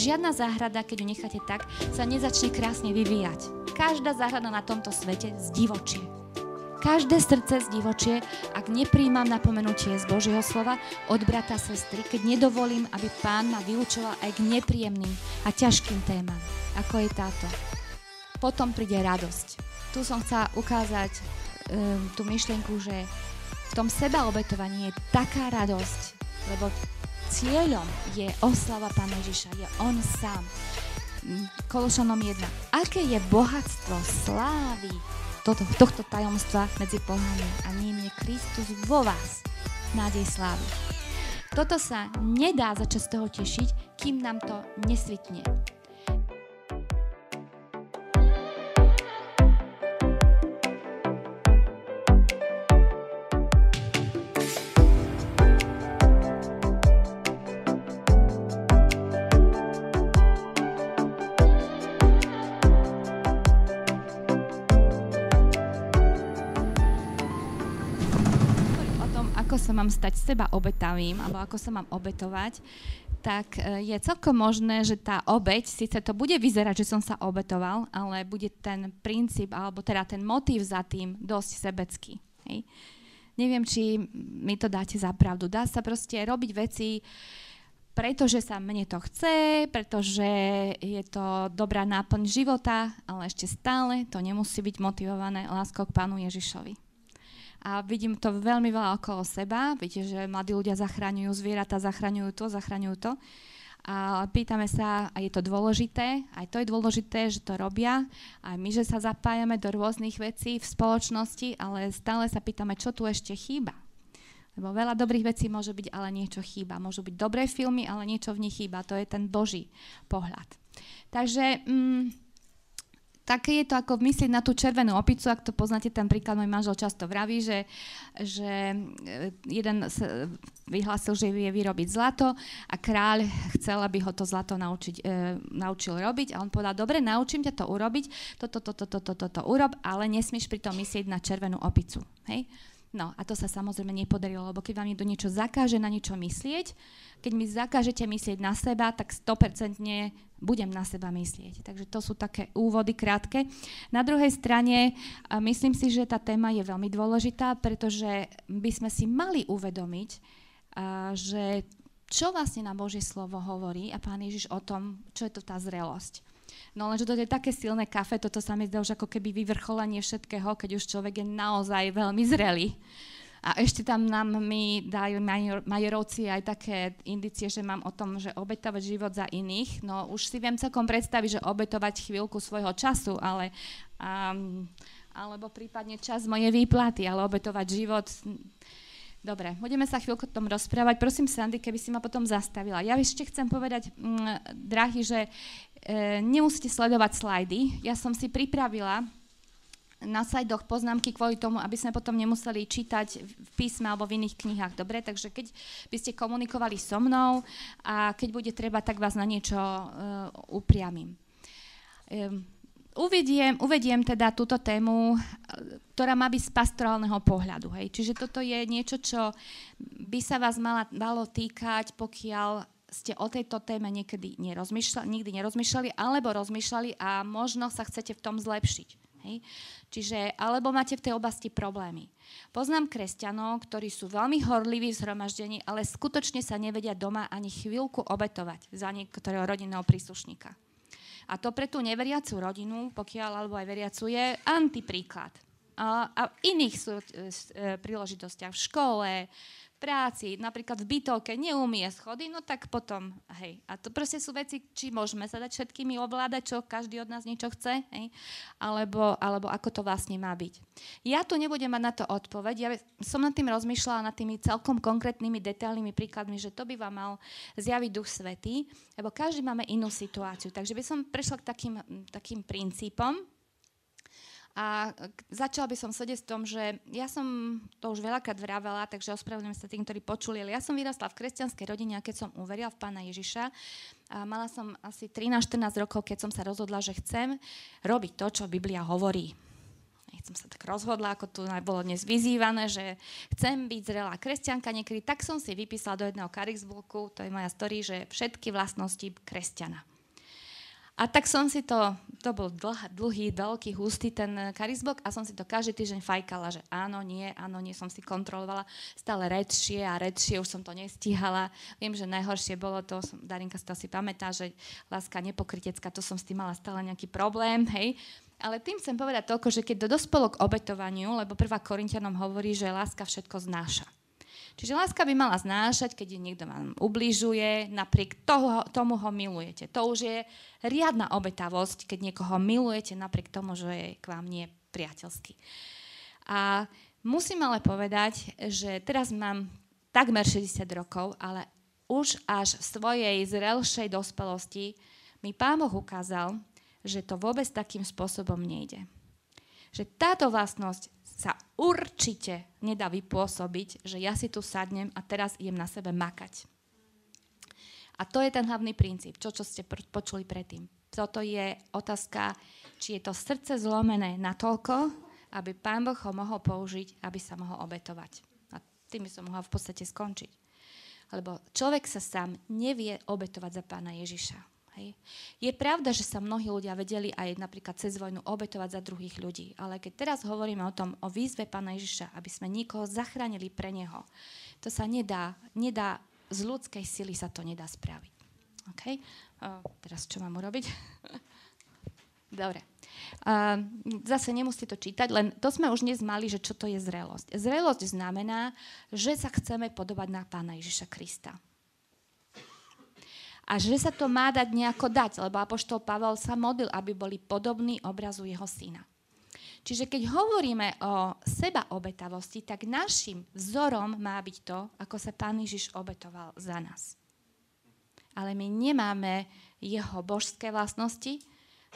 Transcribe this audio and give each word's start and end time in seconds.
Žiadna 0.00 0.32
záhrada, 0.32 0.80
keď 0.80 1.04
ju 1.04 1.06
necháte 1.12 1.40
tak, 1.44 1.68
sa 1.92 2.08
nezačne 2.08 2.48
krásne 2.48 2.96
vyvíjať. 2.96 3.52
Každá 3.76 4.16
záhrada 4.16 4.48
na 4.48 4.64
tomto 4.64 4.88
svete 4.88 5.36
zdivočie. 5.36 6.00
Každé 6.80 7.20
srdce 7.20 7.68
zdivočie, 7.68 8.24
ak 8.56 8.72
nepríjmam 8.72 9.28
napomenutie 9.28 9.92
z 10.00 10.08
Božieho 10.08 10.40
slova 10.40 10.80
od 11.12 11.20
brata 11.28 11.60
sestry, 11.60 12.00
keď 12.00 12.24
nedovolím, 12.24 12.88
aby 12.96 13.12
pán 13.20 13.52
ma 13.52 13.60
vyučoval 13.60 14.16
aj 14.24 14.40
k 14.40 14.48
nepríjemným 14.48 15.12
a 15.44 15.52
ťažkým 15.52 16.00
témam, 16.08 16.40
ako 16.80 17.04
je 17.04 17.08
táto. 17.12 17.46
Potom 18.40 18.72
príde 18.72 18.96
radosť. 18.96 19.60
Tu 19.92 20.00
som 20.00 20.24
chcela 20.24 20.48
ukázať 20.56 21.12
um, 21.76 22.00
tú 22.16 22.24
myšlienku, 22.24 22.80
že 22.80 23.04
v 23.68 23.72
tom 23.76 23.92
sebaobetovaní 23.92 24.88
je 24.88 24.96
taká 25.12 25.52
radosť, 25.52 26.16
lebo 26.56 26.72
cieľom 27.30 27.86
je 28.18 28.26
oslava 28.42 28.90
Pána 28.90 29.14
Ježiša, 29.22 29.54
je 29.54 29.66
On 29.78 29.94
sám. 30.20 30.42
Kološanom 31.70 32.18
1. 32.18 32.34
Aké 32.74 33.06
je 33.06 33.22
bohatstvo 33.30 33.94
slávy 34.26 34.90
toto, 35.46 35.62
tohto 35.78 36.02
tajomstva 36.04 36.68
medzi 36.82 36.98
pohľami 37.06 37.48
a 37.64 37.68
ním 37.78 37.96
je 38.02 38.10
Kristus 38.20 38.68
vo 38.84 39.06
vás, 39.06 39.40
nádej 39.96 40.26
slávy. 40.26 40.66
Toto 41.54 41.78
sa 41.78 42.10
nedá 42.22 42.74
začať 42.76 43.00
z 43.00 43.10
toho 43.10 43.26
tešiť, 43.30 43.68
kým 43.98 44.22
nám 44.22 44.38
to 44.42 44.60
nesvitne. 44.86 45.42
Mám 69.72 69.90
stať 69.92 70.16
seba 70.18 70.46
obetavým, 70.52 71.18
alebo 71.20 71.40
ako 71.42 71.56
sa 71.56 71.70
mám 71.70 71.86
obetovať, 71.90 72.62
tak 73.20 73.60
e, 73.60 73.84
je 73.84 73.96
celkom 74.00 74.32
možné, 74.32 74.80
že 74.82 74.96
tá 74.96 75.20
obeť, 75.28 75.68
síce 75.68 75.98
to 76.00 76.16
bude 76.16 76.34
vyzerať, 76.40 76.84
že 76.84 76.88
som 76.88 77.00
sa 77.04 77.20
obetoval, 77.20 77.86
ale 77.92 78.24
bude 78.24 78.48
ten 78.60 78.88
princíp, 79.04 79.52
alebo 79.52 79.84
teda 79.84 80.08
ten 80.08 80.24
motív 80.24 80.64
za 80.64 80.80
tým 80.80 81.14
dosť 81.20 81.50
sebecký. 81.60 82.12
Hej. 82.48 82.64
Neviem, 83.36 83.64
či 83.64 83.96
mi 84.16 84.56
to 84.60 84.68
dáte 84.68 85.00
za 85.00 85.12
pravdu. 85.16 85.48
Dá 85.48 85.64
sa 85.64 85.80
proste 85.80 86.20
robiť 86.20 86.50
veci, 86.52 87.00
pretože 87.96 88.40
sa 88.40 88.60
mne 88.60 88.84
to 88.84 89.00
chce, 89.00 89.68
pretože 89.68 90.30
je 90.80 91.02
to 91.08 91.48
dobrá 91.52 91.84
náplň 91.84 92.24
života, 92.28 92.92
ale 93.04 93.28
ešte 93.28 93.48
stále 93.48 94.08
to 94.08 94.20
nemusí 94.20 94.60
byť 94.60 94.76
motivované 94.80 95.48
láskou 95.48 95.88
k 95.88 95.96
Pánu 95.96 96.20
Ježišovi. 96.20 96.89
A 97.60 97.84
vidím 97.84 98.16
to 98.16 98.32
veľmi 98.32 98.72
veľa 98.72 98.96
okolo 98.96 99.20
seba. 99.20 99.76
Viete, 99.76 100.00
že 100.00 100.24
mladí 100.24 100.56
ľudia 100.56 100.72
zachraňujú 100.80 101.28
zvieratá, 101.36 101.76
zachraňujú 101.76 102.30
to, 102.32 102.44
zachraňujú 102.48 102.96
to. 102.96 103.12
A 103.84 104.28
pýtame 104.28 104.68
sa, 104.68 105.08
a 105.12 105.18
je 105.24 105.32
to 105.32 105.40
dôležité, 105.40 106.24
aj 106.36 106.46
to 106.52 106.60
je 106.60 106.68
dôležité, 106.68 107.32
že 107.32 107.40
to 107.40 107.56
robia, 107.56 108.04
aj 108.44 108.56
my, 108.60 108.68
že 108.68 108.84
sa 108.84 109.00
zapájame 109.00 109.56
do 109.56 109.72
rôznych 109.72 110.20
vecí 110.20 110.60
v 110.60 110.68
spoločnosti, 110.68 111.56
ale 111.56 111.88
stále 111.88 112.28
sa 112.28 112.44
pýtame, 112.44 112.76
čo 112.76 112.92
tu 112.92 113.08
ešte 113.08 113.32
chýba. 113.32 113.72
Lebo 114.60 114.76
veľa 114.76 114.92
dobrých 114.92 115.32
vecí 115.32 115.48
môže 115.48 115.72
byť, 115.72 115.96
ale 115.96 116.12
niečo 116.12 116.44
chýba. 116.44 116.76
Môžu 116.76 117.00
byť 117.00 117.14
dobré 117.16 117.48
filmy, 117.48 117.88
ale 117.88 118.04
niečo 118.04 118.36
v 118.36 118.44
nich 118.44 118.60
chýba. 118.60 118.84
To 118.84 118.92
je 118.92 119.08
ten 119.08 119.28
Boží 119.28 119.72
pohľad. 120.08 120.48
Takže... 121.08 121.64
Mm, 121.64 122.29
také 123.24 123.62
je 123.62 123.70
to 123.70 123.78
ako 123.78 124.00
myslieť 124.02 124.30
na 124.30 124.42
tú 124.42 124.56
červenú 124.56 124.96
opicu, 124.98 125.30
ak 125.30 125.46
to 125.46 125.52
poznáte, 125.54 125.92
ten 125.92 126.10
príklad 126.10 126.34
môj 126.34 126.50
manžel 126.50 126.74
často 126.74 127.06
vraví, 127.06 127.38
že, 127.44 127.68
že 128.18 128.74
e, 128.74 129.30
jeden 129.46 129.86
vyhlásil, 130.66 131.14
že 131.14 131.30
vie 131.30 131.50
vyrobiť 131.50 131.88
zlato 131.90 132.34
a 132.66 132.76
kráľ 132.78 133.26
chcel, 133.58 133.78
aby 133.82 134.02
ho 134.02 134.12
to 134.14 134.26
zlato 134.26 134.58
naučiť, 134.58 134.96
e, 135.02 135.38
naučil 135.54 135.98
robiť 135.98 136.34
a 136.34 136.42
on 136.42 136.50
povedal, 136.50 136.74
dobre, 136.74 136.98
naučím 136.98 137.46
ťa 137.46 137.54
to 137.54 137.64
urobiť, 137.70 138.38
toto, 138.38 138.58
toto, 138.58 138.86
toto, 138.86 138.98
toto, 139.00 139.26
toto 139.28 139.40
urob, 139.46 139.78
ale 139.82 140.10
nesmieš 140.10 140.50
pri 140.50 140.62
tom 140.62 140.74
myslieť 140.78 141.06
na 141.06 141.22
červenú 141.22 141.58
opicu. 141.62 142.02
Hej? 142.26 142.46
No 142.90 143.14
a 143.14 143.22
to 143.22 143.38
sa 143.38 143.46
samozrejme 143.46 143.94
nepodarilo, 143.94 144.50
lebo 144.50 144.58
keď 144.58 144.82
vám 144.82 144.90
niekto 144.90 145.06
niečo 145.06 145.30
zakáže 145.30 145.78
na 145.78 145.86
niečo 145.86 146.18
myslieť, 146.18 146.74
keď 147.22 147.32
mi 147.38 147.46
zakážete 147.46 148.02
myslieť 148.02 148.42
na 148.42 148.50
seba, 148.50 148.90
tak 148.90 149.14
100% 149.14 149.78
budem 150.42 150.66
na 150.66 150.82
seba 150.82 151.14
myslieť. 151.14 151.62
Takže 151.62 151.86
to 151.86 152.02
sú 152.02 152.18
také 152.18 152.50
úvody 152.50 152.98
krátke. 152.98 153.46
Na 153.94 154.02
druhej 154.02 154.34
strane 154.34 154.98
myslím 155.38 155.70
si, 155.70 155.94
že 155.94 156.02
tá 156.02 156.18
téma 156.18 156.50
je 156.50 156.66
veľmi 156.66 156.90
dôležitá, 156.90 157.62
pretože 157.62 158.26
by 158.50 158.70
sme 158.74 158.90
si 158.90 159.06
mali 159.06 159.46
uvedomiť, 159.46 160.10
že 161.14 161.62
čo 162.10 162.34
vlastne 162.34 162.66
na 162.66 162.74
Božie 162.74 163.06
slovo 163.06 163.38
hovorí 163.38 163.94
a 163.94 164.02
Pán 164.02 164.18
Ježiš 164.18 164.50
o 164.50 164.58
tom, 164.58 164.98
čo 165.14 165.30
je 165.30 165.32
to 165.38 165.46
tá 165.46 165.62
zrelosť. 165.62 166.26
No 166.74 166.88
lenže 166.88 167.06
to 167.06 167.18
je 167.18 167.26
také 167.26 167.50
silné 167.50 167.86
kafe, 167.86 168.18
toto 168.18 168.38
sa 168.38 168.54
mi 168.54 168.66
zdá 168.66 168.78
už 168.78 168.94
ako 168.94 169.10
keby 169.10 169.34
vyvrcholenie 169.42 169.98
všetkého, 170.00 170.54
keď 170.54 170.78
už 170.78 170.84
človek 170.86 171.20
je 171.22 171.26
naozaj 171.26 171.90
veľmi 171.90 172.22
zrelý. 172.26 172.74
A 173.40 173.56
ešte 173.56 173.80
tam 173.80 174.04
nám 174.04 174.36
mi 174.36 174.84
dajú 174.84 175.16
majorovci 175.64 176.28
aj 176.28 176.42
také 176.44 176.92
indicie, 177.08 177.48
že 177.48 177.64
mám 177.64 177.80
o 177.88 177.92
tom, 177.92 178.20
že 178.20 178.36
obetovať 178.36 178.82
život 178.84 179.12
za 179.16 179.24
iných. 179.32 179.80
No 179.80 180.12
už 180.12 180.28
si 180.28 180.36
viem 180.36 180.60
celkom 180.60 180.84
predstaviť, 180.84 181.40
že 181.40 181.44
obetovať 181.48 182.04
chvíľku 182.04 182.36
svojho 182.36 182.68
času, 182.76 183.16
ale 183.16 183.48
um, 183.96 184.68
alebo 185.16 185.48
prípadne 185.48 185.96
čas 185.96 186.28
mojej 186.28 186.52
výplaty, 186.52 187.08
ale 187.08 187.24
obetovať 187.24 187.66
život 187.66 188.06
Dobre, 189.20 189.52
budeme 189.60 189.84
sa 189.84 190.00
chvíľku 190.00 190.24
o 190.24 190.32
tom 190.32 190.48
rozprávať. 190.48 190.96
Prosím, 190.96 191.28
Sandy, 191.28 191.60
keby 191.60 191.76
si 191.76 191.92
ma 191.92 192.00
potom 192.00 192.24
zastavila. 192.24 192.80
Ja 192.80 192.96
ešte 192.96 193.28
chcem 193.28 193.52
povedať, 193.52 193.92
mm, 193.92 194.56
drahý, 194.56 195.04
že 195.04 195.28
nemusíte 196.20 196.68
sledovať 196.68 197.12
slajdy. 197.16 197.60
Ja 197.80 197.96
som 197.96 198.12
si 198.12 198.28
pripravila 198.28 199.06
na 200.00 200.24
sajdoch 200.24 200.64
poznámky 200.64 201.12
kvôli 201.12 201.36
tomu, 201.36 201.60
aby 201.60 201.76
sme 201.76 201.92
potom 201.92 202.16
nemuseli 202.16 202.64
čítať 202.64 203.20
v 203.20 203.50
písme 203.52 203.84
alebo 203.84 204.08
v 204.08 204.16
iných 204.16 204.38
knihách. 204.40 204.72
Dobre, 204.72 205.04
takže 205.04 205.28
keď 205.28 205.52
by 205.92 205.96
ste 206.00 206.16
komunikovali 206.16 206.80
so 206.80 206.96
mnou 206.96 207.44
a 207.84 208.16
keď 208.16 208.28
bude 208.32 208.52
treba, 208.56 208.80
tak 208.80 208.96
vás 208.96 209.12
na 209.12 209.28
niečo 209.28 209.60
uh, 209.60 210.32
upriamím. 210.48 211.12
Um, 212.08 212.48
uvediem, 212.96 213.60
uvediem 213.60 214.00
teda 214.00 214.32
túto 214.32 214.56
tému, 214.56 215.20
ktorá 215.92 216.16
má 216.16 216.32
byť 216.32 216.42
z 216.48 216.54
pastorálneho 216.56 217.20
pohľadu. 217.20 217.68
Hej. 217.76 217.92
Čiže 217.92 218.12
toto 218.16 218.40
je 218.40 218.56
niečo, 218.64 218.96
čo 219.04 219.36
by 220.08 220.20
sa 220.24 220.40
vás 220.40 220.56
mala, 220.56 220.88
malo 220.96 221.28
týkať, 221.28 221.92
pokiaľ 221.92 222.64
ste 222.90 223.14
o 223.16 223.26
tejto 223.30 223.62
téme 223.62 223.88
niekedy 223.88 224.36
nerozmýšľali, 224.42 225.06
nikdy 225.06 225.30
nerozmýšľali, 225.40 225.94
alebo 225.94 226.34
rozmýšľali 226.34 226.98
a 226.98 227.22
možno 227.22 227.70
sa 227.70 227.86
chcete 227.86 228.18
v 228.18 228.22
tom 228.22 228.36
zlepšiť. 228.36 228.88
Hej? 229.26 229.36
Čiže, 229.90 230.18
alebo 230.38 230.70
máte 230.74 230.96
v 230.96 231.04
tej 231.08 231.14
oblasti 231.14 231.48
problémy. 231.52 232.08
Poznám 232.54 232.88
kresťanov, 232.88 233.62
ktorí 233.66 233.90
sú 233.90 234.06
veľmi 234.10 234.42
horliví 234.44 234.90
v 234.90 235.00
zhromaždení, 235.00 235.58
ale 235.66 235.86
skutočne 235.86 236.40
sa 236.40 236.56
nevedia 236.56 236.94
doma 236.94 237.26
ani 237.28 237.50
chvíľku 237.50 238.06
obetovať 238.06 238.70
za 238.70 238.88
niektorého 238.90 239.44
rodinného 239.44 239.82
príslušníka. 239.84 240.50
A 241.30 241.38
to 241.38 241.54
pre 241.54 241.70
tú 241.70 241.78
neveriacú 241.78 242.42
rodinu, 242.42 242.90
pokiaľ 242.90 243.30
alebo 243.44 243.54
aj 243.54 243.66
veriacu, 243.70 244.10
je 244.10 244.34
antipríklad. 244.50 245.30
A 245.80 246.28
v 246.28 246.34
iných 246.52 246.76
sú, 246.76 247.00
e, 247.00 247.32
e, 247.32 247.80
príležitostiach, 247.80 248.52
v 248.52 248.62
škole, 248.68 249.10
práci, 249.80 250.36
napríklad 250.36 250.84
v 250.84 251.00
bytovke 251.00 251.32
neumie 251.40 251.88
schody, 251.88 252.28
no 252.28 252.44
tak 252.44 252.68
potom, 252.68 253.16
hej. 253.40 253.64
A 253.64 253.80
to 253.80 253.88
proste 253.88 254.20
sú 254.20 254.36
veci, 254.36 254.60
či 254.76 254.92
môžeme 254.92 255.24
sa 255.24 255.40
dať 255.40 255.56
všetkými 255.56 255.96
ovládať, 255.96 256.42
čo 256.44 256.56
každý 256.60 257.00
od 257.00 257.08
nás 257.08 257.24
niečo 257.24 257.48
chce, 257.48 257.80
hej, 257.88 258.12
alebo, 258.60 259.16
alebo 259.16 259.48
ako 259.48 259.72
to 259.72 259.80
vlastne 259.80 260.20
má 260.20 260.36
byť. 260.36 260.60
Ja 261.08 261.24
tu 261.24 261.40
nebudem 261.40 261.72
mať 261.72 261.82
na 261.82 261.92
to 261.96 262.04
odpoveď, 262.04 262.56
ja 262.60 262.70
som 263.00 263.24
nad 263.24 263.32
tým 263.32 263.48
rozmýšľala, 263.48 264.12
nad 264.12 264.16
tými 264.16 264.36
celkom 264.36 264.76
konkrétnymi, 264.76 265.40
detailnými 265.40 265.96
príkladmi, 265.96 266.36
že 266.36 266.52
to 266.52 266.68
by 266.68 266.76
vám 266.76 266.94
mal 266.94 267.12
zjaviť 267.56 267.90
Duch 267.90 268.06
Svetý, 268.12 268.68
lebo 269.00 269.08
každý 269.08 269.40
máme 269.40 269.64
inú 269.72 269.88
situáciu. 269.88 270.52
Takže 270.52 270.76
by 270.76 270.82
som 270.84 271.08
prešla 271.08 271.40
k 271.40 271.48
takým, 271.48 271.74
takým 272.12 272.44
princípom, 272.44 273.16
a 274.54 274.90
začala 275.30 275.70
by 275.70 275.76
som 275.78 275.90
sedieť 275.94 276.22
v 276.22 276.28
tom, 276.28 276.42
že 276.42 276.78
ja 276.90 277.06
som 277.06 277.58
to 277.78 277.90
už 277.94 278.02
veľakrát 278.02 278.38
vravela, 278.38 278.86
takže 278.86 279.14
ospravedlňujem 279.14 279.58
sa 279.58 279.70
tým, 279.70 279.82
ktorí 279.82 280.00
počuli, 280.02 280.42
ale 280.42 280.54
ja 280.54 280.62
som 280.62 280.74
vyrastla 280.78 281.10
v 281.10 281.18
kresťanskej 281.22 281.66
rodine 281.66 281.94
a 281.98 282.04
keď 282.04 282.26
som 282.26 282.30
uverila 282.38 282.70
v 282.70 282.80
pána 282.80 283.02
Ježiša, 283.06 283.50
a 284.10 284.26
mala 284.26 284.50
som 284.50 284.74
asi 284.82 285.06
13-14 285.06 285.82
rokov, 285.86 286.02
keď 286.02 286.18
som 286.26 286.30
sa 286.34 286.42
rozhodla, 286.42 286.82
že 286.82 286.98
chcem 286.98 287.38
robiť 287.86 288.12
to, 288.18 288.26
čo 288.42 288.50
Biblia 288.50 288.82
hovorí. 288.82 289.32
Nechcem 290.10 290.34
sa 290.34 290.50
tak 290.50 290.60
tak 290.60 290.68
rozhodla, 290.68 291.16
ako 291.16 291.26
tu 291.32 291.40
bolo 291.64 291.80
dnes 291.80 292.04
vyzývané, 292.04 292.68
že 292.68 293.00
chcem 293.32 293.64
byť 293.64 293.80
zrelá 293.80 294.12
kresťanka 294.20 294.68
niekedy, 294.76 295.00
tak 295.00 295.24
som 295.24 295.40
si 295.40 295.56
vypísala 295.56 295.96
do 295.96 296.04
jedného 296.04 296.28
Karixbooku, 296.28 297.16
to 297.16 297.24
je 297.24 297.32
moja 297.32 297.48
story, 297.48 297.80
že 297.80 298.04
všetky 298.12 298.52
vlastnosti 298.52 299.08
kresťana. 299.24 299.80
A 301.00 301.08
tak 301.08 301.24
som 301.24 301.48
si 301.48 301.64
to, 301.64 301.96
to 302.20 302.36
bol 302.36 302.52
dlh, 302.52 302.92
dlhý, 302.92 303.32
veľký, 303.32 303.72
hustý 303.72 304.12
ten 304.12 304.52
karizbok 304.52 305.00
a 305.00 305.08
som 305.08 305.24
si 305.24 305.32
to 305.32 305.48
každý 305.48 305.72
týždeň 305.72 306.04
fajkala, 306.04 306.52
že 306.52 306.60
áno, 306.68 307.00
nie, 307.00 307.32
áno, 307.40 307.56
nie, 307.56 307.72
som 307.72 307.88
si 307.88 308.04
kontrolovala 308.04 308.68
stále 308.92 309.32
redšie 309.32 309.80
a 309.80 309.96
redšie, 309.96 310.36
už 310.36 310.44
som 310.44 310.60
to 310.60 310.76
nestíhala. 310.76 311.48
Viem, 311.80 311.96
že 311.96 312.04
najhoršie 312.04 312.60
bolo 312.60 312.84
to, 312.84 313.00
som, 313.00 313.16
Darinka 313.24 313.56
si 313.56 313.64
to 313.64 313.72
asi 313.72 313.88
pamätá, 313.88 314.28
že 314.28 314.52
láska 314.92 315.24
nepokrytecká, 315.24 315.88
to 315.88 316.04
som 316.04 316.20
s 316.20 316.28
tým 316.28 316.44
mala 316.44 316.52
stále 316.52 316.84
nejaký 316.84 317.08
problém, 317.08 317.64
hej. 317.72 317.96
Ale 318.36 318.60
tým 318.60 318.76
chcem 318.76 318.92
povedať 318.92 319.24
toľko, 319.24 319.48
že 319.48 319.64
keď 319.64 319.88
dospelo 319.88 320.36
k 320.36 320.40
obetovaniu, 320.44 321.16
lebo 321.16 321.32
prvá 321.32 321.56
Korintianom 321.56 322.12
hovorí, 322.20 322.52
že 322.52 322.68
láska 322.68 323.08
všetko 323.08 323.40
znáša. 323.40 323.88
Čiže 324.60 324.76
láska 324.76 325.08
by 325.08 325.16
mala 325.16 325.40
znášať, 325.40 325.96
keď 325.96 326.20
niekto 326.20 326.44
vám 326.44 326.76
ubližuje, 326.76 327.72
napriek 327.72 328.28
toho, 328.28 328.60
tomu 328.68 329.00
ho 329.00 329.08
milujete. 329.08 329.72
To 329.72 329.88
už 329.88 329.98
je 330.04 330.18
riadna 330.60 331.08
obetavosť, 331.16 331.88
keď 331.88 332.12
niekoho 332.12 332.36
milujete 332.36 332.92
napriek 332.92 333.32
tomu, 333.32 333.56
že 333.56 333.72
je 333.72 333.88
k 333.96 334.04
vám 334.04 334.28
nie 334.28 334.52
priateľský. 334.76 335.32
A 336.28 336.68
musím 337.00 337.40
ale 337.40 337.64
povedať, 337.64 338.36
že 338.52 338.84
teraz 338.84 339.08
mám 339.08 339.48
takmer 339.96 340.28
60 340.28 340.60
rokov, 340.76 341.16
ale 341.16 341.48
už 341.88 342.20
až 342.28 342.60
v 342.60 342.64
svojej 342.68 343.16
zrelšej 343.24 343.88
dospelosti 343.88 344.76
mi 345.24 345.32
Pán 345.32 345.56
Boh 345.56 345.72
ukázal, 345.72 346.36
že 346.84 347.00
to 347.00 347.16
vôbec 347.16 347.48
takým 347.48 347.80
spôsobom 347.80 348.36
nejde. 348.36 348.84
Že 349.72 349.88
táto 349.96 350.28
vlastnosť 350.28 350.99
sa 351.20 351.36
určite 351.60 352.56
nedá 352.64 352.88
vypôsobiť, 352.88 353.84
že 353.84 354.00
ja 354.00 354.16
si 354.16 354.32
tu 354.32 354.40
sadnem 354.40 354.88
a 354.96 355.04
teraz 355.04 355.36
idem 355.36 355.52
na 355.52 355.68
sebe 355.68 355.92
makať. 355.92 356.48
A 358.00 358.08
to 358.08 358.24
je 358.24 358.32
ten 358.32 358.48
hlavný 358.48 358.72
princíp, 358.72 359.20
čo, 359.20 359.28
čo 359.28 359.44
ste 359.44 359.68
počuli 359.68 360.24
predtým. 360.24 360.64
Toto 360.88 361.20
je 361.20 361.52
otázka, 361.76 362.32
či 362.80 362.96
je 362.96 363.04
to 363.04 363.12
srdce 363.12 363.60
zlomené 363.60 364.16
natoľko, 364.16 364.88
aby 365.36 365.52
Pán 365.52 365.84
Boh 365.84 365.94
ho 365.94 366.12
mohol 366.16 366.40
použiť, 366.40 367.04
aby 367.04 367.20
sa 367.20 367.36
mohol 367.36 367.60
obetovať. 367.68 368.24
A 368.56 368.64
tým 368.88 369.04
by 369.04 369.10
som 369.12 369.28
mohla 369.28 369.44
v 369.44 369.52
podstate 369.52 369.84
skončiť. 369.84 370.30
Lebo 371.12 371.44
človek 371.52 371.84
sa 371.84 372.00
sám 372.00 372.32
nevie 372.48 372.96
obetovať 373.04 373.60
za 373.60 373.62
Pána 373.62 373.92
Ježiša. 373.92 374.49
Hej. 374.78 374.94
Je 375.42 375.50
pravda, 375.50 375.90
že 375.90 376.06
sa 376.06 376.22
mnohí 376.22 376.46
ľudia 376.46 376.78
vedeli 376.78 377.10
aj 377.10 377.42
napríklad 377.42 377.74
cez 377.74 377.98
vojnu 377.98 378.22
obetovať 378.22 378.78
za 378.78 378.80
druhých 378.80 379.18
ľudí, 379.18 379.58
ale 379.58 379.82
keď 379.82 379.92
teraz 379.98 380.18
hovoríme 380.22 380.62
o 380.62 380.70
tom, 380.70 380.94
o 381.02 381.10
výzve 381.10 381.42
Pána 381.42 381.74
Ježiša, 381.74 382.14
aby 382.14 382.30
sme 382.30 382.46
nikoho 382.46 382.86
zachránili 382.86 383.50
pre 383.50 383.74
Neho, 383.74 384.06
to 384.62 384.70
sa 384.70 384.86
nedá, 384.86 385.34
nedá 385.58 385.98
z 386.30 386.46
ľudskej 386.46 386.86
sily 386.86 387.18
sa 387.18 387.26
to 387.26 387.42
nedá 387.42 387.66
spraviť. 387.66 388.14
Okay? 388.76 389.02
O, 389.42 389.58
teraz 389.82 390.06
čo 390.06 390.22
mám 390.22 390.38
urobiť? 390.38 390.64
Dobre. 392.30 392.62
Uh, 393.26 393.58
zase 394.06 394.30
nemusíte 394.30 394.70
to 394.70 394.78
čítať, 394.78 395.10
len 395.10 395.34
to 395.42 395.50
sme 395.50 395.66
už 395.66 395.82
dnes 395.82 395.98
mali, 395.98 396.30
že 396.30 396.38
čo 396.38 396.54
to 396.54 396.70
je 396.70 396.78
zrelosť. 396.78 397.34
Zrelosť 397.34 397.90
znamená, 397.90 398.54
že 398.94 399.18
sa 399.18 399.34
chceme 399.34 399.74
podobať 399.74 400.08
na 400.14 400.22
Pána 400.22 400.54
Ježiša 400.54 400.86
Krista 400.86 401.34
a 403.50 403.58
že 403.58 403.74
sa 403.82 403.90
to 403.90 404.06
má 404.06 404.30
dať 404.30 404.46
nejako 404.54 404.86
dať, 404.86 405.18
lebo 405.26 405.42
Apoštol 405.42 405.82
Pavel 405.82 406.14
sa 406.14 406.38
modlil, 406.38 406.70
aby 406.70 406.94
boli 406.94 407.18
podobní 407.18 407.82
obrazu 407.82 408.22
jeho 408.22 408.46
syna. 408.46 408.86
Čiže 409.66 409.90
keď 409.90 410.06
hovoríme 410.06 410.78
o 410.86 411.18
seba 411.26 411.66
obetavosti, 411.74 412.46
tak 412.46 412.64
našim 412.64 413.26
vzorom 413.34 413.98
má 413.98 414.22
byť 414.22 414.36
to, 414.46 414.58
ako 414.78 414.96
sa 414.96 415.10
Pán 415.10 415.42
Ježiš 415.42 415.74
obetoval 415.74 416.30
za 416.38 416.62
nás. 416.62 416.94
Ale 418.14 418.38
my 418.38 418.46
nemáme 418.46 419.26
jeho 419.58 420.00
božské 420.00 420.54
vlastnosti, 420.54 421.20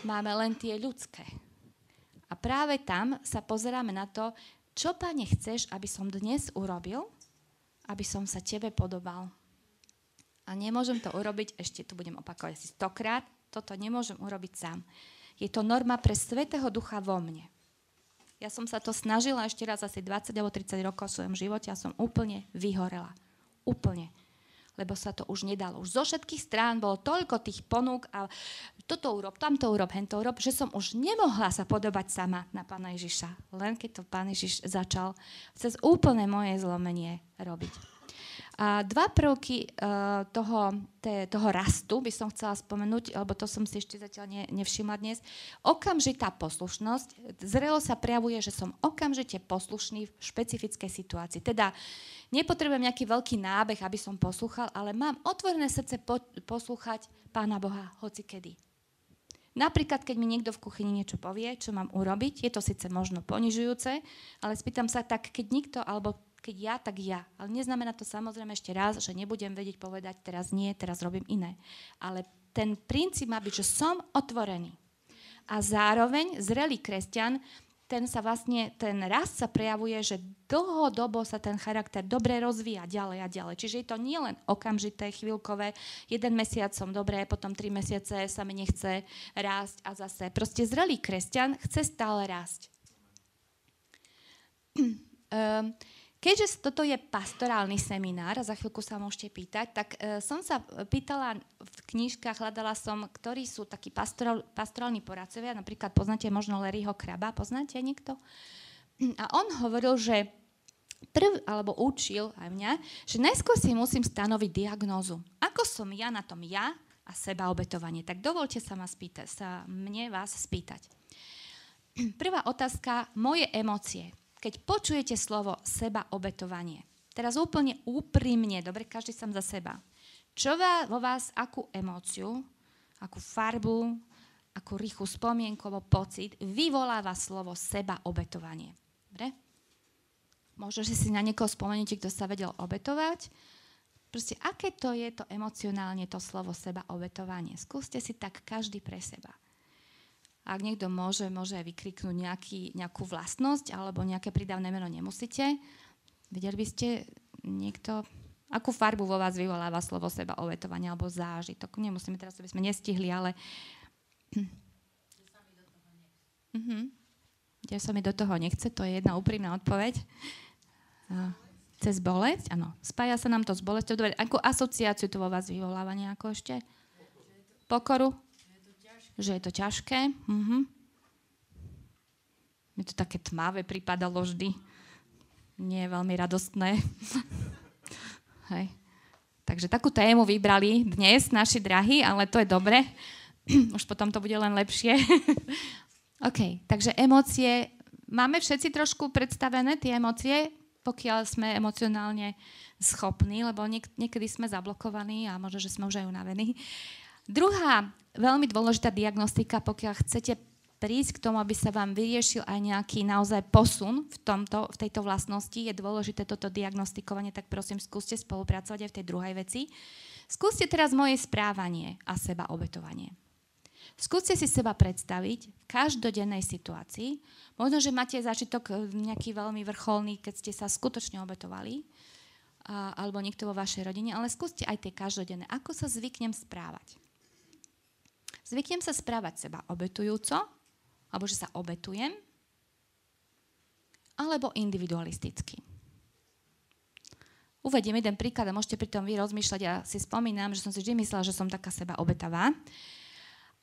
máme 0.06 0.31
len 0.31 0.55
tie 0.55 0.79
ľudské. 0.79 1.26
A 2.31 2.38
práve 2.38 2.81
tam 2.87 3.21
sa 3.21 3.44
pozeráme 3.44 3.93
na 3.93 4.09
to, 4.09 4.32
čo, 4.73 4.97
Pane, 4.97 5.26
chceš, 5.26 5.69
aby 5.75 5.91
som 5.91 6.06
dnes 6.06 6.55
urobil, 6.56 7.05
aby 7.91 8.03
som 8.06 8.25
sa 8.25 8.41
Tebe 8.41 8.73
podobal. 8.73 9.29
A 10.44 10.52
nemôžem 10.52 11.00
to 11.00 11.08
urobiť, 11.12 11.56
ešte 11.56 11.85
tu 11.88 11.96
budem 11.96 12.20
opakovať 12.20 12.52
asi 12.56 12.69
stokrát, 12.73 13.25
toto 13.49 13.73
nemôžem 13.79 14.19
urobiť 14.20 14.52
sám. 14.52 14.85
Je 15.41 15.49
to 15.49 15.64
norma 15.64 15.99
pre 15.99 16.12
Svetého 16.12 16.69
Ducha 16.69 17.00
vo 17.00 17.19
mne. 17.19 17.49
Ja 18.43 18.52
som 18.52 18.69
sa 18.69 18.82
to 18.82 18.93
snažila 18.93 19.46
ešte 19.49 19.64
raz 19.64 19.81
asi 19.81 20.05
20 20.05 20.35
alebo 20.37 20.52
30 20.52 20.76
rokov 20.85 21.08
v 21.08 21.14
svojom 21.17 21.35
živote 21.38 21.73
a 21.73 21.79
som 21.79 21.96
úplne 21.96 22.44
vyhorela. 22.52 23.14
Úplne. 23.64 24.12
Lebo 24.75 24.99
sa 24.99 25.14
to 25.14 25.23
už 25.31 25.46
nedalo. 25.46 25.81
Už 25.81 25.94
zo 25.94 26.02
všetkých 26.02 26.43
strán 26.43 26.82
bolo 26.82 26.99
toľko 26.99 27.40
tých 27.47 27.62
ponúk 27.62 28.11
a 28.11 28.26
toto 28.90 29.14
urob, 29.14 29.38
tamto 29.38 29.70
urob, 29.70 29.88
hento 29.94 30.19
urob, 30.19 30.43
že 30.43 30.50
som 30.50 30.67
už 30.75 30.99
nemohla 30.99 31.49
sa 31.55 31.62
podobať 31.62 32.11
sama 32.11 32.44
na 32.50 32.67
Pána 32.67 32.90
Ježiša. 32.93 33.55
Len 33.55 33.79
keď 33.79 34.02
to 34.02 34.02
Pán 34.02 34.26
Ježiš 34.29 34.67
začal 34.67 35.14
cez 35.55 35.79
úplne 35.79 36.26
moje 36.26 36.58
zlomenie 36.58 37.23
robiť. 37.38 37.94
A 38.54 38.86
dva 38.86 39.10
prvky 39.10 39.66
uh, 39.66 40.22
toho, 40.30 40.70
te, 41.02 41.26
toho 41.26 41.48
rastu 41.50 41.98
by 41.98 42.12
som 42.14 42.30
chcela 42.30 42.54
spomenúť, 42.54 43.18
lebo 43.18 43.34
to 43.34 43.50
som 43.50 43.66
si 43.66 43.82
ešte 43.82 43.98
zatiaľ 43.98 44.30
ne, 44.30 44.42
nevšimla 44.54 44.94
dnes. 45.02 45.18
Okamžitá 45.66 46.30
poslušnosť. 46.30 47.38
Zrelo 47.42 47.82
sa 47.82 47.98
prejavuje, 47.98 48.38
že 48.38 48.54
som 48.54 48.70
okamžite 48.78 49.42
poslušný 49.42 50.06
v 50.06 50.12
špecifickej 50.22 50.86
situácii. 50.86 51.42
Teda 51.42 51.74
nepotrebujem 52.30 52.86
nejaký 52.86 53.10
veľký 53.10 53.42
nábeh, 53.42 53.82
aby 53.82 53.98
som 53.98 54.14
poslúchal, 54.14 54.70
ale 54.70 54.94
mám 54.94 55.18
otvorené 55.26 55.66
srdce 55.66 55.98
po, 55.98 56.22
poslúchať 56.46 57.10
Pána 57.34 57.58
Boha 57.58 57.90
hoci 57.98 58.22
kedy. 58.22 58.54
Napríklad, 59.54 60.02
keď 60.02 60.14
mi 60.18 60.26
niekto 60.26 60.50
v 60.50 60.62
kuchyni 60.62 61.02
niečo 61.02 61.18
povie, 61.18 61.54
čo 61.58 61.70
mám 61.70 61.90
urobiť, 61.94 62.46
je 62.46 62.50
to 62.50 62.58
síce 62.58 62.86
možno 62.90 63.22
ponižujúce, 63.22 64.02
ale 64.42 64.54
spýtam 64.58 64.90
sa 64.90 65.06
tak, 65.06 65.30
keď 65.30 65.46
nikto, 65.50 65.78
alebo 65.82 66.18
keď 66.44 66.56
ja, 66.61 66.75
tak 66.76 67.00
ja. 67.00 67.25
Ale 67.41 67.49
neznamená 67.49 67.96
to 67.96 68.05
samozrejme 68.05 68.52
ešte 68.52 68.76
raz, 68.76 69.00
že 69.00 69.17
nebudem 69.17 69.56
vedieť 69.56 69.81
povedať, 69.81 70.20
teraz 70.20 70.52
nie, 70.52 70.69
teraz 70.76 71.00
robím 71.00 71.25
iné. 71.32 71.56
Ale 71.96 72.29
ten 72.52 72.76
princíp 72.76 73.32
má 73.32 73.41
byť, 73.41 73.64
že 73.64 73.64
som 73.64 73.96
otvorený. 74.12 74.76
A 75.49 75.64
zároveň 75.64 76.37
zrelý 76.44 76.85
kresťan, 76.85 77.41
ten 77.85 78.08
sa 78.08 78.25
vlastne, 78.25 78.73
ten 78.80 78.97
rast 79.04 79.40
sa 79.40 79.49
prejavuje, 79.49 80.00
že 80.00 80.16
dlhodobo 80.49 81.21
sa 81.21 81.37
ten 81.37 81.61
charakter 81.61 82.00
dobre 82.00 82.40
rozvíja 82.40 82.88
ďalej 82.88 83.18
a 83.21 83.28
ďalej. 83.28 83.54
Čiže 83.61 83.76
je 83.80 83.87
to 83.88 84.00
nielen 84.00 84.37
okamžité, 84.49 85.12
chvíľkové, 85.12 85.76
jeden 86.09 86.33
mesiac 86.33 86.73
som 86.73 86.92
dobré, 86.92 87.28
potom 87.28 87.52
tri 87.52 87.68
mesiace 87.68 88.25
sa 88.25 88.42
mi 88.45 88.57
nechce 88.57 89.04
rásť 89.37 89.85
a 89.85 89.90
zase. 89.92 90.33
Proste 90.33 90.64
zrelý 90.64 90.97
kresťan 90.97 91.61
chce 91.61 91.92
stále 91.92 92.25
rásť. 92.25 92.73
um, 94.80 95.76
Keďže 96.25 96.64
toto 96.64 96.81
je 96.81 96.97
pastorálny 96.97 97.76
seminár, 97.76 98.40
a 98.40 98.49
za 98.49 98.57
chvíľku 98.57 98.81
sa 98.81 98.97
môžete 98.97 99.28
pýtať, 99.28 99.66
tak 99.76 99.88
e, 100.00 100.25
som 100.25 100.40
sa 100.40 100.57
pýtala 100.88 101.37
v 101.61 101.78
knižkách, 101.93 102.40
hľadala 102.40 102.73
som, 102.73 103.04
ktorí 103.04 103.45
sú 103.45 103.69
takí 103.69 103.93
pastorál, 103.93 104.40
pastorálni 104.57 105.04
poradcovia, 105.04 105.52
napríklad 105.52 105.93
poznáte 105.93 106.33
možno 106.33 106.64
Larryho 106.64 106.97
Kraba, 106.97 107.37
poznáte 107.37 107.76
niekto? 107.85 108.16
A 109.21 109.37
on 109.37 109.52
hovoril, 109.61 110.00
že 110.00 110.33
prv, 111.12 111.45
alebo 111.45 111.76
učil 111.76 112.33
aj 112.40 112.49
mňa, 112.49 112.73
že 113.04 113.21
najskôr 113.21 113.61
si 113.61 113.76
musím 113.76 114.00
stanoviť 114.00 114.49
diagnózu. 114.49 115.21
Ako 115.45 115.69
som 115.69 115.93
ja 115.93 116.09
na 116.09 116.25
tom 116.25 116.40
ja 116.40 116.73
a 117.04 117.12
seba 117.12 117.52
obetovanie. 117.52 118.00
Tak 118.00 118.25
dovolte 118.25 118.64
sa, 118.64 118.73
ma 118.73 118.88
spýtať, 118.88 119.28
sa 119.28 119.49
mne 119.69 120.09
vás 120.09 120.33
spýtať. 120.33 120.88
Prvá 122.21 122.49
otázka, 122.49 123.12
moje 123.12 123.45
emócie 123.52 124.24
keď 124.44 124.60
počujete 124.60 125.16
slovo 125.16 125.56
seba 125.64 126.04
obetovanie, 126.12 126.84
teraz 127.16 127.40
úplne 127.40 127.80
úprimne, 127.88 128.60
dobre, 128.60 128.84
každý 128.84 129.16
sám 129.16 129.32
za 129.32 129.40
seba, 129.40 129.80
čo 130.36 130.52
vo 130.60 131.00
vás, 131.00 131.32
akú 131.32 131.72
emóciu, 131.72 132.44
akú 133.00 133.16
farbu, 133.24 133.96
akú 134.52 134.76
rýchlu 134.76 135.08
spomienku 135.08 135.72
pocit 135.88 136.36
vyvoláva 136.44 137.16
slovo 137.16 137.56
seba 137.56 137.96
obetovanie. 138.04 138.76
Dobre? 139.08 139.32
Možno, 140.60 140.84
že 140.84 140.92
si 140.92 141.08
na 141.08 141.24
niekoho 141.24 141.48
spomeniete, 141.48 141.96
kto 141.96 142.12
sa 142.12 142.28
vedel 142.28 142.52
obetovať. 142.60 143.32
Proste, 144.12 144.38
aké 144.44 144.76
to 144.76 144.92
je 144.94 145.10
to 145.10 145.24
emocionálne, 145.26 146.04
to 146.06 146.20
slovo 146.20 146.52
seba 146.52 146.84
obetovanie. 146.92 147.56
Skúste 147.56 147.98
si 147.98 148.14
tak 148.14 148.44
každý 148.46 148.78
pre 148.78 149.00
seba. 149.00 149.32
Ak 150.44 150.60
niekto 150.60 150.92
môže, 150.92 151.32
môže 151.32 151.56
aj 151.56 151.64
vykriknúť 151.64 152.12
nejaký, 152.12 152.60
nejakú 152.76 153.08
vlastnosť 153.08 153.72
alebo 153.72 154.04
nejaké 154.04 154.28
prídavné 154.28 154.68
meno 154.68 154.84
nemusíte. 154.84 155.56
Videli 156.28 156.56
by 156.60 156.66
ste 156.68 157.08
niekto, 157.44 158.04
akú 158.52 158.68
farbu 158.68 159.08
vo 159.08 159.16
vás 159.16 159.40
vyvoláva 159.40 159.80
slovo 159.80 160.12
seba 160.12 160.36
ovetovania 160.36 160.92
alebo 160.92 161.08
zážitok. 161.08 161.80
Nemusíme 161.80 162.20
teraz, 162.20 162.36
aby 162.36 162.48
sme 162.52 162.60
nestihli, 162.60 163.08
ale... 163.08 163.32
Kde 167.64 167.76
sa 167.80 167.96
mi 167.96 168.04
do 168.04 168.12
toho 168.12 168.36
nechce, 168.36 168.68
to 168.68 168.84
je 168.84 169.00
jedna 169.00 169.16
úprimná 169.16 169.56
odpoveď. 169.56 169.96
Cez 171.80 172.00
bolesť, 172.00 172.52
áno. 172.54 172.72
Spája 172.84 173.16
sa 173.20 173.28
nám 173.28 173.44
to 173.44 173.56
s 173.56 173.64
bolesťou. 173.64 173.96
Dobre, 173.96 174.16
ako 174.16 174.40
asociáciu 174.40 175.08
to 175.08 175.20
vo 175.20 175.28
vás 175.28 175.48
vyvoláva 175.48 175.92
nejako 175.96 176.32
ešte? 176.32 176.60
Pokoru? 177.68 178.24
Že 179.14 179.38
je 179.38 179.42
to 179.42 179.50
ťažké. 179.54 180.00
Mhm. 180.26 180.56
Mi 182.75 182.83
to 182.83 182.90
také 182.90 183.23
tmavé 183.23 183.62
pripadalo 183.62 184.26
vždy. 184.26 184.50
Nie 185.62 185.87
je 185.87 185.92
veľmi 185.94 186.14
radostné. 186.18 186.83
Hej. 188.52 188.66
Takže 189.44 189.71
takú 189.71 189.92
tému 189.92 190.26
vybrali 190.26 190.83
dnes 190.83 191.30
naši 191.30 191.62
drahí, 191.62 192.02
ale 192.02 192.26
to 192.26 192.42
je 192.42 192.49
dobre. 192.49 192.83
Už 193.76 193.87
potom 193.87 194.11
to 194.11 194.18
bude 194.18 194.35
len 194.35 194.50
lepšie. 194.59 194.99
OK, 196.28 196.66
takže 196.66 196.97
emócie. 196.99 197.71
Máme 198.11 198.42
všetci 198.42 198.75
trošku 198.75 199.14
predstavené 199.14 199.78
tie 199.78 199.94
emócie, 199.94 200.50
pokiaľ 200.83 201.25
sme 201.28 201.54
emocionálne 201.54 202.35
schopní, 202.83 203.47
lebo 203.47 203.64
niek- 203.71 203.92
niekedy 203.97 204.26
sme 204.28 204.50
zablokovaní 204.50 205.30
a 205.30 205.38
možno, 205.38 205.62
že 205.62 205.73
sme 205.73 205.88
už 205.88 206.02
aj 206.02 206.11
unavení. 206.11 206.59
Druhá 207.25 207.88
veľmi 208.14 208.45
dôležitá 208.47 208.93
diagnostika, 208.93 209.64
pokiaľ 209.64 209.97
chcete 210.04 210.37
prísť 210.85 211.16
k 211.16 211.23
tomu, 211.25 211.40
aby 211.40 211.57
sa 211.57 211.73
vám 211.73 211.97
vyriešil 211.97 212.45
aj 212.45 212.61
nejaký 212.61 213.09
naozaj 213.09 213.49
posun 213.49 214.04
v, 214.04 214.16
tomto, 214.21 214.69
v 214.69 214.76
tejto 214.76 215.00
vlastnosti, 215.00 215.57
je 215.57 215.73
dôležité 215.73 216.28
toto 216.28 216.52
diagnostikovanie, 216.52 217.33
tak 217.33 217.49
prosím, 217.49 217.81
skúste 217.81 218.21
spolupracovať 218.21 218.85
aj 218.85 218.90
v 218.93 218.97
tej 219.00 219.04
druhej 219.09 219.33
veci. 219.33 219.61
Skúste 220.28 220.69
teraz 220.69 220.93
moje 220.93 221.16
správanie 221.16 221.97
a 222.04 222.21
seba 222.21 222.45
obetovanie. 222.52 223.16
Skúste 223.97 224.37
si 224.37 224.45
seba 224.45 224.76
predstaviť 224.76 225.40
v 225.49 225.54
každodennej 225.64 226.45
situácii. 226.45 227.21
Možno, 227.57 227.78
že 227.81 227.95
máte 227.95 228.21
začitok 228.21 228.73
eh, 228.73 228.76
nejaký 228.93 229.33
veľmi 229.33 229.64
vrcholný, 229.64 230.21
keď 230.21 230.35
ste 230.37 230.52
sa 230.52 230.69
skutočne 230.69 231.21
obetovali, 231.25 231.85
a, 232.64 232.97
alebo 232.97 233.21
niekto 233.21 233.45
vo 233.45 233.52
vašej 233.52 233.85
rodine, 233.85 234.16
ale 234.16 234.33
skúste 234.33 234.64
aj 234.64 234.81
tie 234.81 234.93
každodenné. 234.93 235.45
Ako 235.52 235.76
sa 235.76 235.85
zvyknem 235.85 236.33
správať? 236.33 236.97
Zvyknem 238.44 238.84
sa 238.84 238.92
správať 238.92 239.48
seba 239.48 239.64
obetujúco, 239.72 240.36
alebo 241.08 241.24
že 241.24 241.40
sa 241.40 241.48
obetujem, 241.56 242.12
alebo 244.20 244.52
individualisticky. 244.54 245.58
Uvediem 247.64 247.96
jeden 247.96 248.20
príklad 248.20 248.44
a 248.44 248.52
môžete 248.52 248.76
pri 248.76 248.92
tom 248.92 249.08
vy 249.08 249.16
rozmýšľať. 249.16 249.60
Ja 249.64 249.80
si 249.88 249.96
spomínam, 249.96 250.52
že 250.52 250.60
som 250.60 250.68
si 250.68 250.84
vždy 250.84 251.00
myslela, 251.00 251.24
že 251.24 251.32
som 251.32 251.48
taká 251.48 251.72
seba 251.72 251.96
obetavá. 251.96 252.52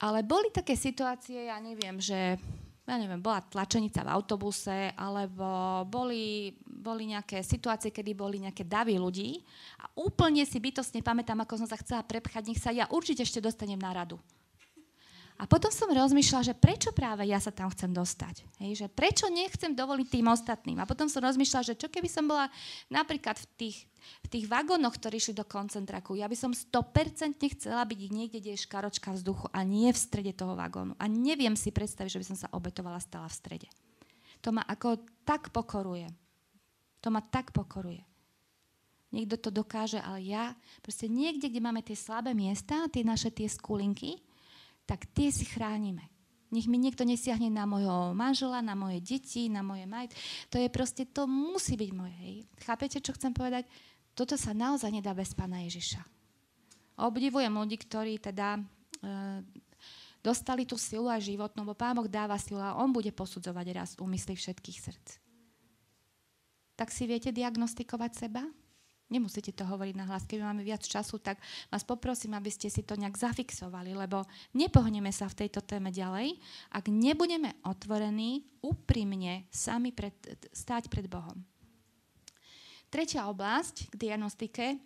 Ale 0.01 0.25
boli 0.25 0.49
také 0.49 0.73
situácie, 0.73 1.45
ja 1.53 1.61
neviem, 1.61 2.01
že 2.01 2.41
ja 2.81 2.97
neviem, 2.97 3.21
bola 3.21 3.45
tlačenica 3.45 4.01
v 4.01 4.09
autobuse, 4.09 4.89
alebo 4.97 5.85
boli, 5.85 6.57
boli 6.65 7.13
nejaké 7.13 7.45
situácie, 7.45 7.93
kedy 7.93 8.17
boli 8.17 8.41
nejaké 8.41 8.65
davy 8.65 8.97
ľudí 8.97 9.37
a 9.79 9.85
úplne 10.01 10.41
si 10.49 10.57
bytostne 10.57 11.05
pamätám, 11.05 11.39
ako 11.45 11.61
som 11.61 11.69
sa 11.69 11.77
chcela 11.77 12.01
prepchať, 12.01 12.49
nech 12.49 12.59
sa 12.59 12.73
ja 12.73 12.89
určite 12.89 13.21
ešte 13.21 13.37
dostanem 13.37 13.77
na 13.77 13.93
radu. 13.93 14.17
A 15.41 15.49
potom 15.49 15.73
som 15.73 15.89
rozmýšľala, 15.89 16.53
že 16.53 16.53
prečo 16.53 16.93
práve 16.93 17.25
ja 17.25 17.41
sa 17.41 17.49
tam 17.49 17.73
chcem 17.73 17.89
dostať. 17.89 18.45
Hej, 18.61 18.85
že 18.85 18.87
prečo 18.93 19.25
nechcem 19.25 19.73
dovoliť 19.73 20.07
tým 20.13 20.29
ostatným. 20.29 20.77
A 20.77 20.85
potom 20.85 21.09
som 21.09 21.17
rozmýšľala, 21.25 21.73
že 21.73 21.81
čo 21.81 21.89
keby 21.89 22.05
som 22.05 22.29
bola 22.29 22.45
napríklad 22.93 23.41
v 23.41 23.45
tých, 23.57 23.77
v 24.21 24.27
tých 24.29 24.45
vagónoch, 24.45 24.93
ktorí 25.01 25.17
šli 25.17 25.33
do 25.33 25.41
koncentraku. 25.41 26.13
Ja 26.13 26.29
by 26.29 26.37
som 26.37 26.53
100% 26.53 27.41
chcela 27.57 27.81
byť 27.89 27.99
niekde, 28.13 28.37
kde 28.37 28.53
je 28.53 28.63
škaročka 28.69 29.17
vzduchu 29.17 29.49
a 29.49 29.65
nie 29.65 29.89
v 29.89 29.97
strede 29.97 30.29
toho 30.37 30.53
vagónu. 30.53 30.93
A 31.01 31.09
neviem 31.09 31.57
si 31.57 31.73
predstaviť, 31.73 32.13
že 32.13 32.21
by 32.21 32.27
som 32.29 32.37
sa 32.37 32.53
obetovala 32.53 33.01
stala 33.01 33.25
v 33.25 33.33
strede. 33.33 33.67
To 34.45 34.53
ma 34.53 34.61
ako 34.69 35.01
tak 35.25 35.49
pokoruje. 35.49 36.05
To 37.01 37.09
ma 37.09 37.25
tak 37.25 37.49
pokoruje. 37.49 38.05
Niekto 39.09 39.41
to 39.41 39.49
dokáže, 39.49 39.97
ale 39.97 40.21
ja 40.21 40.53
proste 40.85 41.09
niekde, 41.09 41.49
kde 41.49 41.65
máme 41.65 41.81
tie 41.81 41.97
slabé 41.97 42.37
miesta, 42.37 42.85
tie 42.93 43.01
naše 43.01 43.33
tie 43.33 43.49
skulinky, 43.49 44.21
tak 44.85 45.07
tie 45.11 45.31
si 45.31 45.47
chránime. 45.47 46.11
Nech 46.51 46.67
mi 46.67 46.75
niekto 46.75 47.07
nesiahne 47.07 47.47
na 47.47 47.63
môjho 47.63 48.11
manžela, 48.11 48.59
na 48.59 48.75
moje 48.75 48.99
deti, 48.99 49.47
na 49.47 49.63
moje 49.63 49.87
majt. 49.87 50.11
To 50.51 50.59
je 50.59 50.67
proste, 50.67 51.07
to 51.07 51.23
musí 51.23 51.79
byť 51.79 51.91
moje. 51.95 52.15
Hej. 52.19 52.35
Chápete, 52.67 52.99
čo 52.99 53.15
chcem 53.15 53.31
povedať? 53.31 53.63
Toto 54.11 54.35
sa 54.35 54.51
naozaj 54.51 54.91
nedá 54.91 55.15
bez 55.15 55.31
Pána 55.31 55.63
Ježiša. 55.63 56.03
Obdivujem 56.99 57.55
ľudí, 57.55 57.79
ktorí 57.79 58.19
teda 58.19 58.59
e, 58.59 58.61
dostali 60.19 60.67
tú 60.67 60.75
silu 60.75 61.07
a 61.07 61.23
životnú, 61.23 61.63
bo 61.63 61.71
Pán 61.71 61.95
Boh 61.95 62.11
dáva 62.11 62.35
silu 62.35 62.59
a 62.59 62.75
On 62.77 62.91
bude 62.91 63.15
posudzovať 63.15 63.67
raz 63.71 63.89
úmysly 63.95 64.35
všetkých 64.35 64.77
srdc. 64.77 65.09
Tak 66.75 66.91
si 66.91 67.07
viete 67.07 67.31
diagnostikovať 67.31 68.11
seba? 68.27 68.43
Nemusíte 69.11 69.51
to 69.51 69.67
hovoriť 69.67 69.95
na 69.99 70.07
hlas. 70.07 70.23
Keď 70.23 70.39
máme 70.39 70.63
viac 70.63 70.87
času, 70.87 71.19
tak 71.19 71.35
vás 71.67 71.83
poprosím, 71.83 72.31
aby 72.39 72.47
ste 72.47 72.71
si 72.71 72.79
to 72.87 72.95
nejak 72.95 73.19
zafixovali, 73.19 73.91
lebo 73.91 74.23
nepohneme 74.55 75.11
sa 75.11 75.27
v 75.27 75.45
tejto 75.45 75.59
téme 75.67 75.91
ďalej, 75.91 76.39
ak 76.71 76.87
nebudeme 76.87 77.59
otvorení 77.67 78.47
úprimne 78.63 79.51
sami 79.51 79.91
pred, 79.91 80.15
stáť 80.55 80.87
pred 80.87 81.11
Bohom. 81.11 81.43
Tretia 82.87 83.27
oblasť 83.27 83.91
k 83.91 83.95
diagnostike. 83.99 84.79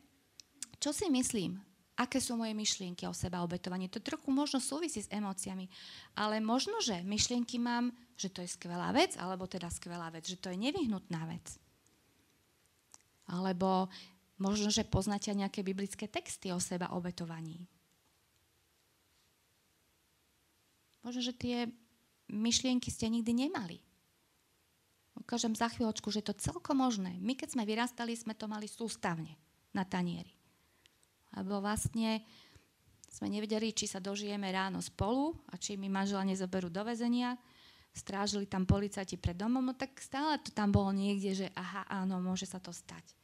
Čo 0.82 0.90
si 0.90 1.06
myslím? 1.10 1.62
Aké 1.96 2.20
sú 2.20 2.36
moje 2.36 2.52
myšlienky 2.52 3.08
o 3.08 3.16
seba 3.16 3.40
obetovaní? 3.40 3.88
To 3.88 4.04
trochu 4.04 4.28
možno 4.28 4.60
súvisí 4.60 5.00
s 5.00 5.10
emóciami, 5.14 5.70
ale 6.18 6.44
možno, 6.44 6.84
že 6.84 7.00
myšlienky 7.02 7.56
mám, 7.56 7.94
že 8.20 8.28
to 8.30 8.44
je 8.44 8.52
skvelá 8.52 8.92
vec, 8.92 9.16
alebo 9.16 9.48
teda 9.48 9.72
skvelá 9.72 10.12
vec, 10.12 10.28
že 10.28 10.36
to 10.36 10.52
je 10.52 10.60
nevyhnutná 10.60 11.24
vec. 11.30 11.56
Alebo 13.26 13.90
Možno, 14.36 14.68
že 14.68 14.84
poznáte 14.84 15.32
nejaké 15.32 15.64
biblické 15.64 16.12
texty 16.12 16.52
o 16.52 16.60
seba 16.60 16.92
obetovaní. 16.92 17.64
Možno, 21.00 21.24
že 21.24 21.32
tie 21.32 21.72
myšlienky 22.28 22.92
ste 22.92 23.08
nikdy 23.08 23.48
nemali. 23.48 23.80
Ukážem 25.16 25.56
za 25.56 25.72
chvíľočku, 25.72 26.12
že 26.12 26.20
je 26.20 26.28
to 26.28 26.42
celkom 26.52 26.84
možné. 26.84 27.16
My, 27.24 27.40
keď 27.40 27.56
sme 27.56 27.64
vyrastali, 27.64 28.12
sme 28.12 28.36
to 28.36 28.52
mali 28.52 28.68
sústavne 28.68 29.40
na 29.72 29.88
tanieri. 29.88 30.36
Lebo 31.40 31.64
vlastne 31.64 32.20
sme 33.08 33.32
nevedeli, 33.32 33.72
či 33.72 33.88
sa 33.88 34.04
dožijeme 34.04 34.52
ráno 34.52 34.84
spolu 34.84 35.32
a 35.48 35.56
či 35.56 35.80
mi 35.80 35.88
manžela 35.88 36.28
nezoberú 36.28 36.68
do 36.68 36.84
väzenia. 36.84 37.40
Strážili 37.96 38.44
tam 38.44 38.68
policajti 38.68 39.16
pred 39.16 39.40
domom, 39.40 39.64
no 39.64 39.72
tak 39.72 39.96
stále 40.04 40.36
to 40.44 40.52
tam 40.52 40.76
bolo 40.76 40.92
niekde, 40.92 41.32
že 41.32 41.48
aha, 41.56 41.88
áno, 41.88 42.20
môže 42.20 42.44
sa 42.44 42.60
to 42.60 42.76
stať 42.76 43.16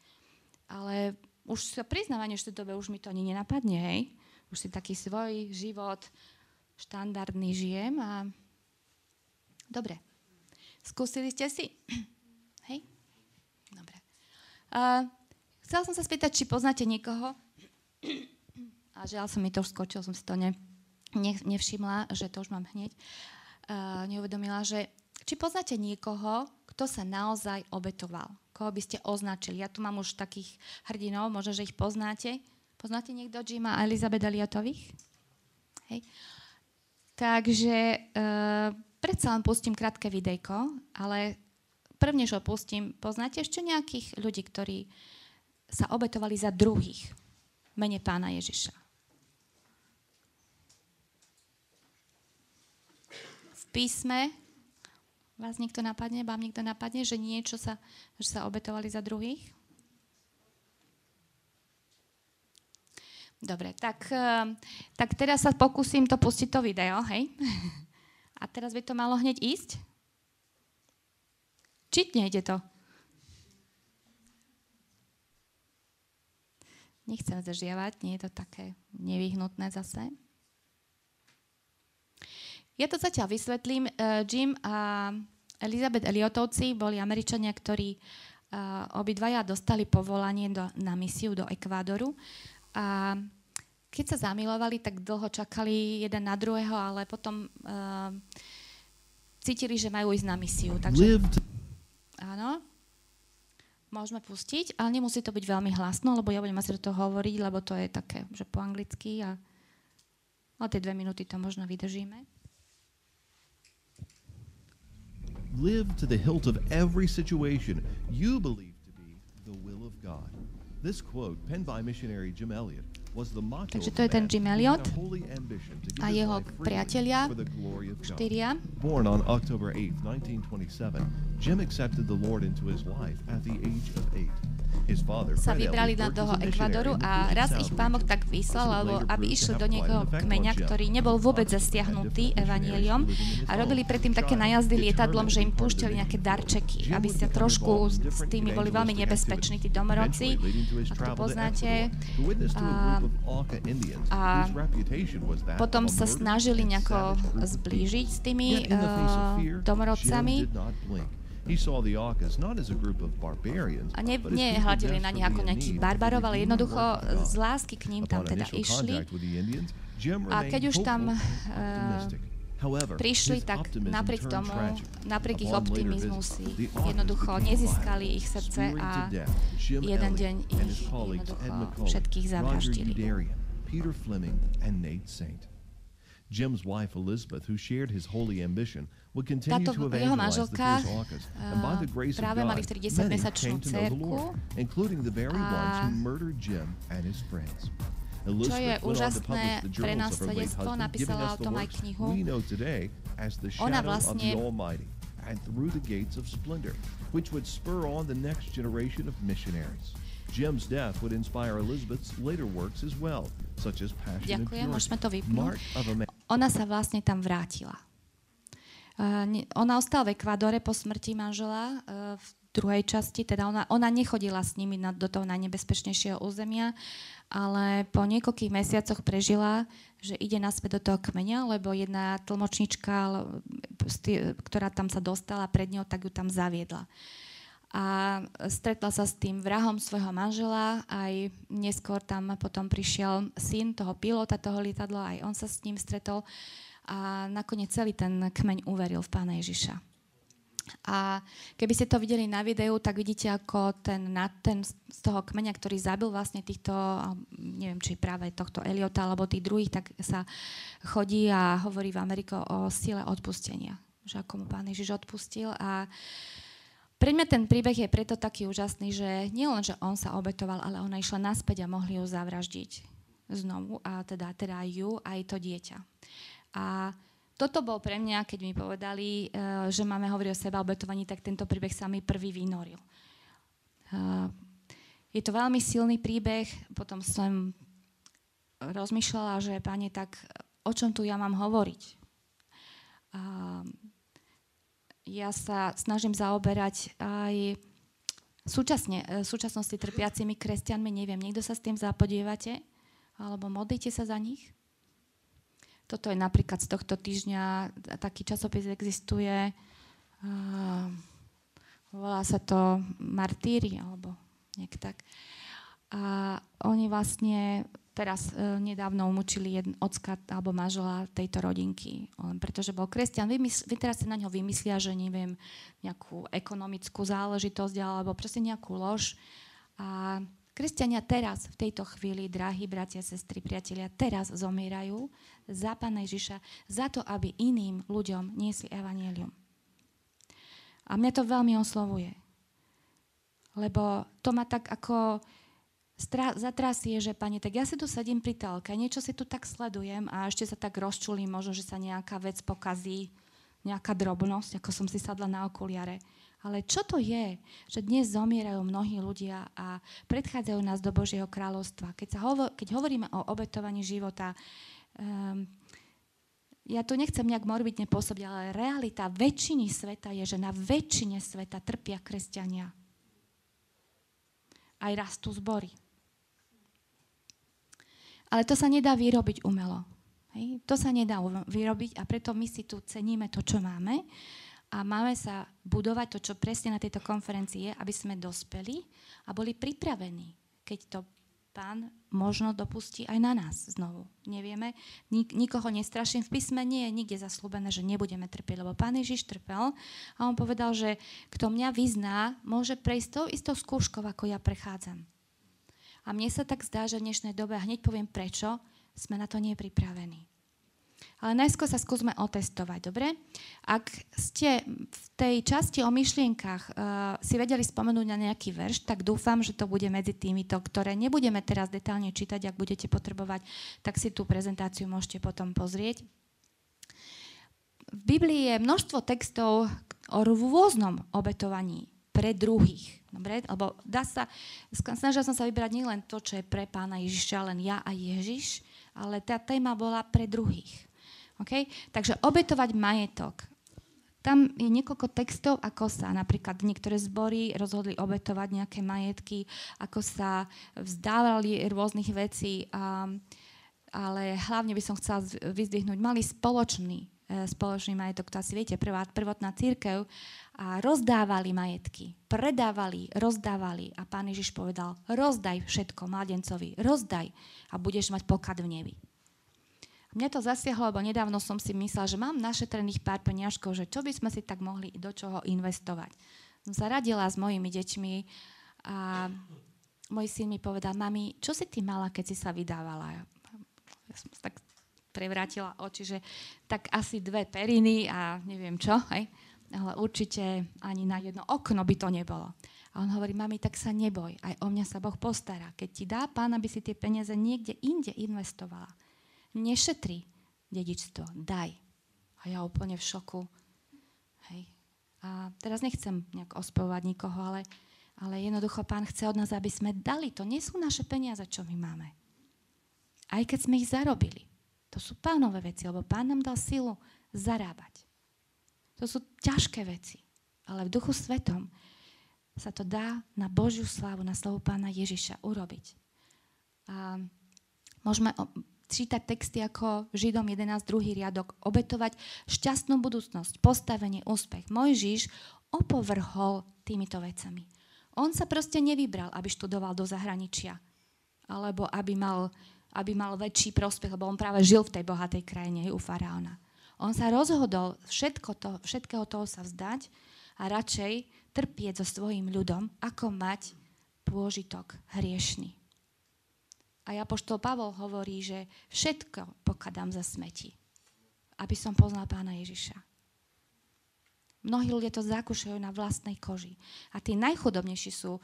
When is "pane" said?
289.57-289.89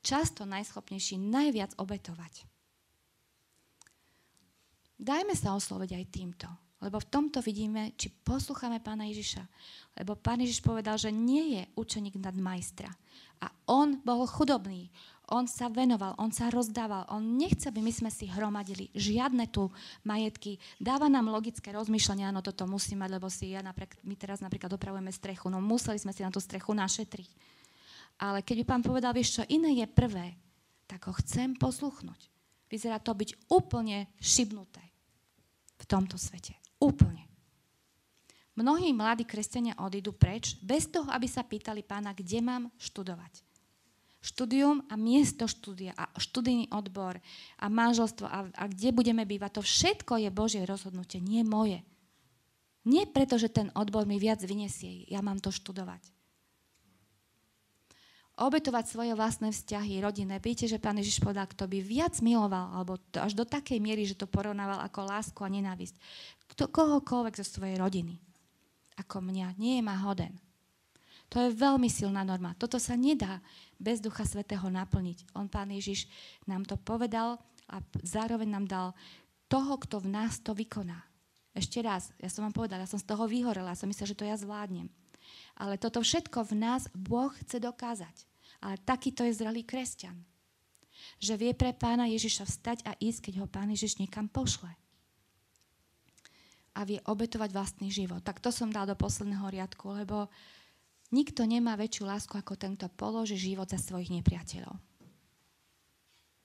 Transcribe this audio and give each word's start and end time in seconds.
často 0.00 0.48
najschopnejší 0.48 1.20
najviac 1.20 1.76
obetovať. 1.76 2.48
Dajme 4.96 5.36
sa 5.36 5.52
osloviť 5.52 5.90
aj 6.00 6.04
týmto, 6.08 6.48
lebo 6.80 6.96
v 6.96 7.10
tomto 7.12 7.44
vidíme, 7.44 7.92
či 8.00 8.08
poslúchame 8.08 8.80
pána 8.80 9.04
Ježiša. 9.04 9.44
Lebo 10.00 10.16
pán 10.16 10.40
Ježiš 10.40 10.64
povedal, 10.64 10.96
že 10.96 11.12
nie 11.12 11.60
je 11.60 11.62
učeník 11.76 12.16
nad 12.16 12.32
majstra. 12.32 12.88
A 13.40 13.52
on 13.68 14.00
bol 14.00 14.24
chudobný. 14.24 14.88
On 15.30 15.46
sa 15.46 15.70
venoval, 15.70 16.18
on 16.18 16.34
sa 16.34 16.50
rozdával, 16.50 17.06
on 17.06 17.38
nechce, 17.38 17.70
aby 17.70 17.78
my 17.78 17.92
sme 17.94 18.10
si 18.10 18.26
hromadili 18.26 18.90
žiadne 18.98 19.46
tu 19.46 19.70
majetky. 20.02 20.58
Dáva 20.82 21.06
nám 21.06 21.30
logické 21.30 21.70
rozmýšľanie, 21.70 22.26
áno, 22.26 22.42
toto 22.42 22.66
musí 22.66 22.98
mať, 22.98 23.10
lebo 23.14 23.30
si 23.30 23.54
ja 23.54 23.62
napríklad, 23.62 24.02
my 24.02 24.14
teraz 24.18 24.42
napríklad 24.42 24.74
dopravujeme 24.74 25.12
strechu, 25.14 25.46
no 25.46 25.62
museli 25.62 26.02
sme 26.02 26.10
si 26.10 26.26
na 26.26 26.34
tú 26.34 26.42
strechu 26.42 26.74
našetriť. 26.74 27.30
Ale 28.20 28.42
keď 28.42 28.56
by 28.58 28.64
pán 28.66 28.82
povedal, 28.82 29.14
vieš 29.14 29.38
čo, 29.38 29.42
iné 29.46 29.78
je 29.78 29.86
prvé, 29.86 30.34
tak 30.90 31.06
ho 31.06 31.14
chcem 31.22 31.54
posluchnúť. 31.54 32.26
Vyzerá 32.66 32.98
to 32.98 33.14
byť 33.14 33.54
úplne 33.54 34.10
šibnuté 34.18 34.82
v 35.78 35.84
tomto 35.86 36.18
svete. 36.18 36.59
Úplne. 36.80 37.28
Mnohí 38.56 38.90
mladí 38.92 39.28
kresťania 39.28 39.78
odídu 39.78 40.16
preč 40.16 40.58
bez 40.60 40.88
toho, 40.90 41.06
aby 41.12 41.28
sa 41.30 41.46
pýtali 41.46 41.86
pána, 41.86 42.16
kde 42.16 42.40
mám 42.42 42.68
študovať 42.76 43.50
štúdium 44.20 44.84
a 44.92 45.00
miesto 45.00 45.48
štúdia 45.48 45.96
a 45.96 46.12
študijný 46.20 46.68
odbor 46.76 47.16
a 47.56 47.66
manželstvo 47.72 48.28
a, 48.28 48.52
a 48.52 48.64
kde 48.68 48.92
budeme 48.92 49.24
bývať, 49.24 49.60
to 49.60 49.62
všetko 49.64 50.20
je 50.20 50.28
Božie 50.28 50.62
rozhodnutie, 50.68 51.24
nie 51.24 51.40
moje. 51.40 51.80
Nie 52.84 53.08
preto, 53.08 53.36
že 53.40 53.52
ten 53.52 53.72
odbor 53.76 54.04
mi 54.04 54.20
viac 54.20 54.40
vyniesie, 54.44 55.08
ja 55.08 55.24
mám 55.24 55.40
to 55.40 55.48
študovať. 55.48 56.19
Obetovať 58.40 58.88
svoje 58.88 59.12
vlastné 59.12 59.52
vzťahy, 59.52 60.00
rodinné. 60.00 60.40
Viete, 60.40 60.64
že 60.64 60.80
pán 60.80 60.96
Ježiš 60.96 61.20
povedal, 61.20 61.44
kto 61.44 61.68
by 61.68 61.84
viac 61.84 62.16
miloval, 62.24 62.72
alebo 62.72 62.96
to 63.12 63.20
až 63.20 63.36
do 63.36 63.44
takej 63.44 63.76
miery, 63.84 64.08
že 64.08 64.16
to 64.16 64.24
porovnával 64.24 64.80
ako 64.80 65.04
lásku 65.04 65.40
a 65.44 65.52
nenávisť. 65.52 65.92
Kto, 66.48 66.72
kohokoľvek 66.72 67.36
zo 67.36 67.44
svojej 67.44 67.76
rodiny. 67.76 68.16
Ako 68.96 69.20
mňa. 69.20 69.60
Nie 69.60 69.78
je 69.78 69.84
ma 69.84 70.00
hoden. 70.00 70.32
To 71.30 71.38
je 71.38 71.52
veľmi 71.52 71.86
silná 71.92 72.24
norma. 72.24 72.56
Toto 72.56 72.80
sa 72.80 72.96
nedá 72.96 73.44
bez 73.76 74.00
Ducha 74.00 74.24
Svetého 74.24 74.66
naplniť. 74.72 75.36
On, 75.36 75.44
Pán 75.46 75.70
Ježiš, 75.70 76.08
nám 76.48 76.64
to 76.64 76.80
povedal 76.80 77.38
a 77.68 77.78
zároveň 78.02 78.50
nám 78.50 78.66
dal 78.66 78.88
toho, 79.52 79.76
kto 79.78 80.00
v 80.00 80.16
nás 80.16 80.40
to 80.40 80.56
vykoná. 80.56 80.98
Ešte 81.52 81.82
raz, 81.84 82.14
ja 82.16 82.32
som 82.32 82.46
vám 82.46 82.54
povedala, 82.54 82.86
ja 82.86 82.90
som 82.90 82.98
z 82.98 83.04
toho 83.04 83.28
vyhorela, 83.28 83.76
som 83.76 83.86
myslela, 83.90 84.10
že 84.10 84.18
to 84.18 84.26
ja 84.26 84.38
zvládnem. 84.38 84.88
Ale 85.58 85.76
toto 85.76 86.02
všetko 86.02 86.46
v 86.50 86.54
nás 86.56 86.86
Boh 86.94 87.30
chce 87.44 87.60
dokázať. 87.62 88.29
Ale 88.60 88.76
takýto 88.84 89.24
je 89.24 89.36
zrelý 89.36 89.64
kresťan. 89.64 90.16
Že 91.16 91.34
vie 91.40 91.52
pre 91.56 91.72
pána 91.72 92.04
Ježiša 92.08 92.44
vstať 92.44 92.78
a 92.84 92.92
ísť, 93.00 93.30
keď 93.30 93.34
ho 93.40 93.46
pán 93.48 93.72
Ježiš 93.72 93.96
niekam 93.96 94.28
pošle. 94.28 94.68
A 96.76 96.84
vie 96.84 97.00
obetovať 97.08 97.50
vlastný 97.50 97.88
život. 97.88 98.20
Tak 98.20 98.38
to 98.38 98.52
som 98.52 98.68
dal 98.68 98.84
do 98.84 98.94
posledného 98.94 99.48
riadku, 99.48 99.90
lebo 99.96 100.28
Nikto 101.10 101.42
nemá 101.42 101.74
väčšiu 101.74 102.06
lásku 102.06 102.34
ako 102.38 102.54
ten, 102.54 102.78
kto 102.78 102.86
položí 102.94 103.34
život 103.34 103.66
za 103.66 103.82
svojich 103.82 104.14
nepriateľov. 104.14 104.78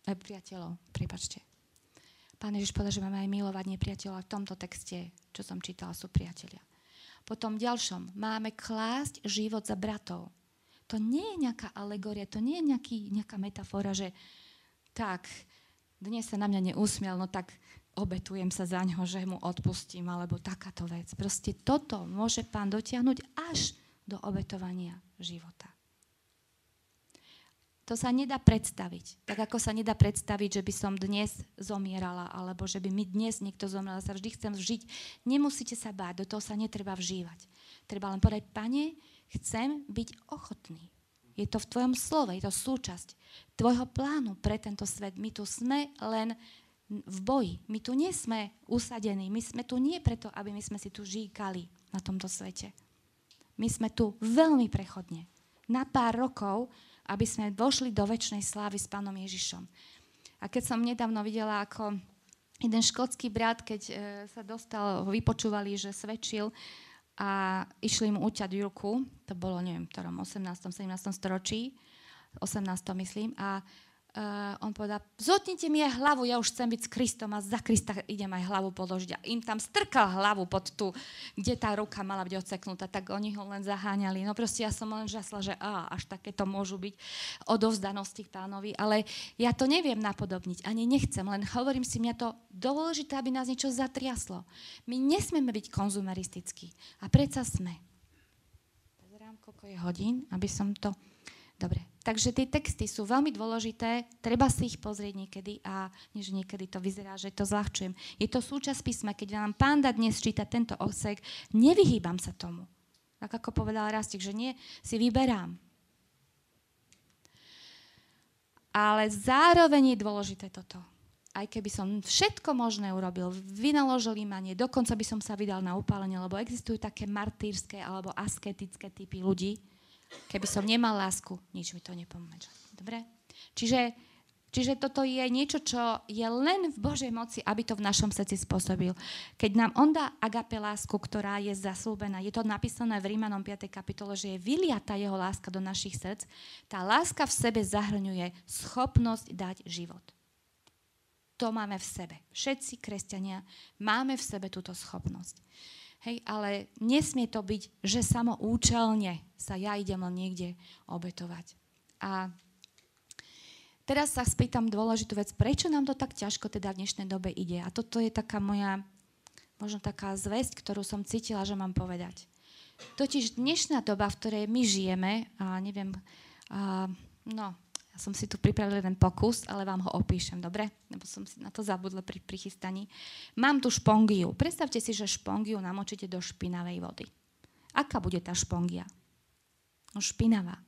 Nepriateľov, 0.09 0.81
prepačte. 0.89 1.41
Pán 2.41 2.57
Ježiš 2.57 2.73
povedal, 2.73 2.97
že 2.97 3.05
máme 3.05 3.21
aj 3.21 3.29
milovať 3.29 3.65
nepriateľov 3.77 4.17
a 4.17 4.25
v 4.25 4.31
tomto 4.33 4.57
texte, 4.57 5.13
čo 5.29 5.41
som 5.45 5.61
čítala, 5.61 5.93
sú 5.93 6.09
priatelia. 6.09 6.61
Potom 7.25 7.61
ďalšom 7.61 8.17
máme 8.17 8.57
klásť 8.57 9.21
život 9.25 9.65
za 9.65 9.77
bratov. 9.77 10.33
To 10.93 11.01
nie 11.01 11.25
je 11.35 11.49
nejaká 11.49 11.73
alegoria, 11.73 12.29
to 12.29 12.37
nie 12.37 12.61
je 12.61 12.69
nejaký, 12.75 12.97
nejaká 13.09 13.41
metafora, 13.41 13.95
že 13.95 14.13
tak, 14.93 15.25
dnes 15.97 16.29
sa 16.29 16.37
na 16.37 16.45
mňa 16.45 16.73
neusmiel, 16.73 17.17
no 17.17 17.25
tak 17.25 17.49
obetujem 17.95 18.51
sa 18.51 18.67
za 18.67 18.83
ňo, 18.83 19.07
že 19.07 19.25
mu 19.25 19.39
odpustím, 19.41 20.05
alebo 20.11 20.37
takáto 20.37 20.85
vec. 20.85 21.09
Proste 21.17 21.55
toto 21.55 22.03
môže 22.05 22.45
pán 22.45 22.69
dotiahnuť 22.69 23.17
až 23.49 23.73
do 24.05 24.19
obetovania 24.21 24.99
života. 25.17 25.71
To 27.85 27.93
sa 27.93 28.09
nedá 28.09 28.41
predstaviť. 28.41 29.29
Tak 29.29 29.45
ako 29.45 29.61
sa 29.61 29.69
nedá 29.69 29.93
predstaviť, 29.93 30.57
že 30.57 30.65
by 30.65 30.73
som 30.73 30.93
dnes 30.97 31.45
zomierala, 31.53 32.33
alebo 32.33 32.65
že 32.65 32.81
by 32.81 32.89
mi 32.89 33.05
dnes 33.05 33.45
niekto 33.45 33.69
zomrel, 33.69 34.01
sa 34.01 34.17
vždy 34.17 34.29
chcem 34.33 34.53
vžiť. 34.57 34.81
Nemusíte 35.21 35.77
sa 35.77 35.93
báť, 35.93 36.25
do 36.25 36.25
toho 36.25 36.41
sa 36.41 36.57
netreba 36.57 36.97
vžívať. 36.97 37.45
Treba 37.85 38.09
len 38.09 38.17
povedať, 38.17 38.49
pane, 38.49 38.97
chcem 39.31 39.83
byť 39.89 40.29
ochotný. 40.31 40.91
Je 41.35 41.43
to 41.47 41.59
v 41.59 41.69
tvojom 41.69 41.93
slove, 41.97 42.31
je 42.31 42.43
to 42.43 42.53
súčasť 42.53 43.17
tvojho 43.59 43.83
plánu 43.91 44.39
pre 44.39 44.55
tento 44.55 44.87
svet. 44.87 45.19
My 45.19 45.35
tu 45.35 45.43
sme 45.43 45.91
len 45.99 46.31
v 46.87 47.17
boji. 47.19 47.59
My 47.67 47.83
tu 47.83 47.91
nie 47.91 48.13
sme 48.13 48.55
usadení. 48.71 49.27
My 49.27 49.41
sme 49.43 49.67
tu 49.67 49.75
nie 49.81 49.99
preto, 49.99 50.31
aby 50.31 50.53
my 50.53 50.61
sme 50.63 50.79
si 50.79 50.93
tu 50.93 51.03
žíkali 51.03 51.67
na 51.91 51.99
tomto 51.99 52.29
svete. 52.29 52.71
My 53.59 53.67
sme 53.67 53.91
tu 53.91 54.15
veľmi 54.23 54.71
prechodne. 54.71 55.27
Na 55.67 55.83
pár 55.83 56.15
rokov 56.15 56.71
aby 57.05 57.25
sme 57.25 57.53
vošli 57.53 57.93
do 57.93 58.05
väčšnej 58.05 58.41
slávy 58.41 58.81
s 58.81 58.89
pánom 58.89 59.13
Ježišom. 59.13 59.61
A 60.41 60.49
keď 60.49 60.63
som 60.73 60.81
nedávno 60.81 61.21
videla, 61.21 61.61
ako 61.61 61.93
jeden 62.57 62.81
škótsky 62.81 63.29
brat, 63.29 63.61
keď 63.61 63.81
e, 63.89 63.93
sa 64.29 64.41
dostal, 64.41 65.05
vypočúvali, 65.05 65.77
že 65.77 65.93
svedčil 65.93 66.49
a 67.15 67.63
išli 67.79 68.11
mu 68.11 68.27
uťať 68.27 68.51
ruku, 68.59 69.07
to 69.23 69.33
bolo, 69.35 69.63
neviem, 69.63 69.87
v 69.87 69.91
ktorom 69.95 70.19
18. 70.19 70.43
17. 70.71 71.15
storočí, 71.15 71.75
18. 72.43 72.67
myslím, 72.99 73.31
a 73.39 73.63
uh, 74.15 74.55
on 74.63 74.71
povedal, 74.71 75.03
zotnite 75.19 75.67
mi 75.67 75.83
aj 75.83 75.99
hlavu, 75.99 76.23
ja 76.23 76.39
už 76.39 76.55
chcem 76.55 76.71
byť 76.71 76.81
s 76.87 76.89
Kristom 76.89 77.35
a 77.35 77.43
za 77.43 77.59
Krista 77.59 77.91
idem 78.07 78.31
aj 78.31 78.47
hlavu 78.47 78.71
položiť. 78.71 79.11
A 79.15 79.19
im 79.27 79.43
tam 79.43 79.59
strkal 79.59 80.07
hlavu 80.15 80.47
pod 80.47 80.71
tú, 80.73 80.95
kde 81.35 81.53
tá 81.59 81.75
ruka 81.75 82.01
mala 82.01 82.23
byť 82.23 82.35
odseknutá, 82.39 82.87
tak 82.87 83.11
oni 83.11 83.35
ho 83.35 83.43
len 83.45 83.61
zaháňali. 83.61 84.23
No 84.23 84.31
proste 84.31 84.63
ja 84.63 84.71
som 84.71 84.87
len 84.91 85.05
žasla, 85.05 85.39
že 85.43 85.53
á, 85.59 85.91
až 85.91 86.07
takéto 86.07 86.47
môžu 86.47 86.79
byť 86.79 86.95
odovzdanosti 87.51 88.23
pánovi, 88.31 88.71
ale 88.79 89.03
ja 89.35 89.51
to 89.51 89.67
neviem 89.67 89.99
napodobniť, 89.99 90.63
ani 90.63 90.87
nechcem, 90.87 91.27
len 91.27 91.43
hovorím 91.51 91.83
si, 91.83 91.99
mňa 91.99 92.15
to 92.15 92.31
dôležité, 92.49 93.19
aby 93.19 93.35
nás 93.35 93.51
niečo 93.51 93.67
zatriaslo. 93.67 94.47
My 94.87 94.95
nesmieme 94.95 95.51
byť 95.51 95.67
konzumeristickí. 95.69 96.71
A 97.03 97.11
predsa 97.11 97.43
sme. 97.43 97.75
Pozerám, 99.03 99.35
koľko 99.43 99.67
je 99.67 99.77
hodín, 99.83 100.15
aby 100.31 100.47
som 100.47 100.71
to... 100.71 100.95
Dobre, 101.55 101.87
takže 102.03 102.35
tie 102.35 102.51
texty 102.51 102.83
sú 102.83 103.07
veľmi 103.07 103.31
dôležité, 103.31 104.03
treba 104.19 104.51
si 104.51 104.67
ich 104.67 104.75
pozrieť 104.75 105.13
niekedy 105.15 105.63
a 105.63 105.87
než 106.11 106.35
niekedy 106.35 106.67
to 106.67 106.83
vyzerá, 106.83 107.15
že 107.15 107.31
to 107.31 107.47
zľahčujem. 107.47 107.95
Je 108.19 108.27
to 108.27 108.43
súčasť 108.43 108.83
písma, 108.83 109.15
keď 109.15 109.39
vám 109.39 109.53
pán 109.55 109.79
dá 109.79 109.95
dnes 109.95 110.19
čítať 110.19 110.47
tento 110.51 110.75
osek, 110.83 111.23
nevyhýbam 111.55 112.19
sa 112.19 112.35
tomu. 112.35 112.67
Tak 113.23 113.39
ako 113.39 113.63
povedal 113.63 113.87
Rastik, 113.87 114.19
že 114.19 114.35
nie, 114.35 114.51
si 114.83 114.99
vyberám. 114.99 115.55
Ale 118.75 119.07
zároveň 119.07 119.95
je 119.95 120.03
dôležité 120.03 120.51
toto. 120.51 120.83
Aj 121.31 121.47
keby 121.47 121.71
som 121.71 121.87
všetko 122.03 122.51
možné 122.51 122.91
urobil, 122.91 123.31
vynaložil 123.31 124.19
imanie, 124.19 124.59
dokonca 124.59 124.91
by 124.91 125.05
som 125.07 125.19
sa 125.23 125.39
vydal 125.39 125.63
na 125.63 125.79
upálenie, 125.79 126.19
lebo 126.19 126.35
existujú 126.35 126.75
také 126.75 127.07
martýrske 127.07 127.79
alebo 127.79 128.11
asketické 128.11 128.91
typy 128.91 129.23
ľudí, 129.23 129.55
Keby 130.29 130.47
som 130.47 130.63
nemal 130.65 130.95
lásku, 130.95 131.37
nič 131.51 131.73
mi 131.73 131.81
to 131.81 131.91
nepomôže. 131.95 132.49
Dobre? 132.75 133.03
Čiže, 133.55 133.91
čiže 134.51 134.79
toto 134.79 135.03
je 135.03 135.23
niečo, 135.27 135.59
čo 135.63 136.03
je 136.07 136.23
len 136.23 136.71
v 136.71 136.77
Božej 136.79 137.11
moci, 137.11 137.39
aby 137.43 137.63
to 137.63 137.75
v 137.75 137.85
našom 137.85 138.11
srdci 138.11 138.39
spôsobil. 138.39 138.95
Keď 139.35 139.51
nám 139.55 139.71
On 139.75 139.91
dá 139.91 140.15
agape 140.23 140.59
lásku, 140.59 140.95
ktorá 140.95 141.39
je 141.43 141.51
zaslúbená, 141.55 142.23
je 142.23 142.31
to 142.31 142.43
napísané 142.47 142.99
v 142.99 143.15
Rímanom 143.15 143.43
5. 143.43 143.67
kapitole, 143.67 144.15
že 144.15 144.35
je 144.35 144.43
vyliata 144.43 144.95
jeho 144.95 145.15
láska 145.15 145.51
do 145.51 145.59
našich 145.59 145.99
srdc, 145.99 146.27
tá 146.71 146.83
láska 146.83 147.27
v 147.27 147.35
sebe 147.35 147.61
zahrňuje 147.63 148.31
schopnosť 148.47 149.27
dať 149.35 149.57
život. 149.67 150.03
To 151.35 151.51
máme 151.51 151.75
v 151.75 151.83
sebe. 151.83 152.15
Všetci 152.31 152.79
kresťania 152.79 153.43
máme 153.83 154.15
v 154.15 154.23
sebe 154.23 154.47
túto 154.47 154.71
schopnosť. 154.71 155.43
Hej, 156.05 156.21
ale 156.29 156.69
nesmie 156.77 157.25
to 157.25 157.41
byť, 157.41 157.81
že 157.81 158.05
samoučelne 158.05 159.17
sa 159.41 159.57
ja 159.57 159.73
idem 159.73 159.97
len 160.05 160.13
niekde 160.13 160.53
obetovať. 160.85 161.57
A 161.97 162.29
teraz 163.89 164.13
sa 164.13 164.21
spýtam 164.21 164.69
dôležitú 164.69 165.17
vec, 165.17 165.33
prečo 165.33 165.65
nám 165.65 165.89
to 165.89 165.97
tak 165.97 166.13
ťažko 166.13 166.45
teda 166.45 166.77
v 166.77 166.85
dnešnej 166.85 167.09
dobe 167.09 167.33
ide? 167.33 167.57
A 167.65 167.73
toto 167.73 167.97
je 167.97 168.13
taká 168.13 168.37
moja, 168.37 168.85
možno 169.57 169.81
taká 169.81 170.13
zväzť, 170.13 170.61
ktorú 170.61 170.85
som 170.85 171.01
cítila, 171.01 171.41
že 171.41 171.57
mám 171.57 171.73
povedať. 171.73 172.29
Totiž 173.01 173.41
dnešná 173.41 173.81
doba, 173.81 174.05
v 174.05 174.17
ktorej 174.21 174.45
my 174.45 174.61
žijeme, 174.61 175.13
a 175.41 175.57
neviem, 175.57 175.89
a, 176.53 176.85
no, 177.25 177.57
ja 177.95 177.97
som 178.03 178.11
si 178.11 178.27
tu 178.27 178.35
pripravil 178.35 178.83
jeden 178.83 178.99
pokus, 178.99 179.47
ale 179.47 179.63
vám 179.63 179.87
ho 179.87 179.95
opíšem, 179.95 180.43
dobre? 180.43 180.67
Lebo 180.91 181.07
som 181.07 181.23
si 181.23 181.39
na 181.39 181.47
to 181.47 181.63
zabudla 181.63 182.03
pri 182.03 182.19
prichystaní. 182.19 182.91
Mám 183.39 183.63
tu 183.63 183.71
špongiu. 183.71 184.35
Predstavte 184.35 184.83
si, 184.83 184.91
že 184.91 185.07
špongiu 185.07 185.63
namočíte 185.63 186.11
do 186.11 186.19
špinavej 186.19 186.83
vody. 186.83 187.07
Aká 187.71 188.03
bude 188.03 188.19
tá 188.19 188.35
špongia? 188.35 188.83
No 189.95 190.03
špinavá. 190.03 190.59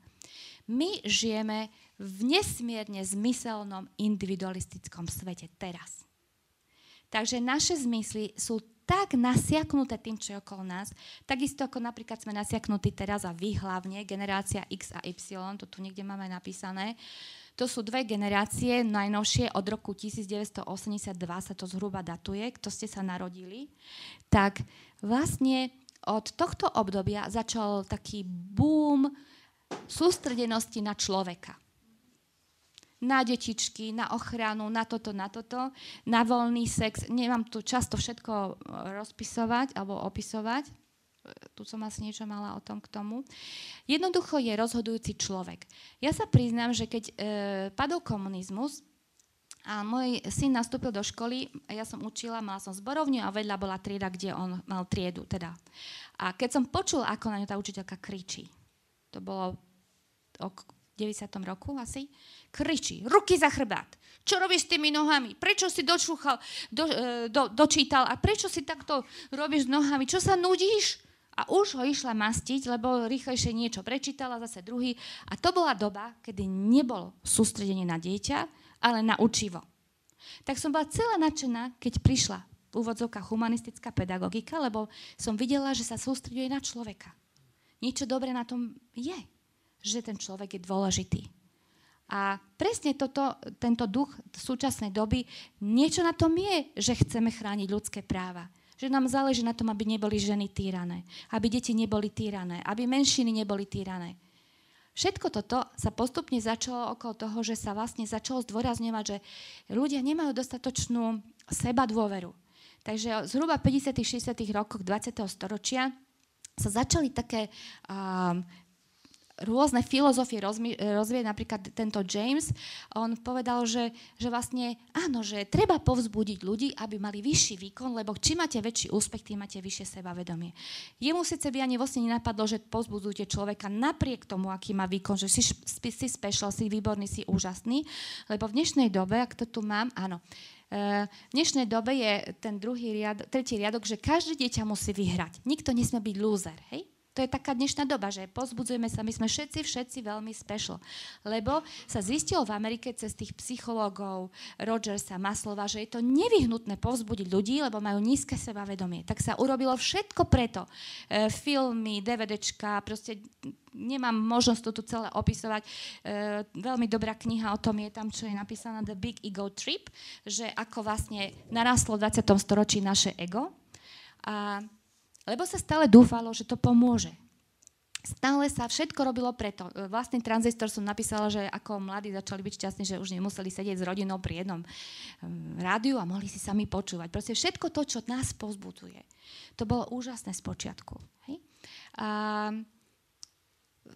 My 0.71 1.03
žijeme 1.03 1.67
v 1.99 2.31
nesmierne 2.31 3.03
zmyselnom 3.03 3.91
individualistickom 3.99 5.11
svete 5.11 5.51
teraz. 5.59 6.07
Takže 7.11 7.43
naše 7.43 7.75
zmysly 7.75 8.31
sú 8.39 8.63
tak 8.87 9.19
nasiaknuté 9.19 9.99
tým, 9.99 10.15
čo 10.15 10.33
je 10.33 10.39
okolo 10.39 10.63
nás, 10.63 10.95
takisto 11.27 11.67
ako 11.67 11.83
napríklad 11.83 12.23
sme 12.23 12.31
nasiaknutí 12.31 12.95
teraz 12.95 13.27
a 13.27 13.35
vy 13.35 13.59
hlavne, 13.59 14.07
generácia 14.07 14.63
X 14.71 14.95
a 14.95 15.03
Y, 15.03 15.35
to 15.59 15.67
tu 15.67 15.83
niekde 15.83 16.07
máme 16.07 16.31
napísané, 16.31 16.95
to 17.59 17.67
sú 17.67 17.83
dve 17.83 18.07
generácie, 18.07 18.87
najnovšie 18.87 19.51
od 19.51 19.65
roku 19.67 19.91
1982 19.91 20.63
sa 21.19 21.53
to 21.57 21.67
zhruba 21.67 21.99
datuje, 21.99 22.47
kto 22.55 22.71
ste 22.71 22.87
sa 22.87 23.03
narodili, 23.03 23.67
tak 24.31 24.63
vlastne 25.03 25.67
od 26.07 26.31
tohto 26.39 26.71
obdobia 26.71 27.27
začal 27.27 27.83
taký 27.83 28.23
boom 28.23 29.11
sústredenosti 29.83 30.79
na 30.79 30.95
človeka 30.95 31.66
na 32.97 33.21
detičky, 33.21 33.93
na 33.93 34.09
ochranu, 34.09 34.65
na 34.73 34.81
toto, 34.81 35.13
na 35.13 35.29
toto, 35.29 35.69
na 36.05 36.25
voľný 36.25 36.65
sex. 36.65 37.05
Nemám 37.09 37.45
tu 37.45 37.61
často 37.61 37.93
všetko 37.93 38.33
e, 38.33 38.51
rozpisovať 38.97 39.77
alebo 39.77 40.01
opisovať. 40.01 40.65
E, 40.65 40.71
tu 41.53 41.61
som 41.61 41.85
asi 41.85 42.01
niečo 42.01 42.25
mala 42.25 42.57
o 42.57 42.63
tom 42.63 42.81
k 42.81 42.89
tomu. 42.89 43.21
Jednoducho 43.85 44.41
je 44.41 44.53
rozhodujúci 44.57 45.13
človek. 45.13 45.69
Ja 46.01 46.09
sa 46.09 46.25
priznám, 46.25 46.73
že 46.73 46.89
keď 46.89 47.03
e, 47.05 47.13
padol 47.77 48.01
komunizmus, 48.01 48.81
a 49.67 49.83
môj 49.83 50.23
syn 50.31 50.55
nastúpil 50.55 50.95
do 50.95 51.03
školy, 51.03 51.51
a 51.67 51.75
ja 51.75 51.83
som 51.83 51.99
učila, 51.99 52.39
mala 52.39 52.63
som 52.63 52.71
zborovňu 52.71 53.19
a 53.19 53.35
vedľa 53.35 53.59
bola 53.59 53.75
trieda, 53.75 54.07
kde 54.07 54.31
on 54.31 54.63
mal 54.63 54.87
triedu. 54.87 55.27
Teda. 55.27 55.51
A 56.23 56.31
keď 56.31 56.55
som 56.55 56.71
počul, 56.71 57.03
ako 57.03 57.27
na 57.27 57.43
ňu 57.43 57.47
tá 57.51 57.59
učiteľka 57.59 57.99
kričí, 57.99 58.47
to 59.11 59.19
bolo 59.19 59.59
90. 60.97 61.29
roku 61.45 61.77
asi, 61.77 62.09
kričí, 62.49 63.05
ruky 63.05 63.37
za 63.37 63.53
chrbát. 63.53 63.85
Čo 64.27 64.41
robíš 64.43 64.67
s 64.67 64.71
tými 64.75 64.91
nohami? 64.91 65.37
Prečo 65.37 65.71
si 65.71 65.87
dočúchal, 65.87 66.35
do, 66.73 66.83
e, 66.89 67.31
do, 67.31 67.47
dočítal 67.47 68.03
a 68.09 68.19
prečo 68.19 68.51
si 68.51 68.67
takto 68.67 69.05
robíš 69.31 69.69
s 69.69 69.71
nohami? 69.71 70.03
Čo 70.03 70.19
sa 70.19 70.35
nudíš? 70.35 70.99
A 71.37 71.45
už 71.53 71.77
ho 71.77 71.85
išla 71.85 72.17
mastiť, 72.17 72.65
lebo 72.65 73.05
rýchlejšie 73.05 73.53
niečo 73.53 73.85
prečítala, 73.85 74.41
zase 74.41 74.65
druhý. 74.65 74.97
A 75.29 75.37
to 75.37 75.53
bola 75.53 75.77
doba, 75.77 76.17
kedy 76.25 76.49
nebolo 76.49 77.13
sústredenie 77.21 77.85
na 77.85 78.01
dieťa, 78.01 78.37
ale 78.81 79.05
na 79.05 79.15
učivo. 79.21 79.61
Tak 80.43 80.57
som 80.57 80.73
bola 80.73 80.89
celá 80.89 81.15
nadšená, 81.21 81.77
keď 81.77 82.01
prišla 82.01 82.41
v 82.73 82.83
úvodzovkách 82.83 83.29
humanistická 83.31 83.93
pedagogika, 83.93 84.57
lebo 84.59 84.89
som 85.15 85.37
videla, 85.37 85.71
že 85.77 85.85
sa 85.85 85.95
sústreduje 85.95 86.49
na 86.49 86.57
človeka. 86.57 87.13
Niečo 87.85 88.09
dobré 88.09 88.33
na 88.33 88.41
tom 88.41 88.73
je 88.97 89.36
že 89.81 90.03
ten 90.03 90.17
človek 90.17 90.57
je 90.57 90.61
dôležitý. 90.61 91.21
A 92.07 92.39
presne 92.55 92.95
toto, 92.95 93.35
tento 93.59 93.83
duch 93.83 94.15
súčasnej 94.31 94.95
doby, 94.95 95.27
niečo 95.59 95.99
na 95.99 96.15
tom 96.15 96.31
je, 96.39 96.71
že 96.79 96.95
chceme 97.03 97.27
chrániť 97.27 97.67
ľudské 97.67 97.99
práva. 97.99 98.47
Že 98.79 98.93
nám 98.93 99.11
záleží 99.11 99.43
na 99.43 99.51
tom, 99.51 99.67
aby 99.73 99.83
neboli 99.83 100.15
ženy 100.15 100.47
týrané, 100.53 101.03
aby 101.35 101.51
deti 101.51 101.75
neboli 101.75 102.13
týrané, 102.13 102.63
aby 102.63 102.87
menšiny 102.87 103.43
neboli 103.43 103.67
týrané. 103.67 104.15
Všetko 104.97 105.29
toto 105.29 105.61
sa 105.77 105.93
postupne 105.93 106.41
začalo 106.41 106.97
okolo 106.97 107.13
toho, 107.13 107.37
že 107.45 107.53
sa 107.53 107.77
vlastne 107.77 108.07
začalo 108.07 108.41
zdôrazňovať, 108.41 109.03
že 109.05 109.17
ľudia 109.69 110.01
nemajú 110.01 110.33
dostatočnú 110.33 111.21
seba 111.51 111.85
dôveru. 111.85 112.33
Takže 112.81 113.27
zhruba 113.27 113.59
v 113.59 113.77
50. 113.77 113.93
60. 113.93 114.31
rokoch 114.55 114.81
20. 114.81 115.11
storočia 115.27 115.91
sa 116.57 116.69
začali 116.81 117.13
také 117.13 117.51
um, 117.85 118.41
rôzne 119.45 119.85
filozofie 119.85 120.41
rozvieť, 120.41 121.25
napríklad 121.25 121.61
tento 121.77 122.01
James, 122.01 122.49
on 122.97 123.13
povedal, 123.21 123.69
že, 123.69 123.93
že 124.17 124.33
vlastne 124.33 124.73
áno, 124.97 125.21
že 125.21 125.45
treba 125.45 125.77
povzbudiť 125.77 126.39
ľudí, 126.41 126.69
aby 126.73 126.97
mali 126.97 127.21
vyšší 127.21 127.61
výkon, 127.61 127.93
lebo 127.93 128.17
čím 128.17 128.41
máte 128.41 128.57
väčší 128.57 128.89
úspech, 128.89 129.21
tým 129.21 129.45
máte 129.45 129.61
vyššie 129.61 130.01
sebavedomie. 130.01 130.57
Jemu 130.97 131.21
síce 131.21 131.53
by 131.53 131.61
ani 131.61 131.77
vlastne 131.77 132.09
nenapadlo, 132.09 132.49
že 132.49 132.57
povzbudzujete 132.57 133.29
človeka 133.29 133.69
napriek 133.69 134.25
tomu, 134.25 134.49
aký 134.49 134.73
má 134.73 134.89
výkon, 134.89 135.19
že 135.19 135.29
si, 135.29 135.45
si 135.45 136.07
special, 136.09 136.49
si 136.49 136.65
výborný, 136.65 137.05
si 137.05 137.21
úžasný, 137.29 137.85
lebo 138.33 138.49
v 138.49 138.57
dnešnej 138.57 138.89
dobe, 138.89 139.21
ak 139.21 139.37
to 139.37 139.45
tu 139.45 139.61
mám, 139.61 139.93
áno, 139.93 140.17
e, 140.73 141.05
v 141.05 141.33
dnešnej 141.37 141.69
dobe 141.69 141.93
je 141.93 142.33
ten 142.41 142.57
druhý 142.57 142.97
riad, 142.97 143.29
tretí 143.29 143.61
riadok, 143.61 143.85
že 143.85 144.01
každé 144.01 144.33
dieťa 144.41 144.65
musí 144.65 144.97
vyhrať. 144.97 145.45
Nikto 145.45 145.77
nesmie 145.77 146.01
byť 146.01 146.15
loser, 146.17 146.57
hej? 146.73 146.96
To 147.17 147.25
je 147.25 147.33
taká 147.33 147.57
dnešná 147.57 147.89
doba, 147.89 148.13
že 148.13 148.29
pozbudzujeme 148.29 148.85
sa, 148.93 149.01
my 149.01 149.09
sme 149.09 149.25
všetci, 149.25 149.65
všetci 149.65 150.05
veľmi 150.05 150.29
special. 150.37 150.77
Lebo 151.25 151.65
sa 151.89 151.97
zistilo 151.97 152.45
v 152.45 152.53
Amerike 152.53 152.93
cez 152.93 153.17
tých 153.17 153.33
psychológov 153.33 154.29
Rogersa, 154.61 155.17
Maslova, 155.17 155.65
že 155.65 155.81
je 155.81 155.97
to 155.97 156.05
nevyhnutné 156.05 156.77
povzbudiť 156.77 157.25
ľudí, 157.33 157.65
lebo 157.65 157.81
majú 157.81 157.97
nízke 157.97 158.37
sebavedomie. 158.37 159.01
Tak 159.01 159.17
sa 159.17 159.33
urobilo 159.41 159.73
všetko 159.73 160.29
preto. 160.29 160.69
E, 161.09 161.25
filmy, 161.33 162.05
DVDčka, 162.05 162.85
proste 162.85 163.17
nemám 163.73 164.13
možnosť 164.13 164.61
to 164.69 164.71
tu 164.77 164.81
celé 164.85 165.09
opisovať. 165.09 165.65
E, 165.65 165.67
veľmi 166.53 166.85
dobrá 166.85 167.17
kniha 167.17 167.49
o 167.49 167.57
tom 167.57 167.81
je 167.81 167.89
tam, 167.89 168.13
čo 168.13 168.29
je 168.29 168.37
napísaná 168.37 168.85
The 168.85 168.93
Big 168.93 169.17
Ego 169.25 169.49
Trip, 169.49 169.89
že 170.21 170.53
ako 170.53 170.85
vlastne 170.85 171.33
narastlo 171.49 171.97
v 171.97 172.05
20. 172.13 172.21
storočí 172.37 172.77
naše 172.77 173.17
ego. 173.17 173.49
A 174.21 174.61
lebo 175.27 175.43
sa 175.43 175.59
stále 175.59 175.91
dúfalo, 175.91 176.31
že 176.31 176.47
to 176.47 176.55
pomôže. 176.55 177.11
Stále 178.07 178.47
sa 178.47 178.71
všetko 178.71 179.03
robilo 179.03 179.27
preto. 179.35 179.67
Vlastný 179.91 180.23
tranzistor 180.23 180.71
som 180.71 180.87
napísala, 180.87 181.27
že 181.27 181.43
ako 181.51 181.83
mladí 181.83 182.15
začali 182.15 182.39
byť 182.39 182.53
šťastní, 182.55 182.83
že 182.87 183.01
už 183.03 183.11
nemuseli 183.11 183.51
sedieť 183.51 183.83
s 183.83 183.87
rodinou 183.87 184.15
pri 184.23 184.47
jednom 184.47 184.63
ehm, 184.63 185.59
rádiu 185.59 185.99
a 185.99 186.07
mohli 186.07 186.31
si 186.31 186.39
sami 186.39 186.63
počúvať. 186.63 187.11
Proste 187.11 187.35
všetko 187.35 187.67
to, 187.67 187.83
čo 187.83 187.99
nás 188.07 188.31
pozbuduje. 188.31 189.03
To 189.59 189.67
bolo 189.67 189.91
úžasné 189.91 190.31
z 190.31 190.39
počiatku. 190.39 190.95
Hej? 191.27 191.43
A 191.99 192.07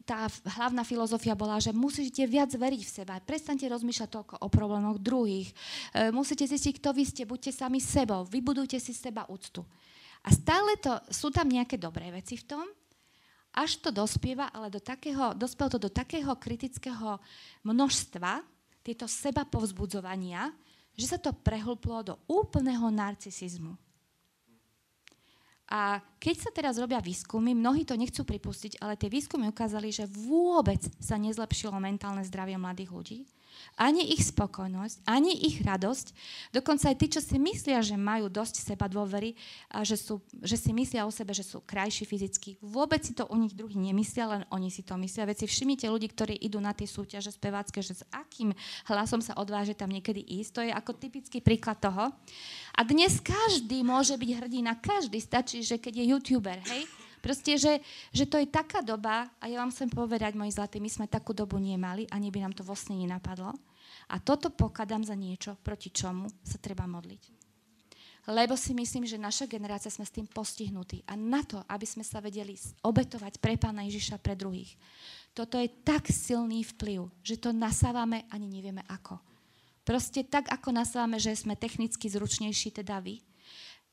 tá 0.04 0.28
hlavná 0.60 0.84
filozofia 0.84 1.36
bola, 1.36 1.60
že 1.64 1.72
musíte 1.72 2.24
viac 2.28 2.52
veriť 2.52 2.82
v 2.84 2.94
seba. 3.04 3.24
Prestaňte 3.24 3.72
rozmýšľať 3.72 4.10
toľko 4.12 4.36
o 4.44 4.48
problémoch 4.52 5.00
druhých. 5.00 5.52
E, 5.96 6.12
musíte 6.12 6.48
zistiť, 6.48 6.80
kto 6.80 6.90
vy 6.96 7.04
ste. 7.08 7.24
Buďte 7.28 7.52
sami 7.56 7.80
sebou. 7.80 8.28
Vybudujte 8.28 8.80
si 8.80 8.92
seba 8.92 9.28
úctu. 9.28 9.64
A 10.22 10.30
stále 10.30 10.78
to, 10.78 11.02
sú 11.10 11.34
tam 11.34 11.50
nejaké 11.50 11.82
dobré 11.82 12.14
veci 12.14 12.38
v 12.38 12.46
tom, 12.46 12.66
až 13.52 13.84
to 13.84 13.92
dospieva, 13.92 14.48
ale 14.54 14.72
do 14.72 14.80
takého, 14.80 15.36
dospel 15.36 15.68
to 15.68 15.80
do 15.82 15.92
takého 15.92 16.32
kritického 16.40 17.20
množstva, 17.68 18.46
tieto 18.82 19.06
seba 19.06 19.46
povzbudzovania, 19.46 20.50
že 20.96 21.06
sa 21.06 21.18
to 21.22 21.36
prehlplo 21.36 22.02
do 22.02 22.16
úplného 22.26 22.90
narcisizmu. 22.90 23.76
A 25.72 26.04
keď 26.20 26.36
sa 26.36 26.52
teraz 26.52 26.76
robia 26.76 27.00
výskumy, 27.00 27.56
mnohí 27.56 27.88
to 27.88 27.96
nechcú 27.96 28.28
pripustiť, 28.28 28.84
ale 28.84 29.00
tie 29.00 29.08
výskumy 29.08 29.48
ukázali, 29.48 29.88
že 29.88 30.04
vôbec 30.04 30.84
sa 31.00 31.16
nezlepšilo 31.16 31.72
mentálne 31.80 32.28
zdravie 32.28 32.60
mladých 32.60 32.92
ľudí 32.92 33.20
ani 33.80 34.14
ich 34.14 34.26
spokojnosť, 34.30 35.08
ani 35.08 35.34
ich 35.34 35.64
radosť. 35.66 36.14
Dokonca 36.54 36.92
aj 36.92 36.98
tí, 36.98 37.08
čo 37.12 37.22
si 37.24 37.38
myslia, 37.42 37.82
že 37.82 37.98
majú 37.98 38.28
dosť 38.30 38.62
seba 38.62 38.86
dôvery 38.86 39.34
a 39.72 39.82
že, 39.82 39.98
sú, 39.98 40.22
že 40.44 40.60
si 40.60 40.72
myslia 40.76 41.08
o 41.08 41.12
sebe, 41.12 41.34
že 41.34 41.42
sú 41.42 41.64
krajší 41.64 42.06
fyzicky. 42.06 42.62
Vôbec 42.62 43.02
si 43.02 43.18
to 43.18 43.26
u 43.28 43.36
nich 43.36 43.56
druhý 43.58 43.76
nemyslia, 43.80 44.30
len 44.30 44.44
oni 44.54 44.70
si 44.70 44.86
to 44.86 44.96
myslia. 45.02 45.28
Veď 45.28 45.44
si 45.44 45.48
všimnite 45.50 45.90
ľudí, 45.90 46.08
ktorí 46.12 46.38
idú 46.38 46.62
na 46.62 46.76
tie 46.76 46.86
súťaže 46.86 47.34
spevácké, 47.34 47.82
že 47.82 48.00
s 48.00 48.04
akým 48.14 48.54
hlasom 48.86 49.24
sa 49.24 49.34
odváže 49.40 49.74
tam 49.74 49.90
niekedy 49.90 50.22
ísť. 50.22 50.52
To 50.54 50.62
je 50.62 50.72
ako 50.72 50.92
typický 51.00 51.40
príklad 51.42 51.82
toho. 51.82 52.14
A 52.78 52.82
dnes 52.86 53.18
každý 53.20 53.82
môže 53.82 54.14
byť 54.16 54.30
hrdina, 54.38 54.78
každý 54.78 55.18
stačí, 55.18 55.66
že 55.66 55.82
keď 55.82 55.94
je 56.02 56.06
youtuber, 56.16 56.60
hej, 56.70 56.84
Proste, 57.22 57.54
že, 57.56 57.86
že 58.10 58.26
to 58.26 58.42
je 58.42 58.50
taká 58.50 58.82
doba, 58.82 59.30
a 59.38 59.46
ja 59.46 59.62
vám 59.62 59.70
chcem 59.70 59.88
povedať, 59.88 60.34
moji 60.34 60.58
zlatí, 60.58 60.82
my 60.82 60.90
sme 60.90 61.06
takú 61.06 61.38
dobu 61.38 61.62
nemali, 61.62 62.10
ani 62.10 62.34
by 62.34 62.50
nám 62.50 62.54
to 62.58 62.66
vlastne 62.66 62.98
nenapadlo. 62.98 63.54
A 64.10 64.18
toto 64.18 64.50
pokladám 64.50 65.06
za 65.06 65.14
niečo, 65.14 65.54
proti 65.62 65.94
čomu 65.94 66.28
sa 66.42 66.58
treba 66.58 66.90
modliť. 66.90 67.42
Lebo 68.30 68.54
si 68.54 68.78
myslím, 68.78 69.06
že 69.06 69.18
naša 69.18 69.50
generácia 69.50 69.90
sme 69.90 70.06
s 70.06 70.14
tým 70.14 70.30
postihnutí. 70.30 71.02
A 71.10 71.18
na 71.18 71.42
to, 71.42 71.62
aby 71.66 71.86
sme 71.90 72.06
sa 72.06 72.22
vedeli 72.22 72.54
obetovať 72.86 73.42
pre 73.42 73.58
Pána 73.58 73.82
Ježiša 73.90 74.22
pre 74.22 74.38
druhých. 74.38 74.78
Toto 75.34 75.58
je 75.58 75.72
tak 75.82 76.06
silný 76.12 76.62
vplyv, 76.76 77.10
že 77.26 77.42
to 77.42 77.50
nasávame 77.50 78.30
ani 78.30 78.46
nevieme 78.46 78.86
ako. 78.86 79.18
Proste 79.82 80.22
tak, 80.22 80.54
ako 80.54 80.70
nasávame, 80.70 81.18
že 81.18 81.34
sme 81.34 81.58
technicky 81.58 82.06
zručnejší, 82.06 82.70
teda 82.78 83.02
vy, 83.02 83.18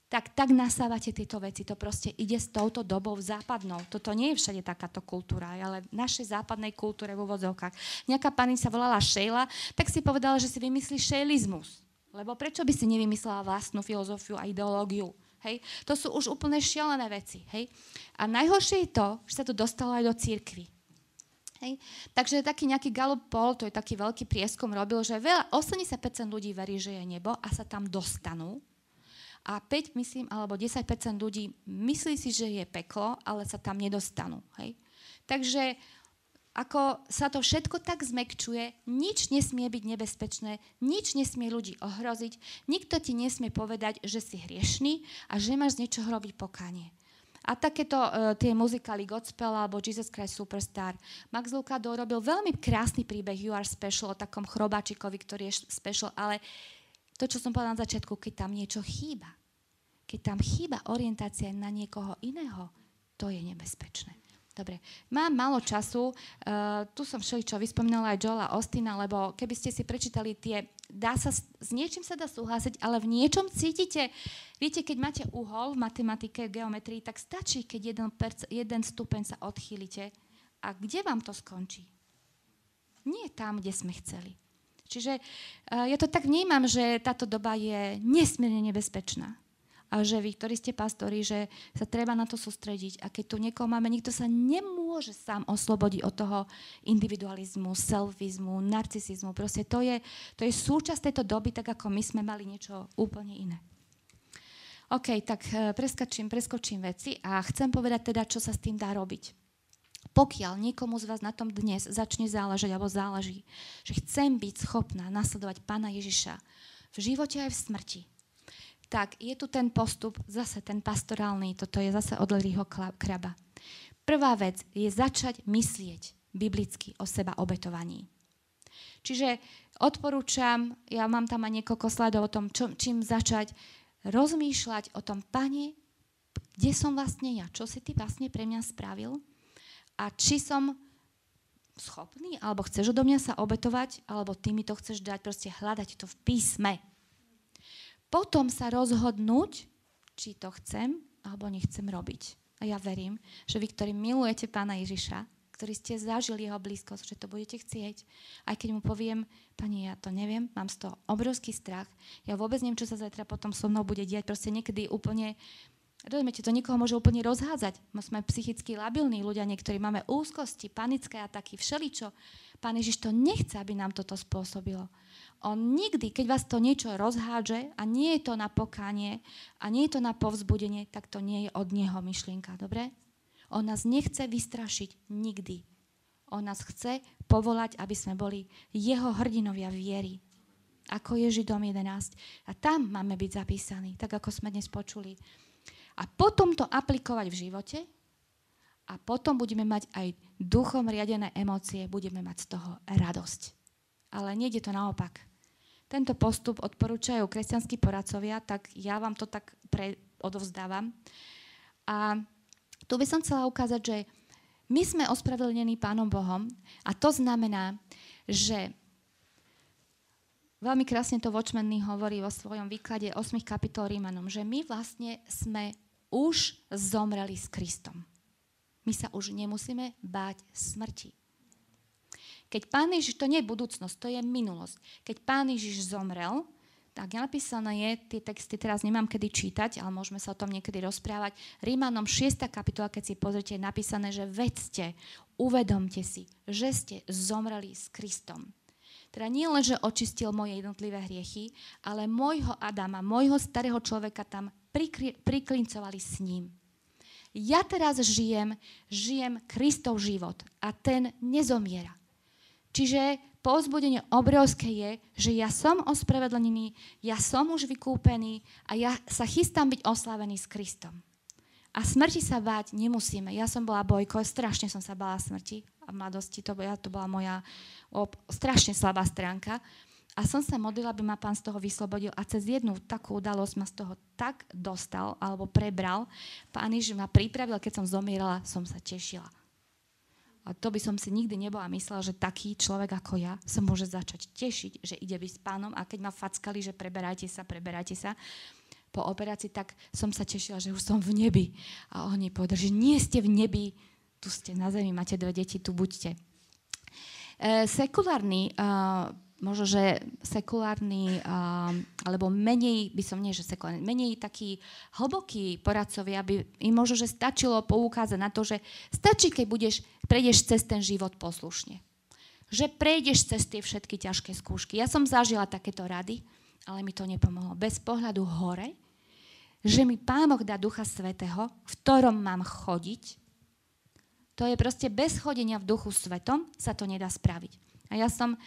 tak, 0.09 0.33
tak 0.33 0.49
nasávate 0.57 1.12
tieto 1.12 1.37
veci. 1.37 1.68
To 1.68 1.77
proste 1.77 2.16
ide 2.16 2.40
s 2.40 2.49
touto 2.49 2.81
dobou 2.81 3.12
západnou. 3.21 3.77
Toto 3.92 4.16
nie 4.16 4.33
je 4.33 4.40
všade 4.40 4.64
takáto 4.64 5.05
kultúra, 5.05 5.53
ale 5.53 5.85
v 5.85 5.92
našej 5.92 6.33
západnej 6.33 6.73
kultúre 6.73 7.12
v 7.12 7.29
úvodzovkách. 7.29 8.09
Nejaká 8.09 8.33
pani 8.33 8.57
sa 8.57 8.73
volala 8.73 8.97
Sheila, 9.05 9.44
tak 9.77 9.92
si 9.92 10.01
povedala, 10.01 10.40
že 10.40 10.49
si 10.49 10.57
vymyslí 10.57 10.97
šejlizmus. 10.97 11.85
Lebo 12.16 12.33
prečo 12.40 12.64
by 12.64 12.73
si 12.73 12.88
nevymyslela 12.88 13.44
vlastnú 13.44 13.85
filozofiu 13.85 14.40
a 14.40 14.49
ideológiu? 14.49 15.12
Hej? 15.44 15.61
To 15.85 15.92
sú 15.92 16.09
už 16.16 16.33
úplne 16.33 16.57
šialené 16.57 17.05
veci. 17.12 17.44
Hej? 17.53 17.68
A 18.16 18.25
najhoršie 18.25 18.88
je 18.88 18.90
to, 18.97 19.09
že 19.29 19.35
sa 19.37 19.44
to 19.44 19.53
dostalo 19.53 19.92
aj 19.92 20.09
do 20.09 20.14
církvy. 20.16 20.64
Hej. 21.61 21.77
Takže 22.16 22.40
taký 22.40 22.64
nejaký 22.71 22.88
Gallup 22.88 23.29
Poll, 23.29 23.61
to 23.61 23.68
je 23.68 23.75
taký 23.75 23.99
veľký 23.99 24.25
prieskum, 24.25 24.73
robil, 24.73 25.05
že 25.05 25.21
veľa, 25.21 25.53
80% 25.53 26.33
ľudí 26.33 26.57
verí, 26.57 26.81
že 26.81 26.97
je 26.97 27.05
nebo 27.05 27.35
a 27.35 27.49
sa 27.53 27.66
tam 27.66 27.85
dostanú 27.85 28.62
a 29.48 29.64
5, 29.64 29.96
myslím, 29.96 30.28
alebo 30.28 30.61
10 30.61 30.84
ľudí 31.16 31.56
myslí 31.64 32.14
si, 32.20 32.30
že 32.37 32.44
je 32.52 32.64
peklo, 32.68 33.16
ale 33.24 33.48
sa 33.48 33.56
tam 33.56 33.80
nedostanú. 33.80 34.44
Hej? 34.61 34.76
Takže 35.24 35.80
ako 36.58 37.06
sa 37.06 37.30
to 37.30 37.38
všetko 37.38 37.78
tak 37.80 38.02
zmekčuje, 38.02 38.84
nič 38.90 39.30
nesmie 39.30 39.70
byť 39.70 39.84
nebezpečné, 39.94 40.58
nič 40.82 41.14
nesmie 41.14 41.48
ľudí 41.48 41.78
ohroziť, 41.78 42.66
nikto 42.66 42.98
ti 42.98 43.14
nesmie 43.14 43.48
povedať, 43.54 44.02
že 44.02 44.18
si 44.18 44.42
hriešný 44.42 45.06
a 45.30 45.38
že 45.38 45.54
máš 45.54 45.78
z 45.78 45.87
niečoho 45.87 46.11
robiť 46.11 46.34
pokánie. 46.34 46.90
A 47.48 47.56
takéto 47.56 47.96
uh, 47.96 48.37
tie 48.37 48.52
muzikály 48.52 49.08
Godspell 49.08 49.54
alebo 49.54 49.80
Jesus 49.80 50.12
Christ 50.12 50.37
Superstar. 50.37 50.92
Max 51.32 51.48
Lucado 51.54 51.94
robil 51.96 52.20
veľmi 52.20 52.52
krásny 52.61 53.08
príbeh 53.08 53.38
You 53.38 53.56
Are 53.56 53.64
Special 53.64 54.12
o 54.12 54.18
takom 54.18 54.44
chrobáčikovi, 54.44 55.16
ktorý 55.16 55.48
je 55.48 55.64
special, 55.70 56.12
ale 56.12 56.42
to, 57.16 57.24
čo 57.30 57.38
som 57.40 57.54
povedala 57.54 57.78
na 57.78 57.82
začiatku, 57.87 58.18
keď 58.18 58.44
tam 58.44 58.50
niečo 58.52 58.82
chýba, 58.82 59.38
keď 60.09 60.21
tam 60.25 60.38
chýba 60.40 60.81
orientácia 60.88 61.53
na 61.53 61.68
niekoho 61.68 62.16
iného, 62.25 62.73
to 63.21 63.29
je 63.29 63.44
nebezpečné. 63.44 64.16
Dobre, 64.59 64.83
mám 65.14 65.31
málo 65.31 65.62
času. 65.62 66.11
Uh, 66.11 66.83
tu 66.90 67.07
som 67.07 67.23
všeličo 67.23 67.62
vyspomínala 67.62 68.11
aj 68.11 68.18
Joela 68.18 68.47
Ostina, 68.59 68.99
lebo 68.99 69.31
keby 69.38 69.55
ste 69.55 69.71
si 69.71 69.87
prečítali 69.87 70.35
tie, 70.35 70.66
dá 70.90 71.14
sa, 71.14 71.31
s 71.31 71.71
niečím 71.71 72.03
sa 72.03 72.18
dá 72.18 72.27
súhlasiť, 72.27 72.83
ale 72.83 72.99
v 72.99 73.07
niečom 73.07 73.47
cítite, 73.55 74.11
viete, 74.59 74.83
keď 74.83 74.97
máte 74.99 75.23
uhol 75.31 75.79
v 75.79 75.83
matematike, 75.87 76.51
v 76.51 76.59
geometrii, 76.59 77.07
tak 77.07 77.23
stačí, 77.23 77.71
keď 77.71 77.94
jeden, 77.94 78.11
perc, 78.11 78.51
jeden 78.51 78.83
stupeň 78.83 79.23
sa 79.31 79.37
odchýlite. 79.47 80.11
A 80.66 80.75
kde 80.75 81.07
vám 81.07 81.23
to 81.23 81.31
skončí? 81.31 81.87
Nie 83.07 83.31
tam, 83.31 83.62
kde 83.62 83.71
sme 83.71 83.94
chceli. 83.94 84.35
Čiže 84.90 85.23
uh, 85.23 85.87
ja 85.87 85.94
to 85.94 86.11
tak 86.11 86.27
vnímam, 86.27 86.66
že 86.66 86.99
táto 86.99 87.31
doba 87.31 87.55
je 87.55 88.03
nesmierne 88.03 88.75
nebezpečná 88.75 89.39
a 89.89 90.05
že 90.05 90.20
vy, 90.20 90.36
ktorí 90.36 90.55
ste 90.57 90.76
pastori, 90.76 91.24
že 91.24 91.49
sa 91.72 91.89
treba 91.89 92.12
na 92.12 92.28
to 92.28 92.36
sústrediť. 92.36 93.01
A 93.01 93.09
keď 93.09 93.24
tu 93.24 93.36
niekoho 93.41 93.64
máme, 93.64 93.89
nikto 93.89 94.12
sa 94.12 94.28
nemôže 94.28 95.16
sám 95.16 95.49
oslobodiť 95.49 96.05
od 96.05 96.14
toho 96.14 96.39
individualizmu, 96.84 97.72
selfizmu, 97.72 98.61
narcisizmu. 98.61 99.32
Proste 99.32 99.64
to 99.64 99.80
je, 99.80 99.97
to 100.36 100.45
je 100.45 100.53
súčasť 100.53 101.09
tejto 101.09 101.24
doby, 101.24 101.57
tak 101.57 101.72
ako 101.72 101.89
my 101.89 102.03
sme 102.05 102.20
mali 102.20 102.45
niečo 102.45 102.93
úplne 103.01 103.32
iné. 103.32 103.59
OK, 104.89 105.20
tak 105.20 105.45
e, 105.53 105.76
preskočím, 105.76 106.32
preskočím 106.32 106.80
veci 106.80 107.20
a 107.20 107.45
chcem 107.45 107.68
povedať 107.68 108.12
teda, 108.12 108.24
čo 108.24 108.41
sa 108.41 108.57
s 108.57 108.61
tým 108.61 108.80
dá 108.80 108.93
robiť. 108.97 109.36
Pokiaľ 110.16 110.57
niekomu 110.57 110.97
z 110.97 111.05
vás 111.05 111.20
na 111.20 111.32
tom 111.32 111.53
dnes 111.53 111.84
začne 111.84 112.24
záležať 112.24 112.72
alebo 112.72 112.89
záleží, 112.89 113.45
že 113.84 114.01
chcem 114.01 114.41
byť 114.41 114.64
schopná 114.64 115.12
nasledovať 115.12 115.61
Pána 115.68 115.93
Ježiša 115.93 116.41
v 116.97 116.99
živote 117.05 117.36
aj 117.45 117.53
v 117.53 117.61
smrti, 117.68 118.01
tak 118.89 119.20
je 119.20 119.36
tu 119.36 119.47
ten 119.49 119.68
postup, 119.68 120.16
zase 120.24 120.64
ten 120.64 120.80
pastorálny, 120.80 121.55
toto 121.55 121.80
je 121.80 121.93
zase 121.93 122.16
od 122.16 122.28
Larryho 122.32 122.64
Kraba. 122.97 123.36
Prvá 124.09 124.32
vec 124.41 124.64
je 124.72 124.89
začať 124.89 125.45
myslieť 125.45 126.32
biblicky 126.32 126.97
o 126.97 127.05
seba 127.05 127.36
obetovaní. 127.36 128.09
Čiže 129.05 129.36
odporúčam, 129.84 130.72
ja 130.89 131.05
mám 131.05 131.28
tam 131.28 131.45
aj 131.45 131.61
niekoľko 131.61 131.89
sledov 131.93 132.28
o 132.28 132.32
tom, 132.32 132.49
čo, 132.49 132.72
čím 132.72 133.05
začať, 133.05 133.53
rozmýšľať 134.09 134.97
o 134.97 135.01
tom, 135.05 135.20
pane, 135.20 135.76
kde 136.57 136.72
som 136.72 136.97
vlastne 136.97 137.36
ja, 137.36 137.47
čo 137.53 137.68
si 137.68 137.84
ty 137.84 137.93
vlastne 137.93 138.32
pre 138.32 138.49
mňa 138.49 138.64
spravil 138.64 139.20
a 140.01 140.11
či 140.14 140.41
som 140.41 140.74
schopný, 141.78 142.41
alebo 142.43 142.66
chceš 142.66 142.91
odo 142.91 143.07
mňa 143.07 143.18
sa 143.22 143.32
obetovať, 143.39 144.03
alebo 144.11 144.34
ty 144.34 144.51
mi 144.51 144.66
to 144.66 144.74
chceš 144.74 144.99
dať, 145.05 145.22
proste 145.22 145.49
hľadať 145.53 145.95
to 145.95 146.07
v 146.11 146.16
písme. 146.26 146.72
Potom 148.09 148.48
sa 148.48 148.72
rozhodnúť, 148.72 149.68
či 150.16 150.34
to 150.34 150.48
chcem, 150.61 150.96
alebo 151.24 151.52
nechcem 151.52 151.84
robiť. 151.84 152.36
A 152.59 152.66
ja 152.66 152.80
verím, 152.80 153.20
že 153.46 153.61
vy, 153.62 153.70
ktorí 153.70 153.92
milujete 153.94 154.50
pána 154.50 154.80
Ježiša, 154.82 155.22
ktorí 155.59 155.74
ste 155.74 155.98
zažili 155.98 156.46
jeho 156.46 156.59
blízkosť, 156.59 157.02
že 157.02 157.18
to 157.18 157.26
budete 157.26 157.59
chcieť. 157.62 158.06
Aj 158.46 158.54
keď 158.54 158.78
mu 158.78 158.80
poviem, 158.80 159.26
pani, 159.59 159.90
ja 159.90 159.98
to 159.98 160.14
neviem, 160.14 160.46
mám 160.54 160.70
z 160.70 160.86
toho 160.86 160.94
obrovský 161.11 161.50
strach, 161.50 161.90
ja 162.26 162.38
vôbec 162.38 162.62
neviem, 162.62 162.78
čo 162.78 162.86
sa 162.86 162.94
zajtra 162.94 163.26
potom 163.26 163.50
so 163.50 163.66
mnou 163.66 163.82
bude 163.82 164.06
diať, 164.06 164.26
proste 164.26 164.54
niekedy 164.54 164.86
úplne 164.86 165.34
Rozumiete, 166.06 166.46
to 166.46 166.54
nikoho 166.54 166.78
môže 166.78 166.94
úplne 166.94 167.26
rozhádzať. 167.26 167.82
My 167.90 167.98
sme 167.98 168.22
psychicky 168.22 168.78
labilní 168.78 169.26
ľudia, 169.26 169.42
niektorí 169.42 169.82
máme 169.82 170.06
úzkosti, 170.06 170.70
panické 170.70 171.18
ataky, 171.18 171.59
všeličo. 171.59 172.14
Pán 172.62 172.78
Ježiš 172.78 173.02
to 173.02 173.11
nechce, 173.11 173.59
aby 173.59 173.74
nám 173.74 173.90
toto 173.90 174.14
spôsobilo. 174.14 174.86
On 175.47 175.55
nikdy, 175.55 176.11
keď 176.11 176.26
vás 176.26 176.45
to 176.51 176.59
niečo 176.59 176.99
rozhádže 176.99 177.70
a 177.78 177.82
nie 177.86 178.18
je 178.18 178.26
to 178.26 178.34
na 178.34 178.51
pokánie 178.51 179.22
a 179.62 179.70
nie 179.70 179.86
je 179.86 179.99
to 179.99 180.01
na 180.03 180.11
povzbudenie, 180.11 180.91
tak 180.91 181.07
to 181.07 181.22
nie 181.22 181.47
je 181.47 181.51
od 181.55 181.70
Neho 181.70 182.03
myšlienka, 182.03 182.59
dobre? 182.59 182.91
On 183.55 183.62
nás 183.62 183.86
nechce 183.86 184.26
vystrašiť 184.26 185.09
nikdy. 185.14 185.62
On 186.34 186.45
nás 186.45 186.61
chce 186.61 187.01
povolať, 187.30 187.78
aby 187.80 187.95
sme 187.97 188.18
boli 188.18 188.45
jeho 188.74 189.14
hrdinovia 189.14 189.72
viery. 189.72 190.20
Ako 190.89 191.20
je 191.20 191.28
Židom 191.28 191.62
11. 191.62 192.49
A 192.49 192.53
tam 192.57 192.89
máme 192.89 193.16
byť 193.16 193.45
zapísaní, 193.45 193.97
tak 193.97 194.16
ako 194.16 194.32
sme 194.32 194.53
dnes 194.53 194.68
počuli. 194.68 195.16
A 196.01 196.05
potom 196.09 196.57
to 196.57 196.64
aplikovať 196.64 197.26
v 197.28 197.41
živote 197.47 197.78
a 198.89 198.97
potom 198.97 199.36
budeme 199.36 199.68
mať 199.68 199.84
aj 199.93 200.16
duchom 200.41 200.89
riadené 200.89 201.32
emócie, 201.36 201.84
budeme 201.86 202.24
mať 202.24 202.36
z 202.41 202.47
toho 202.57 202.70
radosť. 202.89 203.41
Ale 204.16 204.32
nejde 204.32 204.64
to 204.64 204.72
naopak. 204.72 205.28
Tento 205.89 206.12
postup 206.12 206.61
odporúčajú 206.61 207.24
kresťanskí 207.24 207.80
poradcovia, 207.80 208.45
tak 208.45 208.68
ja 208.76 209.01
vám 209.01 209.16
to 209.16 209.24
tak 209.24 209.57
pre, 209.72 209.97
odovzdávam. 210.20 210.93
A 211.89 212.20
tu 212.84 212.95
by 213.01 213.09
som 213.09 213.24
chcela 213.24 213.49
ukázať, 213.49 213.80
že 213.80 213.97
my 214.68 214.84
sme 214.84 215.05
ospravedlnení 215.09 215.80
Pánom 215.80 216.12
Bohom 216.12 216.45
a 216.84 216.93
to 216.93 217.09
znamená, 217.09 217.80
že 218.28 218.68
veľmi 220.61 220.84
krásne 220.84 221.16
to 221.16 221.32
Watchman 221.32 221.72
hovorí 221.89 222.20
vo 222.20 222.28
svojom 222.28 222.68
výklade 222.68 223.16
8 223.16 223.41
kapitol 223.41 223.89
Rímanom, 223.89 224.28
že 224.28 224.45
my 224.45 224.68
vlastne 224.68 225.24
sme 225.24 225.72
už 226.12 226.53
zomreli 226.68 227.36
s 227.36 227.49
Kristom. 227.49 228.05
My 228.84 228.93
sa 228.93 229.09
už 229.12 229.32
nemusíme 229.32 229.97
báť 230.05 230.45
smrti. 230.53 231.18
Keď 232.49 232.62
Pán 232.72 232.88
Ježiš, 232.92 233.20
to 233.20 233.28
nie 233.28 233.44
je 233.44 233.51
budúcnosť, 233.51 233.96
to 234.01 234.09
je 234.09 234.20
minulosť. 234.24 234.80
Keď 235.05 235.16
Pán 235.24 235.53
Ježiš 235.53 235.92
zomrel, 235.92 236.49
tak 236.99 237.14
napísané 237.14 237.72
je, 237.78 237.90
tie 238.16 238.20
texty 238.26 238.59
teraz 238.59 238.82
nemám 238.82 239.07
kedy 239.07 239.30
čítať, 239.30 239.78
ale 239.78 239.94
môžeme 239.94 240.18
sa 240.18 240.34
o 240.34 240.40
tom 240.40 240.51
niekedy 240.51 240.82
rozprávať. 240.82 241.38
Rímanom 241.62 242.03
6. 242.03 242.51
kapitola, 242.51 242.90
keď 242.90 243.03
si 243.07 243.14
pozrite, 243.14 243.55
je 243.55 243.62
napísané, 243.62 244.11
že 244.11 244.26
vedzte, 244.26 244.99
uvedomte 245.38 246.03
si, 246.03 246.26
že 246.51 246.74
ste 246.74 246.96
zomreli 247.07 247.70
s 247.70 247.86
Kristom. 247.94 248.51
Teda 249.14 249.30
nie 249.30 249.46
len, 249.46 249.62
že 249.62 249.78
očistil 249.78 250.34
moje 250.34 250.59
jednotlivé 250.59 250.99
hriechy, 251.07 251.55
ale 251.86 252.11
môjho 252.11 252.59
Adama, 252.59 252.99
môjho 252.99 253.38
starého 253.38 253.78
človeka 253.78 254.26
tam 254.26 254.51
prikri- 254.74 255.14
priklincovali 255.22 256.03
s 256.03 256.18
ním. 256.18 256.51
Ja 257.30 257.62
teraz 257.62 258.03
žijem, 258.03 258.59
žijem 258.90 259.38
Kristov 259.46 260.03
život 260.03 260.42
a 260.59 260.74
ten 260.74 261.14
nezomiera. 261.22 261.94
Čiže 262.79 263.18
povzbudenie 263.43 264.07
obrovské 264.14 264.70
je, 264.70 264.91
že 265.18 265.31
ja 265.35 265.51
som 265.51 265.83
ospravedlnený, 265.83 266.79
ja 267.03 267.18
som 267.18 267.51
už 267.51 267.66
vykúpený 267.66 268.47
a 268.70 268.79
ja 268.79 268.95
sa 269.11 269.26
chystám 269.26 269.66
byť 269.74 269.83
oslavený 269.83 270.39
s 270.39 270.47
Kristom. 270.47 270.95
A 271.74 271.83
smrti 271.83 272.22
sa 272.22 272.39
báť 272.39 272.79
nemusíme. 272.79 273.35
Ja 273.35 273.51
som 273.51 273.66
bola 273.66 273.83
bojko, 273.83 274.22
strašne 274.22 274.70
som 274.70 274.79
sa 274.79 274.95
bála 274.95 275.18
smrti 275.18 275.66
a 275.87 275.91
v 275.91 275.99
mladosti. 275.99 276.39
To, 276.47 276.55
ja, 276.62 276.79
to 276.79 276.87
bola 276.87 277.11
moja 277.11 277.43
o, 277.91 278.07
strašne 278.31 278.79
slabá 278.79 279.03
stránka. 279.03 279.59
A 280.14 280.22
som 280.22 280.39
sa 280.39 280.55
modlila, 280.55 280.95
aby 280.95 281.03
ma 281.03 281.18
pán 281.18 281.35
z 281.35 281.51
toho 281.51 281.59
vyslobodil 281.59 282.14
a 282.14 282.22
cez 282.26 282.47
jednu 282.47 282.79
takú 282.87 283.18
udalosť 283.18 283.55
ma 283.59 283.66
z 283.66 283.74
toho 283.74 283.95
tak 284.14 284.47
dostal 284.55 285.18
alebo 285.18 285.51
prebral. 285.51 286.07
Pán 286.55 286.70
Ježiš 286.74 286.95
ma 286.95 287.11
pripravil, 287.11 287.59
keď 287.59 287.83
som 287.83 287.87
zomierala, 287.87 288.43
som 288.47 288.62
sa 288.62 288.79
tešila. 288.83 289.26
A 290.49 290.57
to 290.57 290.72
by 290.72 290.80
som 290.80 290.96
si 290.96 291.12
nikdy 291.12 291.36
nebola 291.36 291.68
myslela, 291.68 292.01
že 292.01 292.16
taký 292.16 292.57
človek 292.57 292.96
ako 292.96 293.20
ja 293.20 293.36
sa 293.44 293.61
môže 293.61 293.84
začať 293.84 294.32
tešiť, 294.32 294.72
že 294.80 294.96
ide 294.96 295.20
byť 295.20 295.30
s 295.36 295.40
pánom 295.44 295.76
a 295.76 295.84
keď 295.84 296.09
ma 296.09 296.12
fackali, 296.12 296.64
že 296.64 296.72
preberajte 296.72 297.28
sa, 297.28 297.44
preberajte 297.44 297.92
sa 297.92 298.16
po 298.88 299.05
operácii, 299.05 299.53
tak 299.53 299.76
som 299.92 300.09
sa 300.09 300.24
tešila, 300.24 300.57
že 300.57 300.72
už 300.72 300.80
som 300.80 300.96
v 300.96 301.12
nebi. 301.12 301.53
A 301.92 302.09
oni 302.09 302.32
povedali, 302.32 302.64
že 302.64 302.70
nie 302.72 302.96
ste 302.96 303.20
v 303.20 303.28
nebi, 303.28 303.76
tu 304.16 304.32
ste 304.32 304.57
na 304.57 304.72
zemi, 304.72 304.88
máte 304.88 305.20
dve 305.20 305.36
deti, 305.36 305.61
tu 305.61 305.76
buďte. 305.76 306.16
E, 306.16 307.68
sekulárny 307.68 308.57
uh, 308.57 309.12
možno, 309.38 309.70
že 309.70 310.03
sekulárny, 310.24 311.22
uh, 311.22 311.70
alebo 312.03 312.26
menej, 312.26 312.90
by 312.90 313.03
som 313.07 313.22
nie, 313.22 313.30
že 313.30 313.46
sekulárny, 313.46 313.78
menej 313.78 314.18
taký 314.18 314.59
hlboký 314.99 315.62
poradcovia 315.62 316.26
by 316.26 316.42
im 316.59 316.74
možno, 316.74 316.99
že 316.99 317.07
stačilo 317.07 317.62
poukázať 317.62 318.18
na 318.18 318.34
to, 318.34 318.42
že 318.42 318.59
stačí, 318.90 319.30
keď 319.30 319.46
budeš, 319.46 319.74
prejdeš 320.09 320.48
cez 320.48 320.64
ten 320.64 320.80
život 320.80 321.14
poslušne. 321.20 321.78
Že 322.48 322.72
prejdeš 322.80 323.28
cez 323.28 323.44
tie 323.44 323.61
všetky 323.61 324.00
ťažké 324.00 324.32
skúšky. 324.32 324.80
Ja 324.80 324.88
som 324.88 325.04
zažila 325.04 325.44
takéto 325.44 325.84
rady, 325.84 326.24
ale 326.64 326.80
mi 326.80 326.96
to 326.96 327.04
nepomohlo. 327.04 327.52
Bez 327.54 327.76
pohľadu 327.78 328.24
hore, 328.24 328.72
že 329.61 329.84
mi 329.84 330.00
Pán 330.00 330.32
Boh 330.32 330.40
dá 330.40 330.56
Ducha 330.56 330.82
Svetého, 330.82 331.52
v 331.52 331.72
ktorom 331.84 332.16
mám 332.16 332.40
chodiť, 332.40 333.20
to 334.38 334.46
je 334.46 334.54
proste 334.54 334.86
bez 334.86 335.18
chodenia 335.18 335.59
v 335.59 335.66
Duchu 335.66 335.90
Svetom 335.90 336.46
sa 336.54 336.70
to 336.70 336.86
nedá 336.86 337.11
spraviť. 337.11 337.59
A 337.90 337.98
ja 337.98 338.06
som 338.06 338.38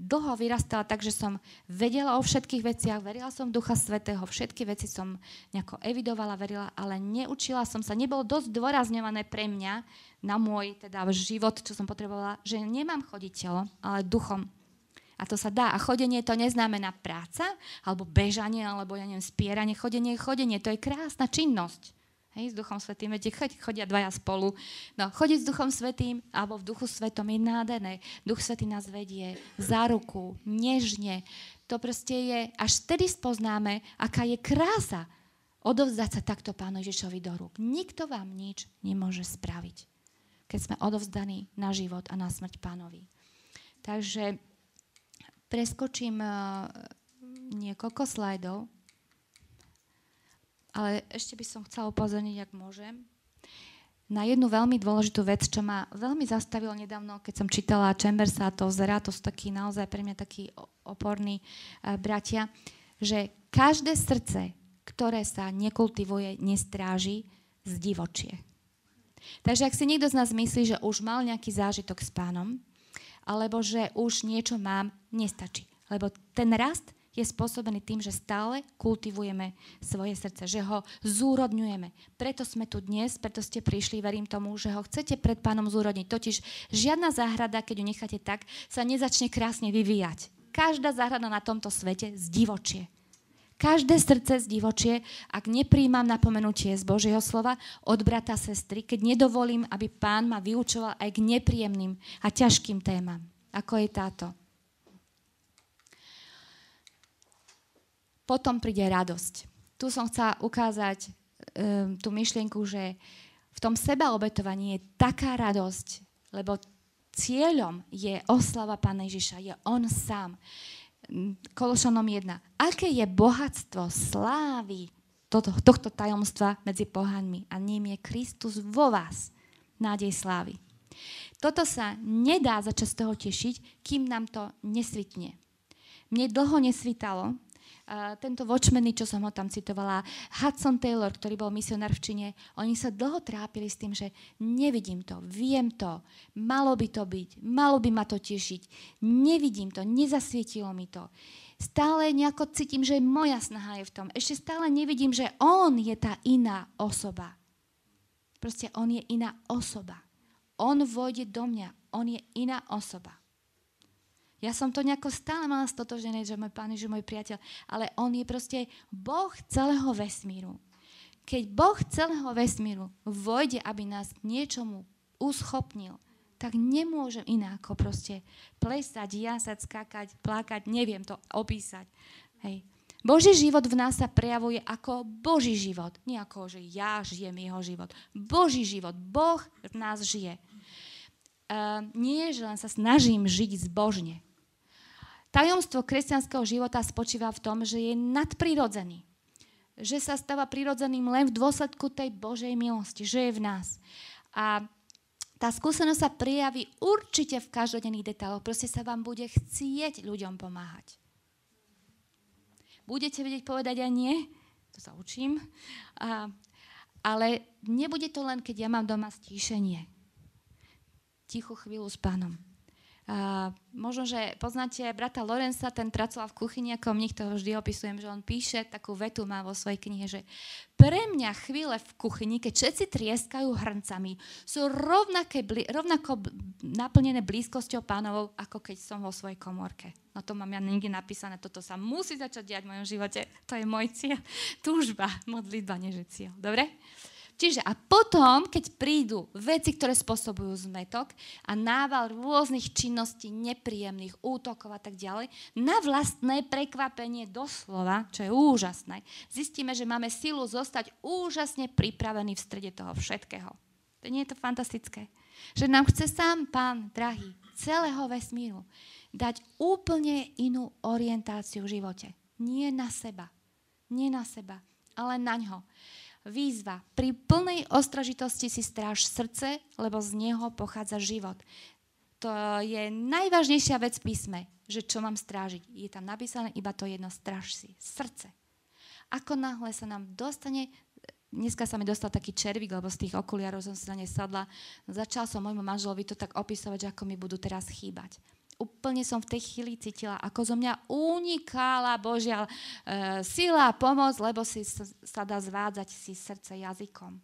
dlho 0.00 0.32
vyrastala 0.32 0.88
tak, 0.88 1.04
že 1.04 1.12
som 1.12 1.36
vedela 1.68 2.16
o 2.16 2.24
všetkých 2.24 2.64
veciach, 2.64 3.04
verila 3.04 3.28
som 3.28 3.52
Ducha 3.52 3.76
Svetého, 3.76 4.24
všetky 4.24 4.64
veci 4.64 4.88
som 4.88 5.20
nejako 5.52 5.76
evidovala, 5.84 6.40
verila, 6.40 6.72
ale 6.72 6.96
neučila 6.96 7.68
som 7.68 7.84
sa. 7.84 7.92
Nebolo 7.92 8.24
dosť 8.24 8.48
dôrazňované 8.48 9.28
pre 9.28 9.44
mňa 9.44 9.84
na 10.24 10.40
môj 10.40 10.80
teda 10.80 11.04
život, 11.12 11.60
čo 11.60 11.76
som 11.76 11.84
potrebovala, 11.84 12.40
že 12.40 12.56
nemám 12.56 13.04
chodiť 13.04 13.32
telo, 13.36 13.68
ale 13.84 14.00
duchom. 14.00 14.48
A 15.20 15.28
to 15.28 15.36
sa 15.36 15.52
dá. 15.52 15.76
A 15.76 15.78
chodenie 15.78 16.24
to 16.24 16.32
neznamená 16.32 16.96
práca, 16.96 17.44
alebo 17.84 18.08
bežanie, 18.08 18.64
alebo 18.64 18.96
ja 18.96 19.04
neviem, 19.04 19.20
spieranie. 19.20 19.76
Chodenie 19.76 20.16
je 20.16 20.24
chodenie. 20.24 20.56
To 20.64 20.72
je 20.72 20.80
krásna 20.80 21.28
činnosť. 21.28 21.99
Hej, 22.38 22.54
s 22.54 22.58
Duchom 22.58 22.78
Svetým, 22.78 23.10
viete, 23.10 23.34
chodia 23.58 23.82
dvaja 23.90 24.06
spolu. 24.14 24.54
No, 24.94 25.10
chodiť 25.10 25.38
s 25.42 25.48
Duchom 25.50 25.70
Svetým 25.74 26.22
alebo 26.30 26.62
v 26.62 26.66
Duchu 26.70 26.86
Svetom 26.86 27.26
je 27.26 27.38
nádherné. 27.42 27.98
Duch 28.22 28.38
Svetý 28.38 28.70
nás 28.70 28.86
vedie 28.86 29.34
za 29.58 29.90
ruku, 29.90 30.38
nežne. 30.46 31.26
To 31.66 31.82
proste 31.82 32.14
je, 32.14 32.40
až 32.54 32.86
vtedy 32.86 33.10
spoznáme, 33.10 33.82
aká 33.98 34.22
je 34.22 34.38
krása 34.38 35.10
odovzdať 35.66 36.10
sa 36.18 36.22
takto 36.22 36.54
Pánu 36.54 36.80
Ježišovi 36.80 37.18
do 37.18 37.34
rúk. 37.34 37.58
Nikto 37.58 38.06
vám 38.06 38.30
nič 38.32 38.70
nemôže 38.80 39.26
spraviť, 39.26 39.90
keď 40.46 40.58
sme 40.70 40.76
odovzdaní 40.80 41.50
na 41.58 41.74
život 41.74 42.06
a 42.08 42.16
na 42.16 42.30
smrť 42.30 42.62
Pánovi. 42.62 43.04
Takže 43.82 44.38
preskočím 45.50 46.22
uh, 46.22 46.70
niekoľko 47.58 48.02
slajdov. 48.06 48.70
Ale 50.70 51.02
ešte 51.10 51.34
by 51.34 51.44
som 51.44 51.66
chcela 51.66 51.90
upozorniť, 51.90 52.46
ak 52.46 52.50
môžem, 52.54 53.02
na 54.10 54.26
jednu 54.26 54.50
veľmi 54.50 54.74
dôležitú 54.82 55.22
vec, 55.22 55.46
čo 55.46 55.62
ma 55.62 55.86
veľmi 55.94 56.26
zastavilo 56.26 56.74
nedávno, 56.74 57.22
keď 57.22 57.34
som 57.38 57.46
čítala 57.46 57.94
Chambersa 57.94 58.50
a 58.50 58.54
to 58.54 58.66
zera, 58.74 58.98
to 58.98 59.14
sú 59.14 59.22
takí 59.22 59.54
naozaj 59.54 59.86
pre 59.86 60.02
mňa 60.02 60.18
takí 60.18 60.50
oporní 60.82 61.38
uh, 61.38 61.94
bratia, 61.94 62.50
že 62.98 63.30
každé 63.54 63.94
srdce, 63.94 64.50
ktoré 64.82 65.22
sa 65.22 65.46
nekultivuje, 65.54 66.42
nestráži, 66.42 67.22
zdivočie. 67.62 68.34
Takže 69.46 69.70
ak 69.70 69.78
si 69.78 69.86
niekto 69.86 70.10
z 70.10 70.18
nás 70.18 70.34
myslí, 70.34 70.62
že 70.74 70.82
už 70.82 71.06
mal 71.06 71.22
nejaký 71.22 71.54
zážitok 71.54 72.02
s 72.02 72.10
pánom, 72.10 72.58
alebo 73.22 73.62
že 73.62 73.94
už 73.94 74.26
niečo 74.26 74.58
mám, 74.58 74.90
nestačí. 75.14 75.70
Lebo 75.86 76.10
ten 76.34 76.50
rast 76.56 76.90
je 77.10 77.24
spôsobený 77.26 77.82
tým, 77.82 77.98
že 77.98 78.14
stále 78.14 78.62
kultivujeme 78.78 79.52
svoje 79.82 80.14
srdce, 80.14 80.46
že 80.46 80.62
ho 80.62 80.86
zúrodňujeme. 81.02 81.90
Preto 82.14 82.46
sme 82.46 82.70
tu 82.70 82.78
dnes, 82.78 83.18
preto 83.18 83.42
ste 83.42 83.58
prišli, 83.58 83.98
verím 83.98 84.30
tomu, 84.30 84.54
že 84.54 84.70
ho 84.70 84.86
chcete 84.86 85.18
pred 85.18 85.42
pánom 85.42 85.66
zúrodniť. 85.66 86.06
Totiž 86.06 86.36
žiadna 86.70 87.10
záhrada, 87.10 87.62
keď 87.66 87.82
ju 87.82 87.84
necháte 87.84 88.18
tak, 88.22 88.46
sa 88.70 88.86
nezačne 88.86 89.26
krásne 89.26 89.74
vyvíjať. 89.74 90.30
Každá 90.54 90.94
záhrada 90.94 91.26
na 91.30 91.42
tomto 91.42 91.70
svete 91.70 92.14
zdivočie. 92.14 92.90
Každé 93.60 94.00
srdce 94.00 94.40
zdivočie, 94.40 95.04
ak 95.28 95.44
nepríjmam 95.44 96.08
napomenutie 96.08 96.72
z 96.72 96.80
Božieho 96.80 97.20
slova 97.20 97.60
od 97.84 98.00
brata 98.00 98.32
sestry, 98.32 98.80
keď 98.80 99.04
nedovolím, 99.04 99.68
aby 99.68 99.92
pán 99.92 100.32
ma 100.32 100.40
vyučoval 100.40 100.96
aj 100.96 101.10
k 101.12 101.20
nepríjemným 101.20 101.92
a 102.24 102.32
ťažkým 102.32 102.80
témam, 102.80 103.20
ako 103.52 103.84
je 103.84 103.88
táto. 103.92 104.26
Potom 108.30 108.62
príde 108.62 108.86
radosť. 108.86 109.50
Tu 109.74 109.90
som 109.90 110.06
chcela 110.06 110.38
ukázať 110.38 111.10
um, 111.10 111.98
tú 111.98 112.14
myšlienku, 112.14 112.62
že 112.62 112.94
v 113.50 113.58
tom 113.58 113.74
sebaobetovaní 113.74 114.78
je 114.78 114.86
taká 114.94 115.34
radosť, 115.34 116.06
lebo 116.30 116.54
cieľom 117.10 117.82
je 117.90 118.22
oslava 118.30 118.78
Pána 118.78 119.10
Ježiša, 119.10 119.42
je 119.42 119.54
On 119.66 119.82
sám. 119.90 120.38
Kološanom 121.58 122.06
1. 122.06 122.30
Aké 122.54 122.86
je 122.86 123.02
bohatstvo 123.02 123.90
slávy 123.90 124.94
toto, 125.26 125.50
tohto 125.66 125.90
tajomstva 125.90 126.54
medzi 126.62 126.86
pohanmi 126.86 127.50
a 127.50 127.58
ním 127.58 127.90
je 127.90 127.98
Kristus 127.98 128.62
vo 128.62 128.94
vás, 128.94 129.34
nádej 129.82 130.14
slávy. 130.14 130.54
Toto 131.42 131.66
sa 131.66 131.98
nedá 131.98 132.62
začať 132.62 132.86
z 132.86 132.94
toho 132.94 133.14
tešiť, 133.18 133.54
kým 133.82 134.06
nám 134.06 134.30
to 134.30 134.54
nesvitne. 134.62 135.34
Mne 136.14 136.30
dlho 136.30 136.62
nesvitalo, 136.62 137.34
tento 138.22 138.46
Watchmeny, 138.46 138.94
čo 138.94 139.02
som 139.02 139.26
ho 139.26 139.34
tam 139.34 139.50
citovala, 139.50 140.06
Hudson 140.38 140.78
Taylor, 140.78 141.10
ktorý 141.10 141.34
bol 141.34 141.50
misionár 141.50 141.90
v 141.90 142.02
Číne, 142.02 142.26
oni 142.54 142.78
sa 142.78 142.94
dlho 142.94 143.18
trápili 143.20 143.66
s 143.66 143.74
tým, 143.74 143.90
že 143.90 144.14
nevidím 144.38 145.02
to, 145.02 145.18
viem 145.26 145.74
to, 145.74 145.98
malo 146.38 146.78
by 146.78 146.86
to 146.86 147.02
byť, 147.02 147.42
malo 147.42 147.82
by 147.82 147.90
ma 147.90 148.06
to 148.06 148.22
tešiť, 148.22 148.62
nevidím 149.02 149.74
to, 149.74 149.82
nezasvietilo 149.82 150.70
mi 150.70 150.86
to. 150.86 151.10
Stále 151.60 152.08
nejako 152.16 152.48
cítim, 152.56 152.80
že 152.80 153.04
moja 153.04 153.36
snaha 153.36 153.84
je 153.84 153.84
v 153.84 153.92
tom. 153.92 154.06
Ešte 154.16 154.48
stále 154.48 154.72
nevidím, 154.72 155.12
že 155.12 155.28
on 155.36 155.76
je 155.76 155.92
tá 155.92 156.16
iná 156.24 156.64
osoba. 156.80 157.36
Proste 158.40 158.72
on 158.72 158.88
je 158.88 159.04
iná 159.12 159.36
osoba. 159.44 160.00
On 160.56 160.80
vojde 160.80 161.28
do 161.28 161.44
mňa. 161.44 161.92
On 161.92 162.08
je 162.08 162.16
iná 162.32 162.64
osoba. 162.72 163.19
Ja 164.40 164.56
som 164.56 164.72
to 164.72 164.80
nejako 164.80 165.12
stále 165.12 165.44
mala 165.44 165.68
stotožené, 165.68 166.24
že 166.24 166.40
môj 166.40 166.52
pán 166.52 166.72
že 166.72 166.88
môj 166.88 167.04
priateľ, 167.04 167.36
ale 167.68 167.92
on 168.00 168.12
je 168.16 168.24
proste 168.24 168.58
Boh 168.88 169.32
celého 169.52 169.92
vesmíru. 169.92 170.56
Keď 171.28 171.42
Boh 171.52 171.78
celého 171.92 172.32
vesmíru 172.32 172.88
vojde, 173.04 173.60
aby 173.60 173.84
nás 173.84 174.16
k 174.16 174.24
niečomu 174.24 174.88
uschopnil, 175.20 176.00
tak 176.40 176.56
nemôžem 176.56 177.22
ináko 177.28 177.76
proste 177.76 178.24
plesať, 178.56 179.12
jasať, 179.12 179.68
skákať, 179.68 180.16
plakať, 180.24 180.64
neviem 180.64 181.04
to 181.04 181.20
opísať. 181.36 181.84
Hej. 182.40 182.64
Boží 183.04 183.32
život 183.36 183.64
v 183.68 183.76
nás 183.76 184.00
sa 184.00 184.08
prejavuje 184.08 184.60
ako 184.64 185.04
Boží 185.04 185.56
život. 185.56 185.92
Nie 186.08 186.24
ako, 186.24 186.48
že 186.48 186.60
ja 186.64 187.04
žijem 187.04 187.36
jeho 187.36 187.60
život. 187.60 187.92
Boží 188.12 188.64
život. 188.64 188.96
Boh 188.96 189.40
v 189.60 189.74
nás 189.76 190.00
žije. 190.00 190.40
Uh, 191.50 191.84
nie, 191.92 192.32
že 192.32 192.44
len 192.44 192.56
sa 192.60 192.68
snažím 192.68 193.28
žiť 193.28 193.68
zbožne. 193.68 194.24
Tajomstvo 195.30 195.86
kresťanského 195.86 196.42
života 196.42 196.82
spočíva 196.82 197.30
v 197.30 197.42
tom, 197.42 197.62
že 197.62 197.78
je 197.78 197.94
nadprirodzený. 197.94 199.06
Že 199.78 199.98
sa 200.02 200.14
stáva 200.18 200.44
prirodzeným 200.50 201.06
len 201.06 201.30
v 201.30 201.36
dôsledku 201.38 201.86
tej 201.94 202.10
Božej 202.10 202.52
milosti, 202.58 203.06
že 203.06 203.30
je 203.30 203.32
v 203.38 203.40
nás. 203.46 203.78
A 204.34 204.66
tá 205.38 205.48
skúsenosť 205.48 206.00
sa 206.02 206.10
prijaví 206.10 206.68
určite 206.82 207.38
v 207.38 207.48
každodenných 207.48 208.12
detailoch. 208.12 208.44
Proste 208.44 208.66
sa 208.66 208.82
vám 208.82 209.06
bude 209.06 209.24
chcieť 209.24 210.02
ľuďom 210.02 210.36
pomáhať. 210.36 210.98
Budete 212.84 213.22
vedieť 213.22 213.46
povedať 213.46 213.86
aj 213.86 213.90
nie, 213.94 214.26
to 214.74 214.82
sa 214.82 214.90
učím, 214.98 215.38
a, 216.02 216.26
ale 217.06 217.54
nebude 217.62 218.10
to 218.10 218.26
len, 218.26 218.42
keď 218.42 218.66
ja 218.66 218.68
mám 218.68 218.82
doma 218.82 219.06
stíšenie. 219.14 219.86
Tichú 221.30 221.54
chvíľu 221.54 221.86
s 221.86 221.94
pánom 221.94 222.49
možno, 223.74 224.06
že 224.06 224.38
poznáte 224.38 224.86
brata 224.94 225.26
Lorenza, 225.26 225.74
ten 225.74 225.90
pracoval 225.90 226.30
v 226.30 226.38
kuchyni 226.46 226.70
ako 226.78 226.94
mních, 226.94 227.18
toho 227.18 227.34
vždy 227.34 227.58
opisujem, 227.58 227.98
že 227.98 228.06
on 228.06 228.22
píše 228.22 228.62
takú 228.70 228.94
vetu, 228.94 229.26
má 229.26 229.42
vo 229.42 229.50
svojej 229.50 229.82
knihe, 229.82 230.06
že 230.06 230.20
pre 230.78 231.10
mňa 231.10 231.30
chvíle 231.44 231.76
v 231.76 231.90
kuchyni, 231.98 232.38
keď 232.38 232.52
všetci 232.54 232.84
trieskajú 232.86 233.50
hrncami, 233.50 234.14
sú 234.46 234.70
rovnaké, 234.70 235.42
rovnako 235.68 236.22
naplnené 236.62 237.20
blízkosťou 237.26 237.82
pánovou, 237.82 238.30
ako 238.38 238.62
keď 238.62 238.76
som 238.78 239.02
vo 239.02 239.10
svojej 239.10 239.36
komorke. 239.36 239.90
No 240.14 240.22
to 240.22 240.34
mám 240.38 240.50
ja 240.54 240.62
niekde 240.62 240.90
napísané, 240.90 241.38
toto 241.38 241.58
sa 241.58 241.74
musí 241.74 242.14
začať 242.14 242.46
diať 242.46 242.62
v 242.66 242.70
mojom 242.74 242.86
živote. 242.86 243.26
To 243.50 243.58
je 243.58 243.66
môj 243.66 243.90
cieľ. 243.90 244.18
Túžba, 244.62 245.10
modlitba, 245.26 245.78
neže 245.78 246.06
cieľ. 246.10 246.32
Dobre? 246.38 246.66
Čiže 247.40 247.64
a 247.64 247.72
potom, 247.72 248.44
keď 248.44 248.76
prídu 248.76 249.24
veci, 249.32 249.72
ktoré 249.72 249.96
spôsobujú 249.96 250.68
zmetok 250.68 251.16
a 251.48 251.56
nával 251.56 252.12
rôznych 252.12 252.68
činností, 252.68 253.32
nepríjemných 253.32 254.20
útokov 254.20 254.68
a 254.68 254.76
tak 254.76 255.00
ďalej, 255.00 255.32
na 255.56 255.80
vlastné 255.80 256.44
prekvapenie 256.44 257.24
doslova, 257.24 258.04
čo 258.12 258.28
je 258.28 258.30
úžasné, 258.30 259.00
zistíme, 259.32 259.72
že 259.72 259.88
máme 259.88 260.12
silu 260.12 260.44
zostať 260.44 260.92
úžasne 261.00 261.72
pripravení 261.72 262.36
v 262.36 262.44
strede 262.44 262.76
toho 262.76 262.92
všetkého. 262.92 263.48
To 264.04 264.06
nie 264.12 264.28
je 264.28 264.36
to 264.36 264.36
fantastické? 264.36 265.08
Že 265.56 265.72
nám 265.72 265.88
chce 265.88 266.12
sám 266.12 266.44
Pán, 266.52 266.92
drahý, 266.92 267.32
celého 267.56 268.04
vesmíru 268.04 268.68
dať 269.16 269.40
úplne 269.56 270.28
inú 270.36 270.76
orientáciu 270.84 271.64
v 271.64 271.80
živote. 271.80 272.12
Nie 272.36 272.68
na 272.68 272.92
seba. 272.92 273.32
Nie 273.88 274.12
na 274.12 274.28
seba, 274.28 274.60
ale 274.92 275.16
na 275.16 275.40
ňo. 275.40 275.64
Výzva. 276.28 276.84
Pri 276.92 277.16
plnej 277.16 277.64
ostražitosti 277.72 278.52
si 278.52 278.60
stráž 278.60 279.08
srdce, 279.08 279.56
lebo 279.80 280.04
z 280.04 280.12
neho 280.12 280.52
pochádza 280.52 281.00
život. 281.00 281.40
To 282.20 282.28
je 282.60 282.92
najvážnejšia 282.92 283.80
vec 283.80 283.96
v 283.96 284.12
písme, 284.12 284.40
že 284.68 284.84
čo 284.84 285.00
mám 285.00 285.16
strážiť. 285.16 285.64
Je 285.72 285.88
tam 285.88 286.04
napísané 286.04 286.52
iba 286.52 286.76
to 286.76 286.84
jedno, 286.84 287.08
stráž 287.08 287.56
si. 287.56 287.72
Srdce. 287.80 288.28
Ako 289.08 289.32
náhle 289.32 289.72
sa 289.72 289.88
nám 289.88 290.12
dostane, 290.12 290.68
dneska 291.32 291.64
sa 291.64 291.80
mi 291.80 291.88
dostal 291.88 292.12
taký 292.12 292.36
červík, 292.36 292.76
lebo 292.76 292.92
z 292.92 293.08
tých 293.08 293.16
okuliarov 293.16 293.64
som 293.64 293.72
sa 293.72 293.96
na 293.96 294.04
ne 294.04 294.06
sadla, 294.06 294.44
začal 294.84 295.24
som 295.24 295.40
môjmu 295.40 295.64
manželovi 295.64 296.04
to 296.04 296.14
tak 296.20 296.36
opisovať, 296.36 296.78
že 296.78 296.90
ako 296.92 297.08
mi 297.08 297.16
budú 297.16 297.40
teraz 297.40 297.72
chýbať 297.72 298.20
úplne 298.60 299.00
som 299.00 299.24
v 299.24 299.36
tej 299.36 299.40
chvíli 299.40 299.80
cítila, 299.80 300.20
ako 300.20 300.52
zo 300.52 300.54
mňa 300.54 300.92
unikala 300.92 301.96
Božia 301.96 302.44
e, 302.44 302.48
sila 303.24 303.72
a 303.72 303.76
pomoc, 303.76 304.20
lebo 304.20 304.44
si 304.44 304.60
sa 305.00 305.24
dá 305.24 305.40
zvádzať 305.40 305.88
si 305.88 306.12
srdce 306.12 306.60
jazykom. 306.60 307.16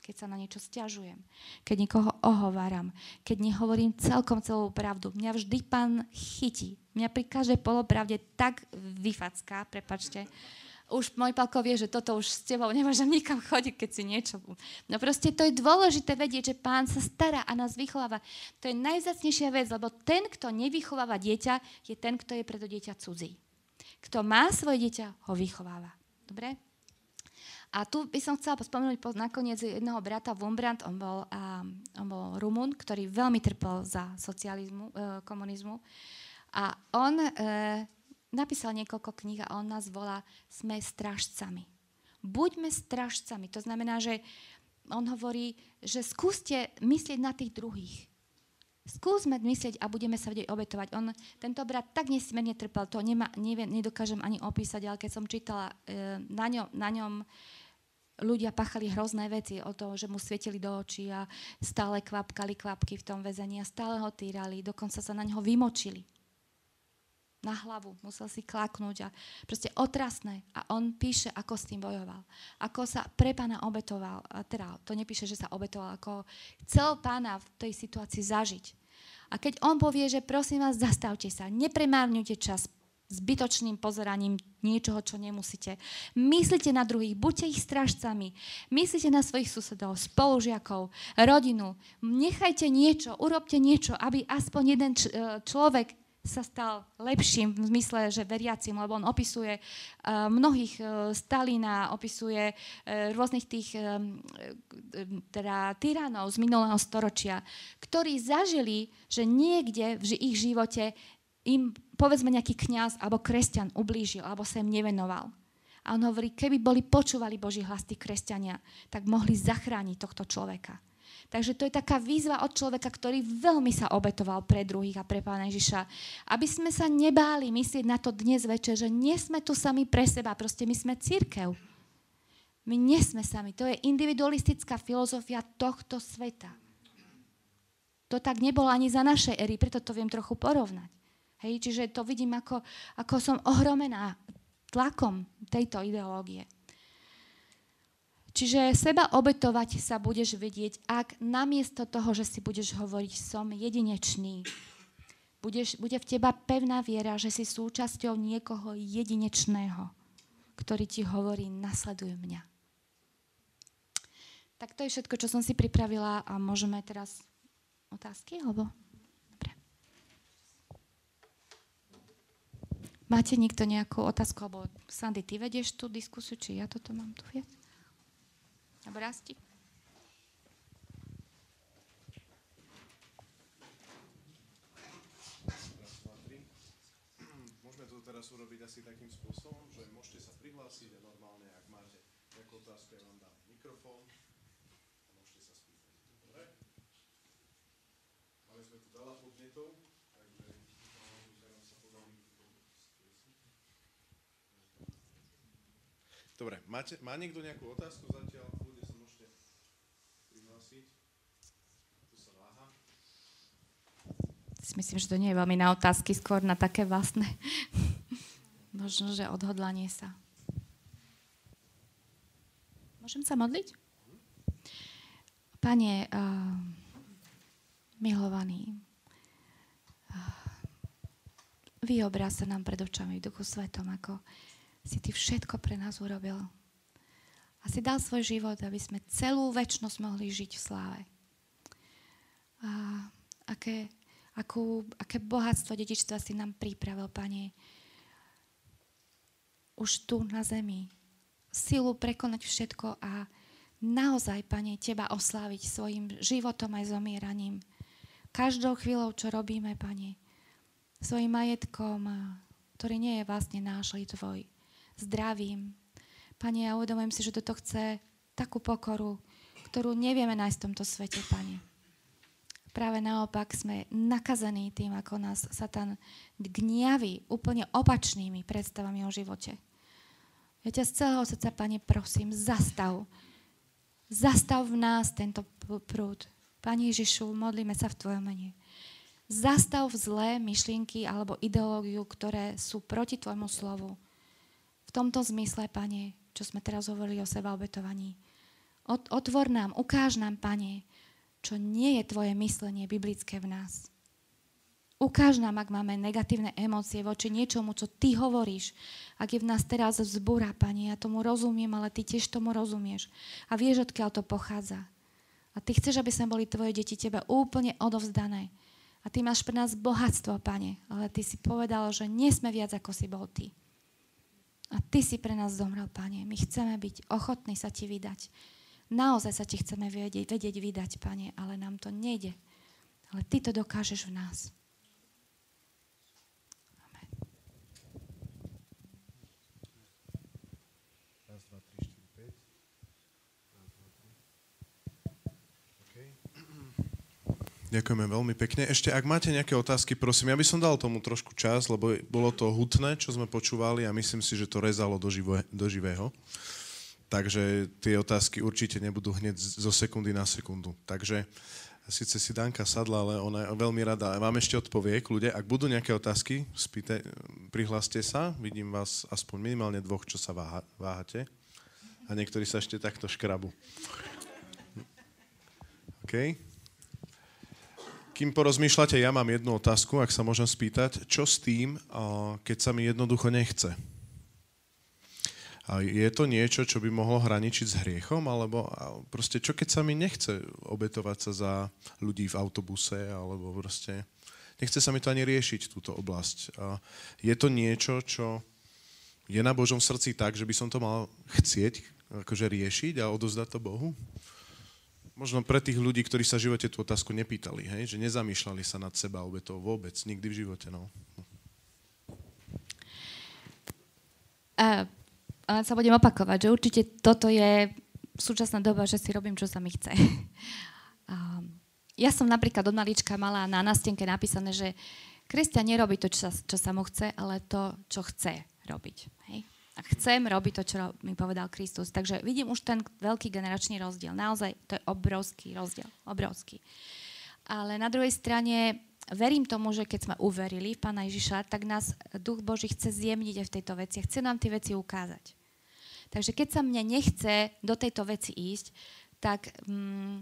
Keď 0.00 0.14
sa 0.16 0.26
na 0.28 0.36
niečo 0.36 0.60
stiažujem, 0.60 1.16
keď 1.64 1.76
niekoho 1.86 2.10
ohováram, 2.24 2.92
keď 3.24 3.36
nehovorím 3.40 3.96
celkom 3.96 4.40
celú 4.44 4.68
pravdu. 4.72 5.12
Mňa 5.16 5.30
vždy 5.36 5.58
pán 5.64 6.04
chytí. 6.12 6.76
Mňa 6.96 7.08
pri 7.08 7.24
každej 7.24 7.58
polopravde 7.60 8.18
tak 8.34 8.64
vyfacká, 8.74 9.68
prepačte, 9.68 10.26
už 10.90 11.14
môj 11.14 11.30
palko 11.30 11.62
vie, 11.62 11.78
že 11.78 11.86
toto 11.86 12.18
už 12.18 12.26
s 12.26 12.42
tebou 12.42 12.66
nemôžem 12.74 13.06
nikam 13.06 13.38
chodiť, 13.38 13.74
keď 13.78 13.90
si 13.90 14.02
niečo... 14.02 14.42
No 14.90 14.98
proste 14.98 15.30
to 15.30 15.46
je 15.46 15.54
dôležité 15.54 16.18
vedieť, 16.18 16.52
že 16.52 16.58
pán 16.58 16.90
sa 16.90 16.98
stará 16.98 17.46
a 17.46 17.52
nás 17.54 17.78
vychováva. 17.78 18.18
To 18.60 18.68
je 18.68 18.74
najzacnejšia 18.74 19.54
vec, 19.54 19.70
lebo 19.70 19.88
ten, 20.02 20.26
kto 20.26 20.50
nevychováva 20.50 21.16
dieťa, 21.16 21.86
je 21.86 21.94
ten, 21.94 22.18
kto 22.18 22.34
je 22.34 22.44
pre 22.44 22.58
to 22.58 22.66
dieťa 22.66 22.98
cudzí. 22.98 23.38
Kto 24.02 24.26
má 24.26 24.50
svoje 24.50 24.90
dieťa, 24.90 25.30
ho 25.30 25.32
vychováva. 25.32 25.94
Dobre? 26.26 26.58
A 27.70 27.86
tu 27.86 28.10
by 28.10 28.18
som 28.18 28.34
chcela 28.34 28.58
spomenúť 28.58 28.98
nakoniec 29.14 29.62
jedného 29.62 30.02
brata 30.02 30.34
Wumbrand, 30.34 30.82
on 30.90 30.98
bol, 30.98 31.22
on 31.94 32.06
bol 32.10 32.34
Rumun, 32.42 32.74
ktorý 32.74 33.06
veľmi 33.06 33.38
trpel 33.38 33.86
za 33.86 34.10
socializmu, 34.18 34.90
uh, 34.90 35.22
komunizmu. 35.22 35.78
A 36.58 36.74
on 36.98 37.14
uh, 37.14 37.86
napísal 38.34 38.74
niekoľko 38.74 39.10
kníh 39.14 39.42
a 39.42 39.58
on 39.58 39.70
nás 39.70 39.90
volá 39.90 40.22
Sme 40.46 40.78
stražcami. 40.78 41.66
Buďme 42.20 42.68
stražcami. 42.68 43.48
To 43.48 43.60
znamená, 43.64 43.96
že 43.98 44.20
on 44.90 45.06
hovorí, 45.08 45.56
že 45.80 46.02
skúste 46.02 46.68
myslieť 46.82 47.18
na 47.18 47.32
tých 47.32 47.54
druhých. 47.54 48.10
Skúsme 48.84 49.38
myslieť 49.38 49.78
a 49.78 49.86
budeme 49.86 50.18
sa 50.18 50.34
vedieť 50.34 50.50
obetovať. 50.50 50.88
On, 50.98 51.14
tento 51.38 51.62
brat 51.62 51.94
tak 51.94 52.10
nesmierne 52.10 52.58
trpel, 52.58 52.90
to 52.90 52.98
nema, 52.98 53.30
neviem, 53.38 53.70
nedokážem 53.70 54.18
ani 54.24 54.42
opísať, 54.42 54.82
ale 54.88 54.98
keď 54.98 55.10
som 55.14 55.30
čítala 55.30 55.70
e, 55.86 56.18
na, 56.26 56.46
ňom, 56.50 56.66
na 56.74 56.88
ňom 56.90 57.12
ľudia 58.24 58.50
pachali 58.50 58.90
hrozné 58.90 59.30
veci 59.30 59.62
o 59.62 59.72
toho, 59.76 59.94
že 59.94 60.10
mu 60.10 60.18
svietili 60.18 60.58
do 60.58 60.74
očí 60.74 61.06
a 61.12 61.24
stále 61.62 62.02
kvapkali 62.02 62.58
kvapky 62.58 62.98
v 62.98 63.06
tom 63.06 63.20
väzení 63.22 63.62
a 63.62 63.68
stále 63.68 64.00
ho 64.00 64.10
týrali, 64.10 64.64
dokonca 64.64 64.98
sa 64.98 65.12
na 65.14 65.22
neho 65.22 65.40
vymočili 65.40 66.02
na 67.40 67.56
hlavu, 67.56 67.96
musel 68.04 68.28
si 68.28 68.44
klaknúť 68.44 69.08
a 69.08 69.12
proste 69.48 69.72
otrasné. 69.76 70.44
A 70.52 70.76
on 70.76 70.92
píše, 70.92 71.32
ako 71.32 71.56
s 71.56 71.68
tým 71.68 71.80
bojoval. 71.80 72.20
Ako 72.60 72.84
sa 72.84 73.08
pre 73.08 73.32
pána 73.32 73.64
obetoval. 73.64 74.20
A 74.28 74.44
teda 74.44 74.76
to 74.84 74.92
nepíše, 74.92 75.24
že 75.24 75.40
sa 75.40 75.48
obetoval, 75.52 75.96
ako 75.96 76.28
chcel 76.68 77.00
pána 77.00 77.40
v 77.40 77.46
tej 77.56 77.72
situácii 77.72 78.20
zažiť. 78.20 78.64
A 79.30 79.38
keď 79.38 79.62
on 79.64 79.80
povie, 79.80 80.10
že 80.10 80.20
prosím 80.20 80.60
vás, 80.60 80.76
zastavte 80.76 81.30
sa, 81.30 81.48
nepremárňujte 81.48 82.36
čas, 82.36 82.68
zbytočným 83.10 83.74
pozeraním 83.82 84.38
niečoho, 84.62 85.02
čo 85.02 85.18
nemusíte. 85.18 85.74
Myslíte 86.14 86.70
na 86.70 86.86
druhých, 86.86 87.18
buďte 87.18 87.50
ich 87.50 87.58
strážcami, 87.58 88.30
myslíte 88.70 89.10
na 89.10 89.26
svojich 89.26 89.50
susedov, 89.50 89.98
spolužiakov, 89.98 90.94
rodinu. 91.18 91.74
Nechajte 92.06 92.70
niečo, 92.70 93.18
urobte 93.18 93.58
niečo, 93.58 93.98
aby 93.98 94.22
aspoň 94.30 94.62
jeden 94.62 94.92
č- 94.94 95.10
človek 95.42 95.99
sa 96.20 96.44
stal 96.44 96.84
lepším 97.00 97.56
v 97.56 97.64
zmysle, 97.72 98.12
že 98.12 98.28
veriacim, 98.28 98.76
lebo 98.76 99.00
on 99.00 99.08
opisuje 99.08 99.56
uh, 99.56 100.28
mnohých 100.28 100.74
uh, 100.80 100.88
Stalina, 101.16 101.96
opisuje 101.96 102.52
uh, 102.52 103.10
rôznych 103.16 103.48
tých 103.48 103.72
teda 105.32 105.74
tyranov 105.80 106.28
z 106.28 106.36
minulého 106.42 106.76
storočia, 106.76 107.40
ktorí 107.80 108.20
zažili, 108.20 108.92
že 109.08 109.24
niekde 109.24 109.96
v 109.96 110.04
ich 110.20 110.36
živote 110.36 110.92
im 111.48 111.72
povedzme 111.96 112.28
nejaký 112.28 112.52
kňaz 112.52 113.00
alebo 113.00 113.24
kresťan 113.24 113.72
ublížil 113.72 114.20
alebo 114.20 114.44
sa 114.44 114.60
im 114.60 114.68
nevenoval. 114.68 115.32
A 115.88 115.96
on 115.96 116.04
hovorí, 116.04 116.36
keby 116.36 116.60
boli 116.60 116.84
počúvali 116.84 117.40
Boží 117.40 117.64
hlas 117.64 117.88
tí 117.88 117.96
kresťania, 117.96 118.60
tak 118.92 119.08
mohli 119.08 119.32
zachrániť 119.32 119.96
tohto 119.96 120.28
človeka. 120.28 120.76
Takže 121.30 121.54
to 121.54 121.62
je 121.62 121.78
taká 121.78 122.02
výzva 122.02 122.42
od 122.42 122.50
človeka, 122.50 122.90
ktorý 122.90 123.22
veľmi 123.22 123.70
sa 123.70 123.94
obetoval 123.94 124.42
pre 124.42 124.66
druhých 124.66 124.98
a 124.98 125.06
pre 125.06 125.22
Pána 125.22 125.46
Ježiša. 125.46 125.86
Aby 126.26 126.46
sme 126.50 126.74
sa 126.74 126.90
nebáli 126.90 127.54
myslieť 127.54 127.86
na 127.86 128.02
to 128.02 128.10
dnes 128.10 128.42
večer, 128.42 128.74
že 128.74 128.90
nie 128.90 129.14
sme 129.14 129.38
tu 129.38 129.54
sami 129.54 129.86
pre 129.86 130.10
seba, 130.10 130.34
proste 130.34 130.66
my 130.66 130.74
sme 130.74 130.98
církev. 130.98 131.54
My 132.66 132.74
nie 132.74 132.98
sme 132.98 133.22
sami. 133.22 133.54
To 133.54 133.62
je 133.62 133.78
individualistická 133.86 134.74
filozofia 134.74 135.38
tohto 135.54 136.02
sveta. 136.02 136.50
To 138.10 138.18
tak 138.18 138.42
nebolo 138.42 138.66
ani 138.66 138.90
za 138.90 139.06
našej 139.06 139.38
ery, 139.38 139.54
preto 139.54 139.78
to 139.78 139.94
viem 139.94 140.10
trochu 140.10 140.34
porovnať. 140.34 140.90
Hej, 141.46 141.62
čiže 141.62 141.94
to 141.94 142.02
vidím 142.02 142.34
ako, 142.34 142.58
ako 142.98 143.14
som 143.22 143.38
ohromená 143.46 144.18
tlakom 144.74 145.24
tejto 145.46 145.78
ideológie. 145.78 146.44
Čiže 148.30 148.78
seba 148.78 149.10
obetovať 149.10 149.82
sa 149.82 149.98
budeš 149.98 150.38
vedieť, 150.38 150.78
ak 150.86 151.18
namiesto 151.18 151.82
toho, 151.82 152.14
že 152.14 152.22
si 152.22 152.38
budeš 152.38 152.78
hovoriť 152.78 153.12
som 153.18 153.50
jedinečný, 153.50 154.46
budeš, 155.42 155.74
bude 155.82 155.98
v 155.98 156.06
teba 156.06 156.30
pevná 156.30 156.78
viera, 156.84 157.18
že 157.18 157.32
si 157.32 157.42
súčasťou 157.42 158.14
niekoho 158.14 158.78
jedinečného, 158.78 159.90
ktorý 160.54 160.84
ti 160.86 161.02
hovorí, 161.02 161.50
nasleduj 161.50 162.14
mňa. 162.20 162.40
Tak 164.60 164.76
to 164.76 164.84
je 164.84 164.92
všetko, 164.92 165.14
čo 165.16 165.26
som 165.26 165.40
si 165.40 165.56
pripravila 165.56 166.20
a 166.22 166.36
môžeme 166.36 166.78
teraz 166.84 167.24
otázky, 167.88 168.44
alebo... 168.44 168.68
Dobre. 169.32 169.56
Máte 173.08 173.40
niekto 173.40 173.64
nejakú 173.64 174.04
otázku, 174.04 174.44
alebo 174.46 174.68
Sandy, 174.86 175.24
ty 175.24 175.40
vedieš 175.40 175.74
tú 175.74 175.88
diskusiu, 175.88 176.36
či 176.36 176.60
ja 176.60 176.68
toto 176.68 176.92
mám 176.92 177.16
tu 177.16 177.24
viesť? 177.32 177.59
Obrázky. 178.88 179.36
Môžeme 187.60 187.84
to 187.84 188.00
teraz 188.00 188.32
urobiť 188.32 188.64
asi 188.64 188.80
takým 188.80 189.12
spôsobom, 189.12 189.68
že 189.76 189.84
môžete 189.92 190.24
sa 190.24 190.32
prihlásiť 190.40 190.96
a 190.96 191.04
normálne, 191.04 191.48
ak 191.52 191.64
máte 191.68 192.00
nejakú 192.36 192.60
otázku, 192.64 192.96
ja 192.96 193.04
vám 193.04 193.20
dám 193.20 193.34
mikrofón 193.52 194.00
a 194.04 195.16
môžete 195.16 195.40
sa 195.44 195.52
spýtať. 195.52 195.94
Dobre? 196.24 196.44
Mali 198.48 198.62
sme 198.64 198.78
tu 198.80 198.88
veľa 198.96 199.14
podnetov, 199.20 199.68
takže 200.16 200.48
teraz 201.44 201.62
sa 201.68 201.76
podám 201.84 202.08
Dobre, 206.40 206.56
máte, 206.72 206.96
má 207.04 207.20
niekto 207.20 207.44
nejakú 207.44 207.76
otázku 207.76 208.08
zatiaľ? 208.08 208.59
Si 214.60 214.76
myslím, 214.76 214.98
že 215.00 215.08
to 215.08 215.20
nie 215.20 215.32
je 215.32 215.40
veľmi 215.40 215.56
na 215.56 215.72
otázky, 215.72 216.12
skôr 216.12 216.44
na 216.44 216.54
také 216.54 216.84
vlastné, 216.84 217.26
možno, 218.80 219.12
že 219.16 219.28
odhodlanie 219.28 219.88
sa. 219.88 220.12
Môžem 223.00 223.24
sa 223.24 223.34
modliť? 223.34 223.72
Pane, 225.60 226.08
uh, 226.08 226.56
milovaný, 228.00 228.76
uh, 230.12 230.44
vyobráz 231.84 232.40
sa 232.40 232.46
nám 232.48 232.64
pred 232.64 232.80
očami 232.80 233.20
v 233.20 233.26
duchu 233.28 233.44
svetom, 233.44 233.88
ako 233.88 234.20
si 234.84 235.00
ty 235.00 235.12
všetko 235.12 235.60
pre 235.60 235.76
nás 235.76 236.00
urobil. 236.00 236.36
A 237.60 237.68
si 237.68 237.84
dal 237.84 238.00
svoj 238.00 238.24
život, 238.24 238.56
aby 238.64 238.80
sme 238.80 239.04
celú 239.08 239.52
väčšnosť 239.52 239.96
mohli 240.00 240.32
žiť 240.32 240.50
v 240.56 240.64
sláve. 240.64 241.00
A 242.64 242.70
aké 243.48 243.92
akú, 244.40 244.88
aké 244.96 245.20
bohatstvo 245.20 245.76
dedičstva 245.76 246.16
si 246.16 246.32
nám 246.32 246.56
pripravil, 246.56 247.12
Pane. 247.12 247.52
Už 249.76 250.08
tu 250.08 250.24
na 250.24 250.40
zemi. 250.40 250.88
Silu 251.52 251.92
prekonať 251.96 252.48
všetko 252.48 252.96
a 253.00 253.28
naozaj, 253.84 254.48
Pane, 254.48 254.80
Teba 254.80 255.12
osláviť 255.12 255.62
svojim 255.68 256.04
životom 256.24 256.72
aj 256.80 256.96
zomieraním. 256.96 257.60
Každou 258.32 258.78
chvíľou, 258.80 259.12
čo 259.12 259.28
robíme, 259.28 259.76
Pane, 259.76 260.16
svojim 261.00 261.32
majetkom, 261.32 262.08
ktorý 262.80 262.96
nie 262.96 263.14
je 263.20 263.28
vlastne 263.28 263.60
náš, 263.60 263.92
ale 263.92 264.08
Tvoj. 264.08 264.40
Zdravím. 264.96 265.76
Pane, 266.40 266.64
ja 266.64 266.76
uvedomujem 266.76 267.12
si, 267.12 267.20
že 267.20 267.36
toto 267.36 267.52
chce 267.56 268.00
takú 268.32 268.60
pokoru, 268.60 269.20
ktorú 269.68 269.92
nevieme 269.92 270.32
nájsť 270.32 270.56
v 270.56 270.64
tomto 270.64 270.84
svete, 270.88 271.20
Pane. 271.28 271.69
Práve 272.70 273.02
naopak 273.02 273.50
sme 273.50 273.90
nakazení 273.90 274.70
tým, 274.70 274.94
ako 274.94 275.18
nás 275.18 275.46
Satan 275.50 275.98
gniaví 276.38 277.26
úplne 277.26 277.66
opačnými 277.74 278.46
predstavami 278.46 279.02
o 279.02 279.10
živote. 279.10 279.58
Ja 280.62 280.70
ťa 280.70 280.84
z 280.86 280.92
celého 280.92 281.24
srdca, 281.26 281.48
Pane, 281.50 281.82
prosím, 281.82 282.30
zastav. 282.30 283.02
Zastav 284.06 284.66
v 284.68 284.76
nás 284.78 285.10
tento 285.10 285.42
prúd. 285.88 286.28
Pane 286.60 286.92
Ježišu, 286.92 287.32
modlíme 287.32 287.72
sa 287.72 287.88
v 287.88 287.98
Tvojom 287.98 288.22
mene. 288.22 288.52
Zastav 289.30 289.88
zlé 289.94 290.42
myšlienky 290.42 291.06
alebo 291.06 291.38
ideológiu, 291.40 292.02
ktoré 292.04 292.58
sú 292.60 292.82
proti 292.82 293.16
Tvojmu 293.16 293.46
slovu. 293.46 293.94
V 294.84 294.90
tomto 294.90 295.22
zmysle, 295.22 295.70
Pane, 295.70 296.18
čo 296.34 296.42
sme 296.42 296.58
teraz 296.58 296.90
hovorili 296.90 297.22
o 297.22 297.26
seba 297.26 297.54
obetovaní. 297.54 298.18
Otvor 298.90 299.46
nám, 299.46 299.70
ukáž 299.78 300.18
nám, 300.18 300.36
Pane, 300.36 300.82
čo 301.40 301.56
nie 301.56 302.00
je 302.00 302.04
tvoje 302.08 302.32
myslenie 302.36 302.84
biblické 302.88 303.40
v 303.40 303.50
nás. 303.50 303.90
Ukáž 305.00 305.40
nám, 305.40 305.56
ak 305.56 305.72
máme 305.72 305.96
negatívne 305.96 306.52
emócie 306.60 307.00
voči 307.00 307.32
niečomu, 307.32 307.72
čo 307.72 307.88
ty 307.88 308.12
hovoríš. 308.12 308.76
Ak 309.16 309.32
je 309.32 309.40
v 309.40 309.48
nás 309.48 309.64
teraz 309.64 309.96
vzbúra, 309.96 310.52
Pani, 310.52 310.92
ja 310.92 310.96
tomu 311.00 311.24
rozumiem, 311.24 311.72
ale 311.72 311.88
ty 311.88 312.04
tiež 312.04 312.28
tomu 312.28 312.52
rozumieš. 312.52 313.08
A 313.48 313.56
vieš, 313.56 313.88
odkiaľ 313.88 314.12
to 314.12 314.20
pochádza. 314.20 314.76
A 315.56 315.58
ty 315.64 315.72
chceš, 315.72 316.04
aby 316.04 316.12
sme 316.12 316.28
boli 316.28 316.44
tvoje 316.44 316.76
deti 316.76 317.00
tebe 317.00 317.24
úplne 317.32 317.80
odovzdané. 317.80 318.52
A 319.00 319.08
ty 319.08 319.24
máš 319.24 319.40
pre 319.40 319.56
nás 319.56 319.72
bohatstvo, 319.72 320.36
Pane, 320.44 320.76
ale 320.92 321.08
ty 321.08 321.24
si 321.24 321.40
povedal, 321.40 321.88
že 321.96 322.04
nie 322.04 322.28
sme 322.28 322.52
viac, 322.52 322.76
ako 322.76 322.92
si 322.92 323.08
bol 323.08 323.24
ty. 323.24 323.48
A 324.68 324.84
ty 324.84 325.00
si 325.00 325.16
pre 325.16 325.32
nás 325.32 325.56
zomrel, 325.56 325.88
Pane. 325.88 326.28
My 326.28 326.36
chceme 326.36 326.76
byť 326.76 327.08
ochotní 327.08 327.56
sa 327.56 327.72
ti 327.72 327.88
vydať. 327.88 328.28
Naozaj 328.90 329.32
sa 329.38 329.46
ti 329.46 329.54
chceme 329.62 329.86
vedieť, 329.86 330.26
vedieť 330.26 330.56
vydať, 330.58 330.90
Pane, 330.98 331.30
ale 331.38 331.54
nám 331.54 331.78
to 331.78 331.94
nejde. 331.94 332.34
Ale 333.14 333.22
Ty 333.22 333.38
to 333.38 333.50
dokážeš 333.62 334.10
v 334.10 334.18
nás. 334.18 334.50
Amen. 336.90 337.06
Raz, 341.30 341.42
dva, 341.46 341.62
tri, 341.62 341.86
štyri, 341.86 342.06
päť. 342.18 342.34
Ďakujeme 347.70 348.10
veľmi 348.10 348.34
pekne. 348.34 348.66
Ešte, 348.66 348.90
ak 348.90 349.06
máte 349.06 349.30
nejaké 349.30 349.54
otázky, 349.54 349.94
prosím, 349.94 350.34
ja 350.34 350.38
by 350.38 350.42
som 350.42 350.58
dal 350.58 350.74
tomu 350.74 350.98
trošku 350.98 351.38
čas, 351.38 351.70
lebo 351.70 351.94
bolo 352.10 352.34
to 352.34 352.50
hutné, 352.50 352.98
čo 352.98 353.14
sme 353.14 353.30
počúvali 353.30 353.86
a 353.86 353.94
myslím 353.94 354.18
si, 354.18 354.34
že 354.34 354.50
to 354.50 354.58
rezalo 354.58 354.98
do, 354.98 355.06
živo, 355.06 355.38
do 355.54 355.66
živého. 355.70 356.10
Takže 357.10 357.66
tie 357.82 357.98
otázky 357.98 358.38
určite 358.38 358.78
nebudú 358.78 359.10
hneď 359.10 359.34
zo 359.34 359.74
sekundy 359.74 360.14
na 360.14 360.22
sekundu. 360.22 360.78
Takže 360.86 361.26
síce 361.90 362.22
si 362.22 362.30
Danka 362.30 362.62
sadla, 362.62 363.02
ale 363.02 363.18
ona 363.18 363.38
je 363.42 363.46
veľmi 363.50 363.82
rada. 363.82 364.14
Vám 364.14 364.38
ešte 364.38 364.54
odpovie, 364.54 365.02
kľude. 365.02 365.34
Ak 365.34 365.42
budú 365.42 365.66
nejaké 365.66 365.90
otázky, 365.90 366.46
spýte, 366.54 367.02
prihláste 367.50 367.98
sa. 367.98 368.30
Vidím 368.38 368.70
vás 368.70 369.10
aspoň 369.10 369.42
minimálne 369.42 369.82
dvoch, 369.82 370.06
čo 370.06 370.22
sa 370.22 370.30
váha, 370.30 370.62
váhate. 370.78 371.26
A 372.06 372.14
niektorí 372.14 372.46
sa 372.46 372.62
ešte 372.62 372.78
takto 372.78 373.10
škrabu. 373.10 373.50
OK? 376.06 376.38
Kým 378.14 378.30
porozmýšľate, 378.30 379.02
ja 379.02 379.10
mám 379.10 379.26
jednu 379.26 379.58
otázku, 379.58 379.98
ak 379.98 380.14
sa 380.14 380.22
môžem 380.22 380.46
spýtať. 380.46 381.10
Čo 381.10 381.26
s 381.26 381.42
tým, 381.42 381.74
keď 382.46 382.58
sa 382.62 382.70
mi 382.70 382.86
jednoducho 382.86 383.34
nechce? 383.34 383.74
A 385.70 385.86
je 385.86 386.10
to 386.10 386.26
niečo, 386.26 386.66
čo 386.66 386.82
by 386.82 386.90
mohlo 386.90 387.22
hraničiť 387.22 387.66
s 387.70 387.78
hriechom? 387.86 388.26
Alebo 388.26 388.66
proste 389.06 389.38
čo 389.38 389.54
keď 389.54 389.68
sa 389.70 389.80
mi 389.86 389.94
nechce 389.94 390.42
obetovať 390.66 391.30
sa 391.30 391.32
za 391.32 391.52
ľudí 392.02 392.26
v 392.26 392.34
autobuse? 392.34 392.98
Alebo 393.06 393.54
proste 393.54 394.02
nechce 394.58 394.82
sa 394.82 394.90
mi 394.90 394.98
to 394.98 395.14
ani 395.14 395.22
riešiť, 395.22 395.70
túto 395.70 395.94
oblasť. 395.94 396.58
A 396.58 396.82
je 397.22 397.34
to 397.38 397.46
niečo, 397.46 398.02
čo 398.02 398.42
je 399.30 399.38
na 399.46 399.54
Božom 399.54 399.78
srdci 399.78 400.10
tak, 400.18 400.34
že 400.34 400.42
by 400.42 400.54
som 400.58 400.66
to 400.66 400.82
mal 400.82 401.06
chcieť 401.38 401.86
akože 402.26 402.50
riešiť 402.50 402.98
a 402.98 403.14
odozdať 403.14 403.54
to 403.54 403.62
Bohu? 403.62 403.94
Možno 405.14 405.46
pre 405.46 405.62
tých 405.62 405.78
ľudí, 405.78 406.02
ktorí 406.02 406.26
sa 406.26 406.34
v 406.34 406.50
živote 406.50 406.66
tú 406.66 406.82
otázku 406.82 407.14
nepýtali, 407.14 407.70
hej? 407.70 407.94
že 407.94 408.02
nezamýšľali 408.02 408.66
sa 408.66 408.82
nad 408.82 408.90
seba 408.98 409.22
obetou 409.22 409.62
vôbec, 409.62 409.94
nikdy 410.02 410.26
v 410.26 410.38
živote. 410.42 410.66
No. 410.66 410.90
A, 414.58 414.90
a 415.50 415.66
sa 415.66 415.74
budem 415.74 415.98
opakovať, 415.98 416.46
že 416.46 416.54
určite 416.54 416.80
toto 417.02 417.26
je 417.26 417.74
súčasná 418.14 418.62
doba, 418.62 418.86
že 418.86 419.02
si 419.02 419.10
robím, 419.10 419.34
čo 419.34 419.50
sa 419.50 419.58
mi 419.58 419.74
chce. 419.74 419.90
A, 421.10 421.42
ja 421.98 422.14
som 422.14 422.30
napríklad 422.30 422.62
od 422.62 422.76
malička 422.78 423.18
mala 423.18 423.42
na 423.50 423.66
nástenke 423.66 424.06
napísané, 424.06 424.54
že 424.54 424.78
kresťan 425.26 425.66
nerobí 425.66 425.98
to, 425.98 426.06
čo 426.06 426.30
sa, 426.30 426.30
čo 426.30 426.54
sa 426.54 426.70
mu 426.70 426.86
chce, 426.86 427.10
ale 427.18 427.42
to, 427.50 427.74
čo 427.90 428.06
chce 428.06 428.46
robiť. 428.70 429.10
Hej? 429.26 429.42
a 429.80 429.80
chcem 429.96 430.20
robiť 430.28 430.52
to, 430.60 430.64
čo 430.76 430.78
mi 431.08 431.16
povedal 431.16 431.48
Kristus. 431.48 431.88
Takže 431.88 432.20
vidím 432.20 432.52
už 432.52 432.60
ten 432.60 432.84
veľký 433.00 433.32
generačný 433.32 433.80
rozdiel. 433.80 434.12
Naozaj 434.12 434.52
to 434.68 434.76
je 434.76 434.82
obrovský 434.84 435.56
rozdiel. 435.56 435.88
Obrovský. 436.04 436.60
Ale 437.48 437.80
na 437.80 437.88
druhej 437.88 438.12
strane 438.12 438.84
verím 439.08 439.48
tomu, 439.48 439.72
že 439.72 439.88
keď 439.88 440.00
sme 440.04 440.14
uverili 440.20 440.76
v 440.76 440.82
Pána 440.84 441.08
Ježiša, 441.08 441.48
tak 441.48 441.64
nás 441.64 441.96
Duch 442.20 442.44
Boží 442.44 442.68
chce 442.68 442.92
zjemniť 442.92 443.40
aj 443.40 443.46
v 443.48 443.54
tejto 443.56 443.72
veci. 443.80 443.98
Chce 444.04 444.20
nám 444.20 444.36
tie 444.36 444.52
veci 444.52 444.76
ukázať. 444.76 445.39
Takže 446.10 446.34
keď 446.34 446.48
sa 446.58 446.60
mne 446.66 446.82
nechce 446.82 447.54
do 447.62 447.74
tejto 447.78 448.02
veci 448.02 448.34
ísť, 448.34 448.74
tak 449.22 449.54
mm, 449.64 450.18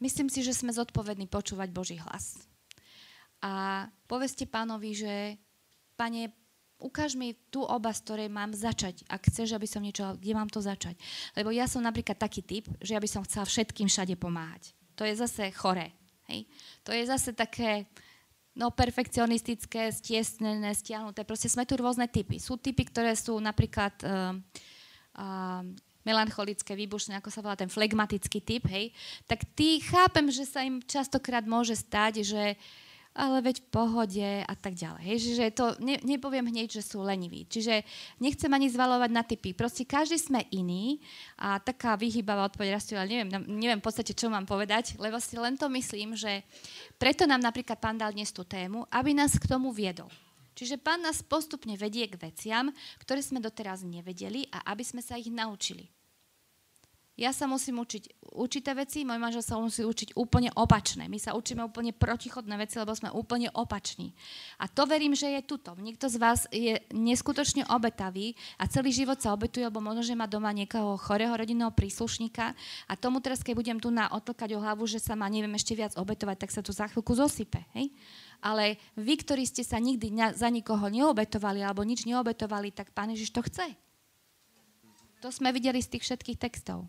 myslím 0.00 0.28
si, 0.30 0.46
že 0.46 0.54
sme 0.54 0.70
zodpovední 0.70 1.26
počúvať 1.26 1.68
Boží 1.74 1.98
hlas. 1.98 2.38
A 3.42 3.86
poveste 4.06 4.46
pánovi, 4.46 4.94
že 4.94 5.14
pane, 5.98 6.30
ukáž 6.78 7.18
mi 7.18 7.34
tú 7.50 7.66
oblasť, 7.66 8.00
ktorej 8.06 8.28
mám 8.30 8.54
začať, 8.54 9.02
ak 9.10 9.26
chceš, 9.30 9.58
aby 9.58 9.66
som 9.66 9.82
niečo, 9.82 10.14
kde 10.14 10.32
mám 10.34 10.50
to 10.50 10.62
začať. 10.62 10.94
Lebo 11.34 11.50
ja 11.50 11.66
som 11.66 11.82
napríklad 11.82 12.18
taký 12.18 12.42
typ, 12.46 12.70
že 12.78 12.94
ja 12.94 13.02
by 13.02 13.08
som 13.10 13.26
chcela 13.26 13.46
všetkým 13.46 13.90
všade 13.90 14.14
pomáhať. 14.14 14.74
To 14.94 15.02
je 15.02 15.14
zase 15.14 15.50
choré. 15.54 15.94
Hej? 16.30 16.46
To 16.86 16.90
je 16.94 17.02
zase 17.06 17.34
také 17.34 17.86
no, 18.58 18.74
perfekcionistické, 18.74 19.94
stiesnené, 19.94 20.74
stiahnuté. 20.74 21.22
Proste 21.22 21.46
sme 21.46 21.62
tu 21.62 21.78
rôzne 21.78 22.10
typy. 22.10 22.42
Sú 22.42 22.58
typy, 22.58 22.90
ktoré 22.90 23.14
sú 23.14 23.38
napríklad 23.38 23.94
uh, 24.02 24.34
uh, 25.14 25.62
melancholické, 26.02 26.74
výbušné, 26.74 27.22
ako 27.22 27.30
sa 27.30 27.38
volá 27.38 27.54
ten 27.54 27.70
flegmatický 27.70 28.42
typ, 28.42 28.66
hej, 28.66 28.90
tak 29.30 29.46
tí 29.54 29.78
chápem, 29.84 30.26
že 30.32 30.48
sa 30.48 30.66
im 30.66 30.82
častokrát 30.82 31.46
môže 31.46 31.78
stať, 31.78 32.26
že 32.26 32.58
uh, 32.58 32.87
ale 33.18 33.42
veď 33.42 33.66
v 33.66 33.68
pohode 33.74 34.28
a 34.46 34.54
tak 34.54 34.78
ďalej. 34.78 35.02
Hej, 35.02 35.18
že 35.34 35.44
to 35.50 35.74
ne, 35.82 35.98
nepoviem 36.06 36.46
hneď, 36.46 36.78
že 36.78 36.86
sú 36.86 37.02
leniví. 37.02 37.50
Čiže 37.50 37.82
nechcem 38.22 38.46
ani 38.54 38.70
zvalovať 38.70 39.10
na 39.10 39.26
typy. 39.26 39.50
Proste 39.58 39.82
každý 39.82 40.14
sme 40.14 40.46
iný 40.54 41.02
a 41.34 41.58
taká 41.58 41.98
vyhýbavá 41.98 42.46
odpoveď 42.46 42.78
rastie, 42.78 42.94
ale 42.94 43.10
neviem, 43.10 43.42
neviem 43.50 43.82
v 43.82 43.86
podstate, 43.90 44.14
čo 44.14 44.30
mám 44.30 44.46
povedať, 44.46 44.94
lebo 45.02 45.18
si 45.18 45.34
len 45.34 45.58
to 45.58 45.66
myslím, 45.66 46.14
že 46.14 46.46
preto 46.94 47.26
nám 47.26 47.42
napríklad 47.42 47.82
pán 47.82 47.98
dal 47.98 48.14
dnes 48.14 48.30
tú 48.30 48.46
tému, 48.46 48.86
aby 48.94 49.10
nás 49.10 49.34
k 49.34 49.50
tomu 49.50 49.74
viedol. 49.74 50.06
Čiže 50.54 50.78
pán 50.78 51.02
nás 51.02 51.22
postupne 51.22 51.74
vedie 51.78 52.06
k 52.06 52.18
veciam, 52.18 52.70
ktoré 53.02 53.22
sme 53.22 53.42
doteraz 53.42 53.82
nevedeli 53.82 54.46
a 54.54 54.70
aby 54.70 54.82
sme 54.86 55.02
sa 55.02 55.18
ich 55.18 55.30
naučili. 55.30 55.97
Ja 57.18 57.34
sa 57.34 57.50
musím 57.50 57.82
učiť 57.82 58.30
určité 58.38 58.78
veci, 58.78 59.02
môj 59.02 59.18
manžel 59.18 59.42
sa 59.42 59.58
musí 59.58 59.82
učiť 59.82 60.14
úplne 60.14 60.54
opačné. 60.54 61.10
My 61.10 61.18
sa 61.18 61.34
učíme 61.34 61.66
úplne 61.66 61.90
protichodné 61.90 62.54
veci, 62.54 62.78
lebo 62.78 62.94
sme 62.94 63.10
úplne 63.10 63.50
opační. 63.58 64.14
A 64.62 64.70
to 64.70 64.86
verím, 64.86 65.18
že 65.18 65.26
je 65.26 65.42
tuto. 65.42 65.74
Niekto 65.74 66.06
z 66.06 66.16
vás 66.22 66.46
je 66.54 66.78
neskutočne 66.94 67.66
obetavý 67.66 68.38
a 68.54 68.70
celý 68.70 68.94
život 68.94 69.18
sa 69.18 69.34
obetuje, 69.34 69.66
lebo 69.66 69.82
možno, 69.82 70.06
že 70.06 70.14
má 70.14 70.30
doma 70.30 70.54
niekoho 70.54 70.94
chorého 70.94 71.34
rodinného 71.34 71.74
príslušníka 71.74 72.54
a 72.86 72.92
tomu 72.94 73.18
teraz, 73.18 73.42
keď 73.42 73.54
budem 73.58 73.78
tu 73.82 73.90
na 73.90 74.06
o 74.14 74.22
hlavu, 74.62 74.86
že 74.86 75.02
sa 75.02 75.18
má 75.18 75.26
neviem 75.26 75.50
ešte 75.58 75.74
viac 75.74 75.98
obetovať, 75.98 76.46
tak 76.46 76.54
sa 76.54 76.62
tu 76.62 76.70
za 76.70 76.86
chvíľku 76.86 77.18
zosype. 77.18 77.66
Hej? 77.74 77.90
Ale 78.38 78.78
vy, 78.94 79.18
ktorí 79.18 79.42
ste 79.42 79.66
sa 79.66 79.82
nikdy 79.82 80.14
za 80.38 80.46
nikoho 80.46 80.86
neobetovali 80.86 81.66
alebo 81.66 81.82
nič 81.82 82.06
neobetovali, 82.06 82.70
tak 82.70 82.94
Pán 82.94 83.10
Ježiš 83.10 83.34
to 83.34 83.42
chce. 83.42 83.74
To 85.18 85.34
sme 85.34 85.50
videli 85.50 85.82
z 85.82 85.98
tých 85.98 86.06
všetkých 86.06 86.38
textov. 86.38 86.86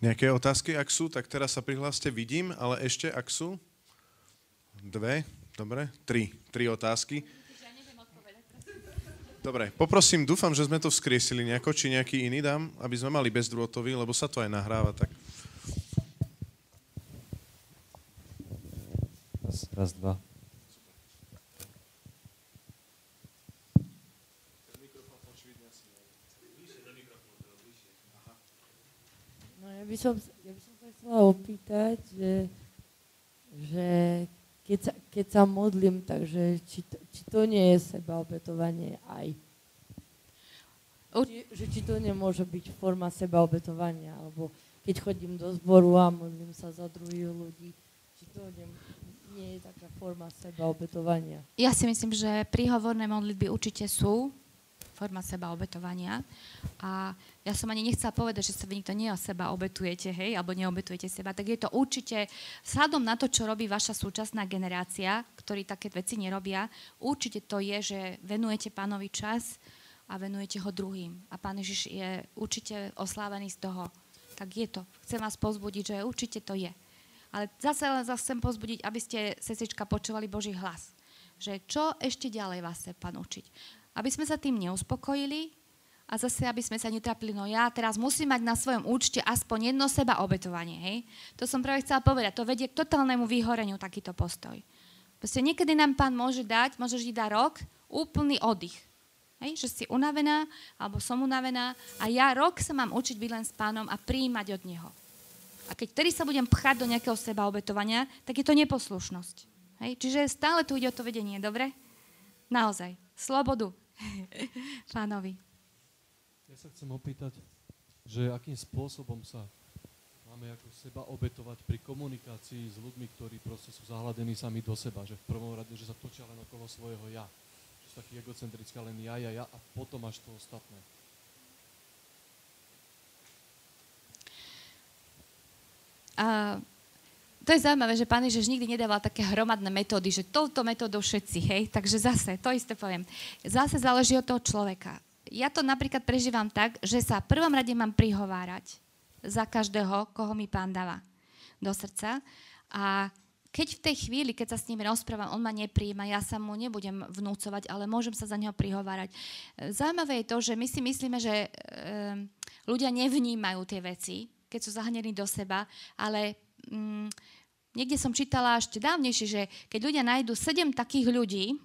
Nejaké 0.00 0.28
otázky, 0.28 0.76
ak 0.76 0.88
sú, 0.92 1.08
tak 1.08 1.28
teraz 1.28 1.56
sa 1.56 1.64
prihláste, 1.64 2.12
vidím, 2.12 2.52
ale 2.60 2.82
ešte, 2.84 3.08
ak 3.08 3.28
sú? 3.32 3.56
Dve, 4.82 5.24
dobre, 5.56 5.88
tri, 6.04 6.34
tri 6.50 6.68
otázky. 6.68 7.24
Dobre, 9.42 9.74
poprosím, 9.74 10.22
dúfam, 10.22 10.54
že 10.54 10.70
sme 10.70 10.78
to 10.78 10.86
vzkriesili 10.86 11.42
nejako, 11.42 11.74
či 11.74 11.90
nejaký 11.90 12.30
iný 12.30 12.38
dám, 12.38 12.70
aby 12.78 12.94
sme 12.94 13.10
mali 13.10 13.26
bezdrôtový, 13.26 13.98
lebo 13.98 14.14
sa 14.14 14.30
to 14.30 14.38
aj 14.38 14.46
nahráva, 14.46 14.94
tak... 14.94 15.10
Raz, 19.74 19.90
dva. 19.98 20.14
Ja 29.81 29.81
by 29.92 29.96
som, 30.00 30.16
ja 30.16 30.52
by 30.56 30.62
som 30.64 30.74
sa 30.80 30.86
chcela 30.96 31.18
opýtať, 31.28 32.00
že, 32.16 32.34
že 33.68 33.88
keď, 34.64 34.78
sa, 34.88 34.92
keď 35.12 35.26
sa 35.28 35.42
modlím, 35.44 36.00
takže 36.00 36.64
či 36.64 36.80
to, 36.80 36.96
či 37.12 37.22
to 37.28 37.44
nie 37.44 37.76
je 37.76 37.92
sebaobetovanie 37.92 38.96
aj. 39.04 39.36
Či, 41.12 41.44
že 41.52 41.64
či 41.68 41.80
to 41.84 42.00
nemôže 42.00 42.40
byť 42.48 42.72
forma 42.80 43.12
sebaobetovania, 43.12 44.16
alebo 44.16 44.48
keď 44.80 45.04
chodím 45.04 45.36
do 45.36 45.52
zboru 45.60 46.00
a 46.00 46.08
modlím 46.08 46.56
sa 46.56 46.72
za 46.72 46.88
druhých 46.88 47.28
ľudí, 47.28 47.76
či 48.16 48.24
to 48.32 48.40
nie, 48.56 48.64
nie 49.36 49.48
je 49.60 49.68
taká 49.68 49.92
forma 50.00 50.32
sebaobetovania. 50.40 51.44
Ja 51.60 51.76
si 51.76 51.84
myslím, 51.84 52.16
že 52.16 52.48
príhovorné 52.48 53.04
modlitby 53.04 53.52
určite 53.52 53.84
sú 53.92 54.32
forma 55.02 55.18
seba 55.18 55.50
obetovania. 55.50 56.22
A 56.78 57.12
ja 57.42 57.54
som 57.58 57.66
ani 57.74 57.82
nechcela 57.82 58.14
povedať, 58.14 58.54
že 58.54 58.54
sa 58.54 58.70
vy 58.70 58.78
nikto 58.78 58.94
nie 58.94 59.10
o 59.10 59.18
seba 59.18 59.50
obetujete, 59.50 60.14
hej, 60.14 60.38
alebo 60.38 60.54
neobetujete 60.54 61.10
seba, 61.10 61.34
tak 61.34 61.50
je 61.50 61.58
to 61.58 61.68
určite, 61.74 62.30
vzhľadom 62.62 63.02
na 63.02 63.18
to, 63.18 63.26
čo 63.26 63.50
robí 63.50 63.66
vaša 63.66 63.98
súčasná 63.98 64.46
generácia, 64.46 65.26
ktorí 65.34 65.66
také 65.66 65.90
veci 65.90 66.14
nerobia, 66.14 66.70
určite 67.02 67.42
to 67.42 67.58
je, 67.58 67.78
že 67.82 68.00
venujete 68.22 68.70
pánovi 68.70 69.10
čas 69.10 69.58
a 70.06 70.18
venujete 70.22 70.62
ho 70.62 70.70
druhým. 70.70 71.18
A 71.34 71.38
pán 71.38 71.58
Ježiš 71.58 71.90
je 71.90 72.22
určite 72.38 72.94
oslávený 72.94 73.50
z 73.50 73.58
toho. 73.58 73.90
Tak 74.38 74.48
je 74.48 74.68
to. 74.70 74.82
Chcem 75.02 75.18
vás 75.18 75.34
pozbudiť, 75.34 75.84
že 75.94 76.06
určite 76.06 76.46
to 76.46 76.54
je. 76.54 76.70
Ale 77.32 77.48
zase 77.58 77.88
len 77.88 78.04
zase 78.06 78.22
chcem 78.28 78.38
pozbudiť, 78.38 78.78
aby 78.86 79.00
ste, 79.00 79.34
sestrička, 79.40 79.88
počúvali 79.88 80.28
Boží 80.28 80.52
hlas. 80.54 80.94
Že 81.42 81.52
čo 81.64 81.84
ešte 81.98 82.30
ďalej 82.30 82.60
vás 82.60 82.86
chce 82.86 82.92
pán 82.94 83.18
učiť 83.18 83.80
aby 83.96 84.08
sme 84.08 84.24
sa 84.24 84.40
tým 84.40 84.56
neuspokojili 84.56 85.61
a 86.12 86.20
zase, 86.20 86.44
aby 86.44 86.60
sme 86.60 86.76
sa 86.76 86.92
netrapili, 86.92 87.32
no 87.32 87.48
ja 87.48 87.72
teraz 87.72 87.96
musím 87.96 88.36
mať 88.36 88.44
na 88.44 88.52
svojom 88.52 88.84
účte 88.84 89.24
aspoň 89.24 89.72
jedno 89.72 89.88
seba 89.88 90.20
obetovanie, 90.20 90.76
hej? 90.76 90.96
To 91.40 91.48
som 91.48 91.64
práve 91.64 91.80
chcela 91.80 92.04
povedať, 92.04 92.36
to 92.36 92.44
vedie 92.44 92.68
k 92.68 92.76
totálnemu 92.76 93.24
vyhoreniu 93.24 93.80
takýto 93.80 94.12
postoj. 94.12 94.60
Proste 95.16 95.40
niekedy 95.40 95.72
nám 95.72 95.96
pán 95.96 96.12
môže 96.12 96.44
dať, 96.44 96.76
môže 96.76 97.00
žiť 97.00 97.16
dať 97.16 97.30
rok, 97.32 97.64
úplný 97.88 98.36
oddych. 98.44 98.76
Hej? 99.40 99.64
Že 99.64 99.68
si 99.72 99.84
unavená, 99.88 100.44
alebo 100.76 101.00
som 101.00 101.16
unavená 101.24 101.72
a 101.96 102.12
ja 102.12 102.28
rok 102.36 102.60
sa 102.60 102.76
mám 102.76 102.92
učiť 102.92 103.16
byť 103.16 103.30
len 103.32 103.44
s 103.48 103.56
pánom 103.56 103.88
a 103.88 103.96
príjmať 103.96 104.46
od 104.52 104.62
neho. 104.68 104.90
A 105.70 105.72
keď 105.72 105.96
tedy 105.96 106.12
sa 106.12 106.28
budem 106.28 106.44
pchať 106.44 106.84
do 106.84 106.90
nejakého 106.92 107.16
seba 107.16 107.48
obetovania, 107.48 108.04
tak 108.28 108.36
je 108.36 108.44
to 108.44 108.52
neposlušnosť. 108.52 109.36
Hej? 109.80 109.96
Čiže 109.96 110.28
stále 110.28 110.60
tu 110.68 110.76
ide 110.76 110.92
o 110.92 110.96
to 110.96 111.00
vedenie, 111.00 111.40
dobre? 111.40 111.72
Naozaj. 112.52 112.92
Slobodu. 113.16 113.72
pánovi. 114.92 115.51
Ja 116.52 116.60
sa 116.60 116.68
chcem 116.68 116.92
opýtať, 116.92 117.32
že 118.04 118.28
akým 118.28 118.52
spôsobom 118.52 119.24
sa 119.24 119.40
máme 120.28 120.52
ako 120.52 120.68
seba 120.76 121.00
obetovať 121.08 121.64
pri 121.64 121.80
komunikácii 121.80 122.68
s 122.68 122.76
ľuďmi, 122.76 123.08
ktorí 123.16 123.40
proste 123.40 123.72
sú 123.72 123.88
zahľadení 123.88 124.36
sami 124.36 124.60
do 124.60 124.76
seba, 124.76 125.00
že 125.08 125.16
v 125.16 125.32
prvom 125.32 125.56
rade, 125.56 125.72
že 125.72 125.88
sa 125.88 125.96
točia 125.96 126.28
len 126.28 126.36
okolo 126.44 126.68
svojho 126.68 127.08
ja. 127.08 127.24
Že 127.24 127.86
sú 127.88 127.94
taký 128.04 128.12
egocentrická 128.20 128.84
len 128.84 129.00
ja, 129.00 129.16
ja, 129.16 129.32
ja 129.32 129.44
a 129.48 129.56
potom 129.72 130.04
až 130.04 130.20
to 130.20 130.28
ostatné. 130.36 130.76
A 136.20 136.60
to 137.48 137.56
je 137.56 137.64
zaujímavé, 137.64 137.96
že 137.96 138.04
pán 138.04 138.28
Ježiš 138.28 138.52
nikdy 138.52 138.76
nedával 138.76 139.00
také 139.00 139.24
hromadné 139.24 139.72
metódy, 139.72 140.12
že 140.12 140.28
touto 140.28 140.60
metódou 140.60 141.00
všetci, 141.00 141.38
hej, 141.48 141.62
takže 141.72 141.96
zase, 141.96 142.36
to 142.36 142.52
isté 142.52 142.76
poviem. 142.76 143.08
Zase 143.40 143.80
záleží 143.80 144.20
od 144.20 144.28
toho 144.28 144.44
človeka. 144.44 145.00
Ja 145.32 145.48
to 145.48 145.64
napríklad 145.64 146.04
prežívam 146.04 146.52
tak, 146.52 146.76
že 146.84 147.00
sa 147.00 147.24
v 147.24 147.32
prvom 147.32 147.56
rade 147.56 147.72
mám 147.72 147.96
prihovárať 147.96 148.76
za 149.24 149.48
každého, 149.48 150.12
koho 150.12 150.36
mi 150.36 150.44
pán 150.44 150.76
dáva 150.76 151.00
do 151.56 151.72
srdca. 151.72 152.20
A 152.68 153.08
keď 153.48 153.80
v 153.80 153.84
tej 153.84 153.96
chvíli, 154.08 154.32
keď 154.36 154.52
sa 154.52 154.58
s 154.60 154.68
ním 154.68 154.84
rozprávam, 154.84 155.32
on 155.32 155.40
ma 155.40 155.52
nepríjma, 155.52 156.04
ja 156.04 156.20
sa 156.20 156.36
mu 156.36 156.52
nebudem 156.52 157.04
vnúcovať, 157.08 157.68
ale 157.72 157.88
môžem 157.88 158.12
sa 158.12 158.28
za 158.28 158.36
neho 158.36 158.52
prihovárať. 158.52 159.12
Zaujímavé 159.72 160.20
je 160.20 160.28
to, 160.28 160.36
že 160.40 160.52
my 160.56 160.66
si 160.68 160.80
myslíme, 160.84 161.16
že 161.16 161.34
e, 161.44 161.48
ľudia 162.68 162.92
nevnímajú 162.92 163.60
tie 163.64 163.80
veci, 163.80 164.16
keď 164.52 164.60
sú 164.60 164.70
zahnení 164.76 165.16
do 165.16 165.24
seba, 165.24 165.64
ale 165.96 166.36
mm, 166.68 167.08
niekde 167.76 167.96
som 167.96 168.12
čítala 168.12 168.60
ešte 168.60 168.80
dávnejšie, 168.80 169.26
že 169.28 169.42
keď 169.68 169.80
ľudia 169.80 170.04
nájdu 170.04 170.32
sedem 170.36 170.72
takých 170.72 171.08
ľudí, 171.12 171.56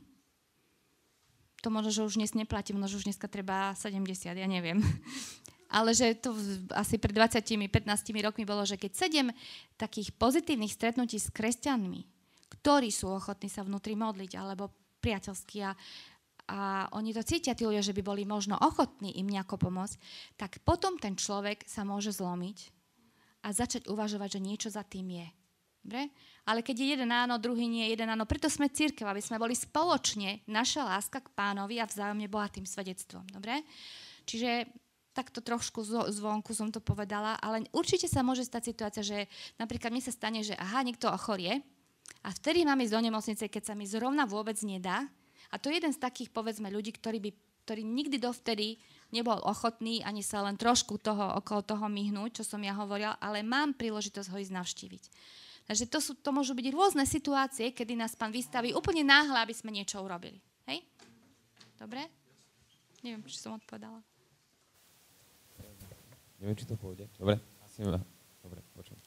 to 1.68 1.76
možno, 1.76 1.92
že 1.92 2.08
už 2.08 2.16
dnes 2.16 2.32
neplatí, 2.32 2.72
možno, 2.72 2.96
že 2.96 3.04
už 3.04 3.08
dneska 3.12 3.28
treba 3.28 3.76
70, 3.76 4.08
ja 4.32 4.48
neviem. 4.48 4.80
Ale 5.78 5.92
že 5.92 6.16
to 6.16 6.32
asi 6.72 6.96
pred 6.96 7.12
20-15 7.12 7.68
rokmi 8.24 8.48
bolo, 8.48 8.64
že 8.64 8.80
keď 8.80 8.96
sedem 8.96 9.28
takých 9.76 10.16
pozitívnych 10.16 10.72
stretnutí 10.72 11.20
s 11.20 11.28
kresťanmi, 11.28 12.08
ktorí 12.56 12.88
sú 12.88 13.12
ochotní 13.12 13.52
sa 13.52 13.68
vnútri 13.68 14.00
modliť, 14.00 14.40
alebo 14.40 14.72
priateľskí 15.04 15.60
a, 15.68 15.76
a 16.48 16.88
oni 16.96 17.12
to 17.12 17.28
cítia, 17.28 17.52
tí 17.52 17.68
ľudia, 17.68 17.84
že 17.84 17.92
by 17.92 18.00
boli 18.00 18.24
možno 18.24 18.56
ochotní 18.64 19.20
im 19.20 19.28
nejako 19.28 19.68
pomôcť, 19.68 20.00
tak 20.40 20.64
potom 20.64 20.96
ten 20.96 21.20
človek 21.20 21.68
sa 21.68 21.84
môže 21.84 22.16
zlomiť 22.16 22.72
a 23.44 23.52
začať 23.52 23.92
uvažovať, 23.92 24.40
že 24.40 24.46
niečo 24.48 24.70
za 24.72 24.88
tým 24.88 25.20
je. 25.20 25.28
Dobre? 25.88 26.12
Ale 26.44 26.60
keď 26.60 26.76
je 26.84 26.88
jeden 27.00 27.12
áno, 27.16 27.40
druhý 27.40 27.64
nie, 27.64 27.88
jeden 27.88 28.12
áno, 28.12 28.28
preto 28.28 28.52
sme 28.52 28.68
církev, 28.68 29.08
aby 29.08 29.24
sme 29.24 29.40
boli 29.40 29.56
spoločne, 29.56 30.44
naša 30.44 30.84
láska 30.84 31.24
k 31.24 31.32
pánovi 31.32 31.80
a 31.80 31.88
vzájomne 31.88 32.28
bohatým 32.28 32.68
svedectvom. 32.68 33.24
Dobre? 33.32 33.64
Čiže 34.28 34.68
takto 35.16 35.40
trošku 35.40 35.80
zvonku 36.12 36.52
som 36.52 36.68
to 36.76 36.84
povedala, 36.84 37.40
ale 37.40 37.72
určite 37.72 38.12
sa 38.12 38.20
môže 38.20 38.44
stať 38.44 38.76
situácia, 38.76 39.00
že 39.00 39.32
napríklad 39.56 39.96
mi 39.96 40.04
sa 40.04 40.12
stane, 40.12 40.44
že 40.44 40.60
aha, 40.60 40.84
niekto 40.84 41.08
ochorie 41.08 41.64
a 42.22 42.30
vtedy 42.36 42.68
mám 42.68 42.84
ísť 42.84 42.94
do 42.94 43.02
nemocnice, 43.08 43.48
keď 43.48 43.64
sa 43.64 43.74
mi 43.74 43.88
zrovna 43.88 44.28
vôbec 44.28 44.60
nedá. 44.68 45.08
A 45.50 45.56
to 45.56 45.72
je 45.72 45.80
jeden 45.80 45.96
z 45.96 46.04
takých, 46.04 46.36
povedzme, 46.36 46.68
ľudí, 46.68 46.92
ktorí, 46.92 47.24
by, 47.24 47.32
ktorí 47.64 47.82
nikdy 47.88 48.20
dovtedy 48.20 48.76
nebol 49.16 49.40
ochotný 49.48 50.04
ani 50.04 50.20
sa 50.20 50.44
len 50.44 50.60
trošku 50.60 51.00
toho, 51.00 51.40
okolo 51.40 51.64
toho 51.64 51.88
myhnúť, 51.88 52.44
čo 52.44 52.44
som 52.44 52.60
ja 52.60 52.76
hovorila, 52.76 53.16
ale 53.24 53.48
mám 53.48 53.74
príležitosť 53.80 54.28
ho 54.36 54.38
ísť 54.44 54.54
navštíviť. 54.54 55.04
Takže 55.68 55.84
to, 55.92 56.00
sú, 56.00 56.16
to 56.16 56.32
môžu 56.32 56.56
byť 56.56 56.68
rôzne 56.72 57.04
situácie, 57.04 57.76
kedy 57.76 58.00
nás 58.00 58.16
pán 58.16 58.32
vystaví 58.32 58.72
úplne 58.72 59.04
náhle, 59.04 59.36
aby 59.44 59.52
sme 59.52 59.76
niečo 59.76 60.00
urobili. 60.00 60.40
Hej? 60.64 60.80
Dobre? 61.76 62.08
Neviem, 63.04 63.20
či 63.28 63.36
som 63.36 63.60
odpovedala. 63.60 64.00
Neviem, 66.40 66.56
či 66.56 66.66
to 66.70 66.80
pôjde. 66.80 67.12
Dobre? 67.20 67.36
Asi. 67.68 67.84
Dobre, 67.84 68.64
počujem. 68.72 69.00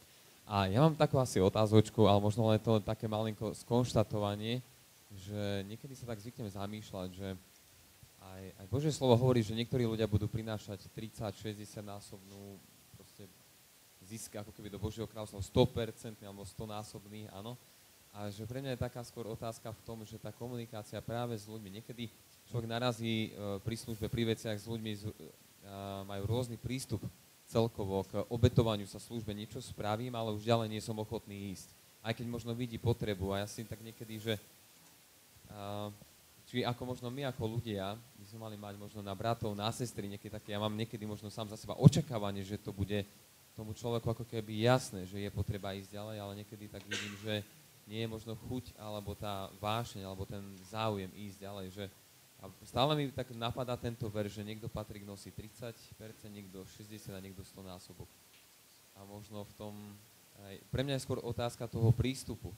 A 0.50 0.68
ja 0.68 0.82
mám 0.84 0.98
takú 0.98 1.16
asi 1.16 1.40
otázočku, 1.40 2.04
ale 2.04 2.20
možno 2.20 2.44
len 2.50 2.60
to 2.60 2.82
také 2.82 3.08
malinko 3.08 3.54
skonštatovanie, 3.54 4.60
že 5.14 5.64
niekedy 5.64 5.94
sa 5.96 6.10
tak 6.10 6.20
zvyknem 6.20 6.50
zamýšľať, 6.50 7.08
že 7.14 7.28
aj, 8.20 8.42
aj 8.62 8.66
Božie 8.68 8.92
slovo 8.92 9.16
hovorí, 9.16 9.40
že 9.40 9.56
niektorí 9.56 9.86
ľudia 9.86 10.10
budú 10.10 10.26
prinášať 10.26 10.90
30, 10.92 11.56
60 11.56 11.86
násobnú 11.86 12.58
zisk 14.10 14.34
ako 14.34 14.50
keby 14.50 14.68
do 14.74 14.82
Božieho 14.82 15.06
kráľovstva 15.06 15.38
100% 15.38 16.18
alebo 16.26 16.42
100 16.42 16.66
násobný, 16.66 17.30
áno. 17.30 17.54
A 18.10 18.26
že 18.26 18.42
pre 18.42 18.58
mňa 18.58 18.74
je 18.74 18.84
taká 18.90 19.06
skôr 19.06 19.30
otázka 19.30 19.70
v 19.70 19.82
tom, 19.86 20.02
že 20.02 20.18
tá 20.18 20.34
komunikácia 20.34 20.98
práve 20.98 21.38
s 21.38 21.46
ľuďmi, 21.46 21.78
niekedy 21.78 22.10
človek 22.50 22.66
narazí 22.66 23.30
e, 23.30 23.62
pri 23.62 23.76
službe, 23.78 24.10
pri 24.10 24.34
veciach 24.34 24.58
s 24.58 24.66
ľuďmi, 24.66 24.92
e, 24.98 25.00
majú 26.10 26.22
rôzny 26.26 26.58
prístup 26.58 27.06
celkovo 27.46 28.02
k 28.06 28.26
obetovaniu 28.26 28.86
sa 28.90 28.98
službe, 28.98 29.30
niečo 29.30 29.62
spravím, 29.62 30.14
ale 30.18 30.34
už 30.34 30.42
ďalej 30.42 30.68
nie 30.70 30.82
som 30.82 30.98
ochotný 30.98 31.54
ísť. 31.54 31.70
Aj 32.02 32.10
keď 32.10 32.26
možno 32.26 32.50
vidí 32.54 32.78
potrebu 32.78 33.34
a 33.34 33.42
ja 33.42 33.46
si 33.46 33.62
tak 33.62 33.82
niekedy, 33.82 34.18
že 34.18 34.34
či 36.50 36.66
ako 36.66 36.94
možno 36.94 37.10
my 37.14 37.26
ako 37.30 37.58
ľudia, 37.58 37.94
by 37.94 38.24
sme 38.26 38.42
mali 38.42 38.56
mať 38.58 38.74
možno 38.74 39.00
na 39.02 39.14
bratov, 39.14 39.54
na 39.54 39.70
sestry, 39.70 40.10
niekedy 40.10 40.34
také, 40.34 40.50
ja 40.50 40.58
mám 40.58 40.74
niekedy 40.74 41.06
možno 41.06 41.30
sám 41.30 41.46
za 41.46 41.54
seba 41.54 41.78
očakávanie, 41.78 42.42
že 42.42 42.58
to 42.58 42.74
bude 42.74 43.06
tomu 43.56 43.74
človeku 43.76 44.06
ako 44.10 44.24
keby 44.26 44.64
jasné, 44.64 45.04
že 45.06 45.20
je 45.20 45.30
potreba 45.30 45.76
ísť 45.76 45.92
ďalej, 45.92 46.16
ale 46.20 46.32
niekedy 46.42 46.70
tak 46.70 46.82
vidím, 46.86 47.14
že 47.20 47.44
nie 47.90 48.06
je 48.06 48.08
možno 48.08 48.38
chuť, 48.46 48.76
alebo 48.78 49.18
tá 49.18 49.50
vášeň, 49.58 50.06
alebo 50.06 50.22
ten 50.22 50.42
záujem 50.70 51.10
ísť 51.14 51.38
ďalej, 51.42 51.66
že 51.74 51.84
a 52.40 52.48
stále 52.64 52.96
mi 52.96 53.12
tak 53.12 53.36
napadá 53.36 53.76
tento 53.76 54.08
ver, 54.08 54.24
že 54.24 54.40
niekto 54.40 54.64
Patrik 54.64 55.04
nosí 55.04 55.28
30%, 55.28 55.92
niekto 56.32 56.64
60% 56.64 57.12
a 57.12 57.20
niekto 57.20 57.44
100 57.44 57.68
násobok. 57.68 58.08
A 58.96 59.04
možno 59.04 59.44
v 59.44 59.52
tom, 59.60 59.74
aj, 60.48 60.56
pre 60.72 60.80
mňa 60.80 60.96
je 60.96 61.04
skôr 61.04 61.20
otázka 61.20 61.68
toho 61.68 61.92
prístupu, 61.92 62.56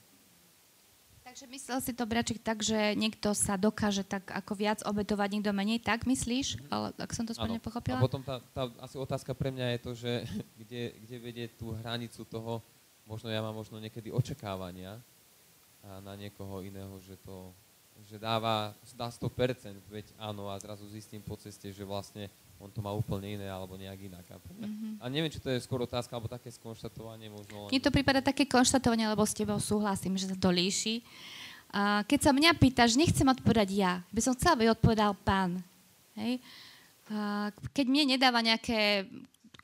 Takže 1.32 1.48
myslel 1.48 1.80
si 1.80 1.92
to, 1.96 2.04
Bračik, 2.04 2.44
tak, 2.44 2.60
že 2.60 2.92
niekto 2.92 3.32
sa 3.32 3.56
dokáže 3.56 4.04
tak 4.04 4.28
ako 4.28 4.52
viac 4.52 4.84
obetovať, 4.84 5.32
niekto 5.32 5.48
menej, 5.56 5.80
tak 5.80 6.04
myslíš? 6.04 6.60
Ale 6.68 6.92
ak 6.92 7.08
som 7.16 7.24
to 7.24 7.32
správne 7.32 7.56
pochopila? 7.56 7.96
A 7.96 8.04
potom 8.04 8.20
tá, 8.20 8.36
tá 8.52 8.68
asi 8.84 9.00
otázka 9.00 9.32
pre 9.32 9.48
mňa 9.48 9.66
je 9.72 9.78
to, 9.80 9.90
že 9.96 10.12
kde, 10.60 10.92
kde 10.92 11.16
vedie 11.16 11.46
tú 11.48 11.72
hranicu 11.72 12.28
toho, 12.28 12.60
možno 13.08 13.32
ja 13.32 13.40
mám 13.40 13.56
možno 13.56 13.80
niekedy 13.80 14.12
očakávania 14.12 15.00
a 15.80 16.04
na 16.04 16.20
niekoho 16.20 16.60
iného, 16.60 17.00
že 17.00 17.16
to 17.24 17.48
že 18.04 18.20
dáva, 18.20 18.76
dá 18.92 19.08
100%, 19.08 19.72
veď 19.88 20.12
áno, 20.20 20.52
a 20.52 20.60
zrazu 20.60 20.84
zistím 20.92 21.24
po 21.24 21.40
ceste, 21.40 21.72
že 21.72 21.80
vlastne 21.80 22.28
on 22.62 22.70
to 22.70 22.78
má 22.78 22.94
úplne 22.94 23.42
iné 23.42 23.50
alebo 23.50 23.74
nejak 23.74 24.06
inak. 24.06 24.22
Mm-hmm. 24.22 25.02
A 25.02 25.10
neviem, 25.10 25.34
či 25.34 25.42
to 25.42 25.50
je 25.50 25.58
skôr 25.58 25.82
otázka 25.82 26.14
alebo 26.14 26.30
také 26.30 26.46
skonštatovanie 26.54 27.26
možno. 27.26 27.66
Mne 27.66 27.82
to 27.82 27.90
prípada 27.90 28.22
také 28.22 28.46
konštatovanie, 28.46 29.10
lebo 29.10 29.26
s 29.26 29.34
tebou 29.34 29.58
súhlasím, 29.58 30.14
že 30.14 30.30
sa 30.30 30.38
to 30.38 30.54
líši. 30.54 31.02
A 31.74 32.06
keď 32.06 32.30
sa 32.30 32.30
mňa 32.30 32.54
pýtaš, 32.54 32.94
nechcem 32.94 33.26
odpovedať 33.26 33.68
ja. 33.74 33.92
By 34.14 34.20
som 34.22 34.38
chcela, 34.38 34.54
aby 34.54 34.70
odpovedal 34.70 35.18
pán. 35.26 35.58
Hej? 36.14 36.38
A 37.10 37.50
keď 37.74 37.86
mne 37.90 38.14
nedáva 38.14 38.38
nejaké 38.38 39.10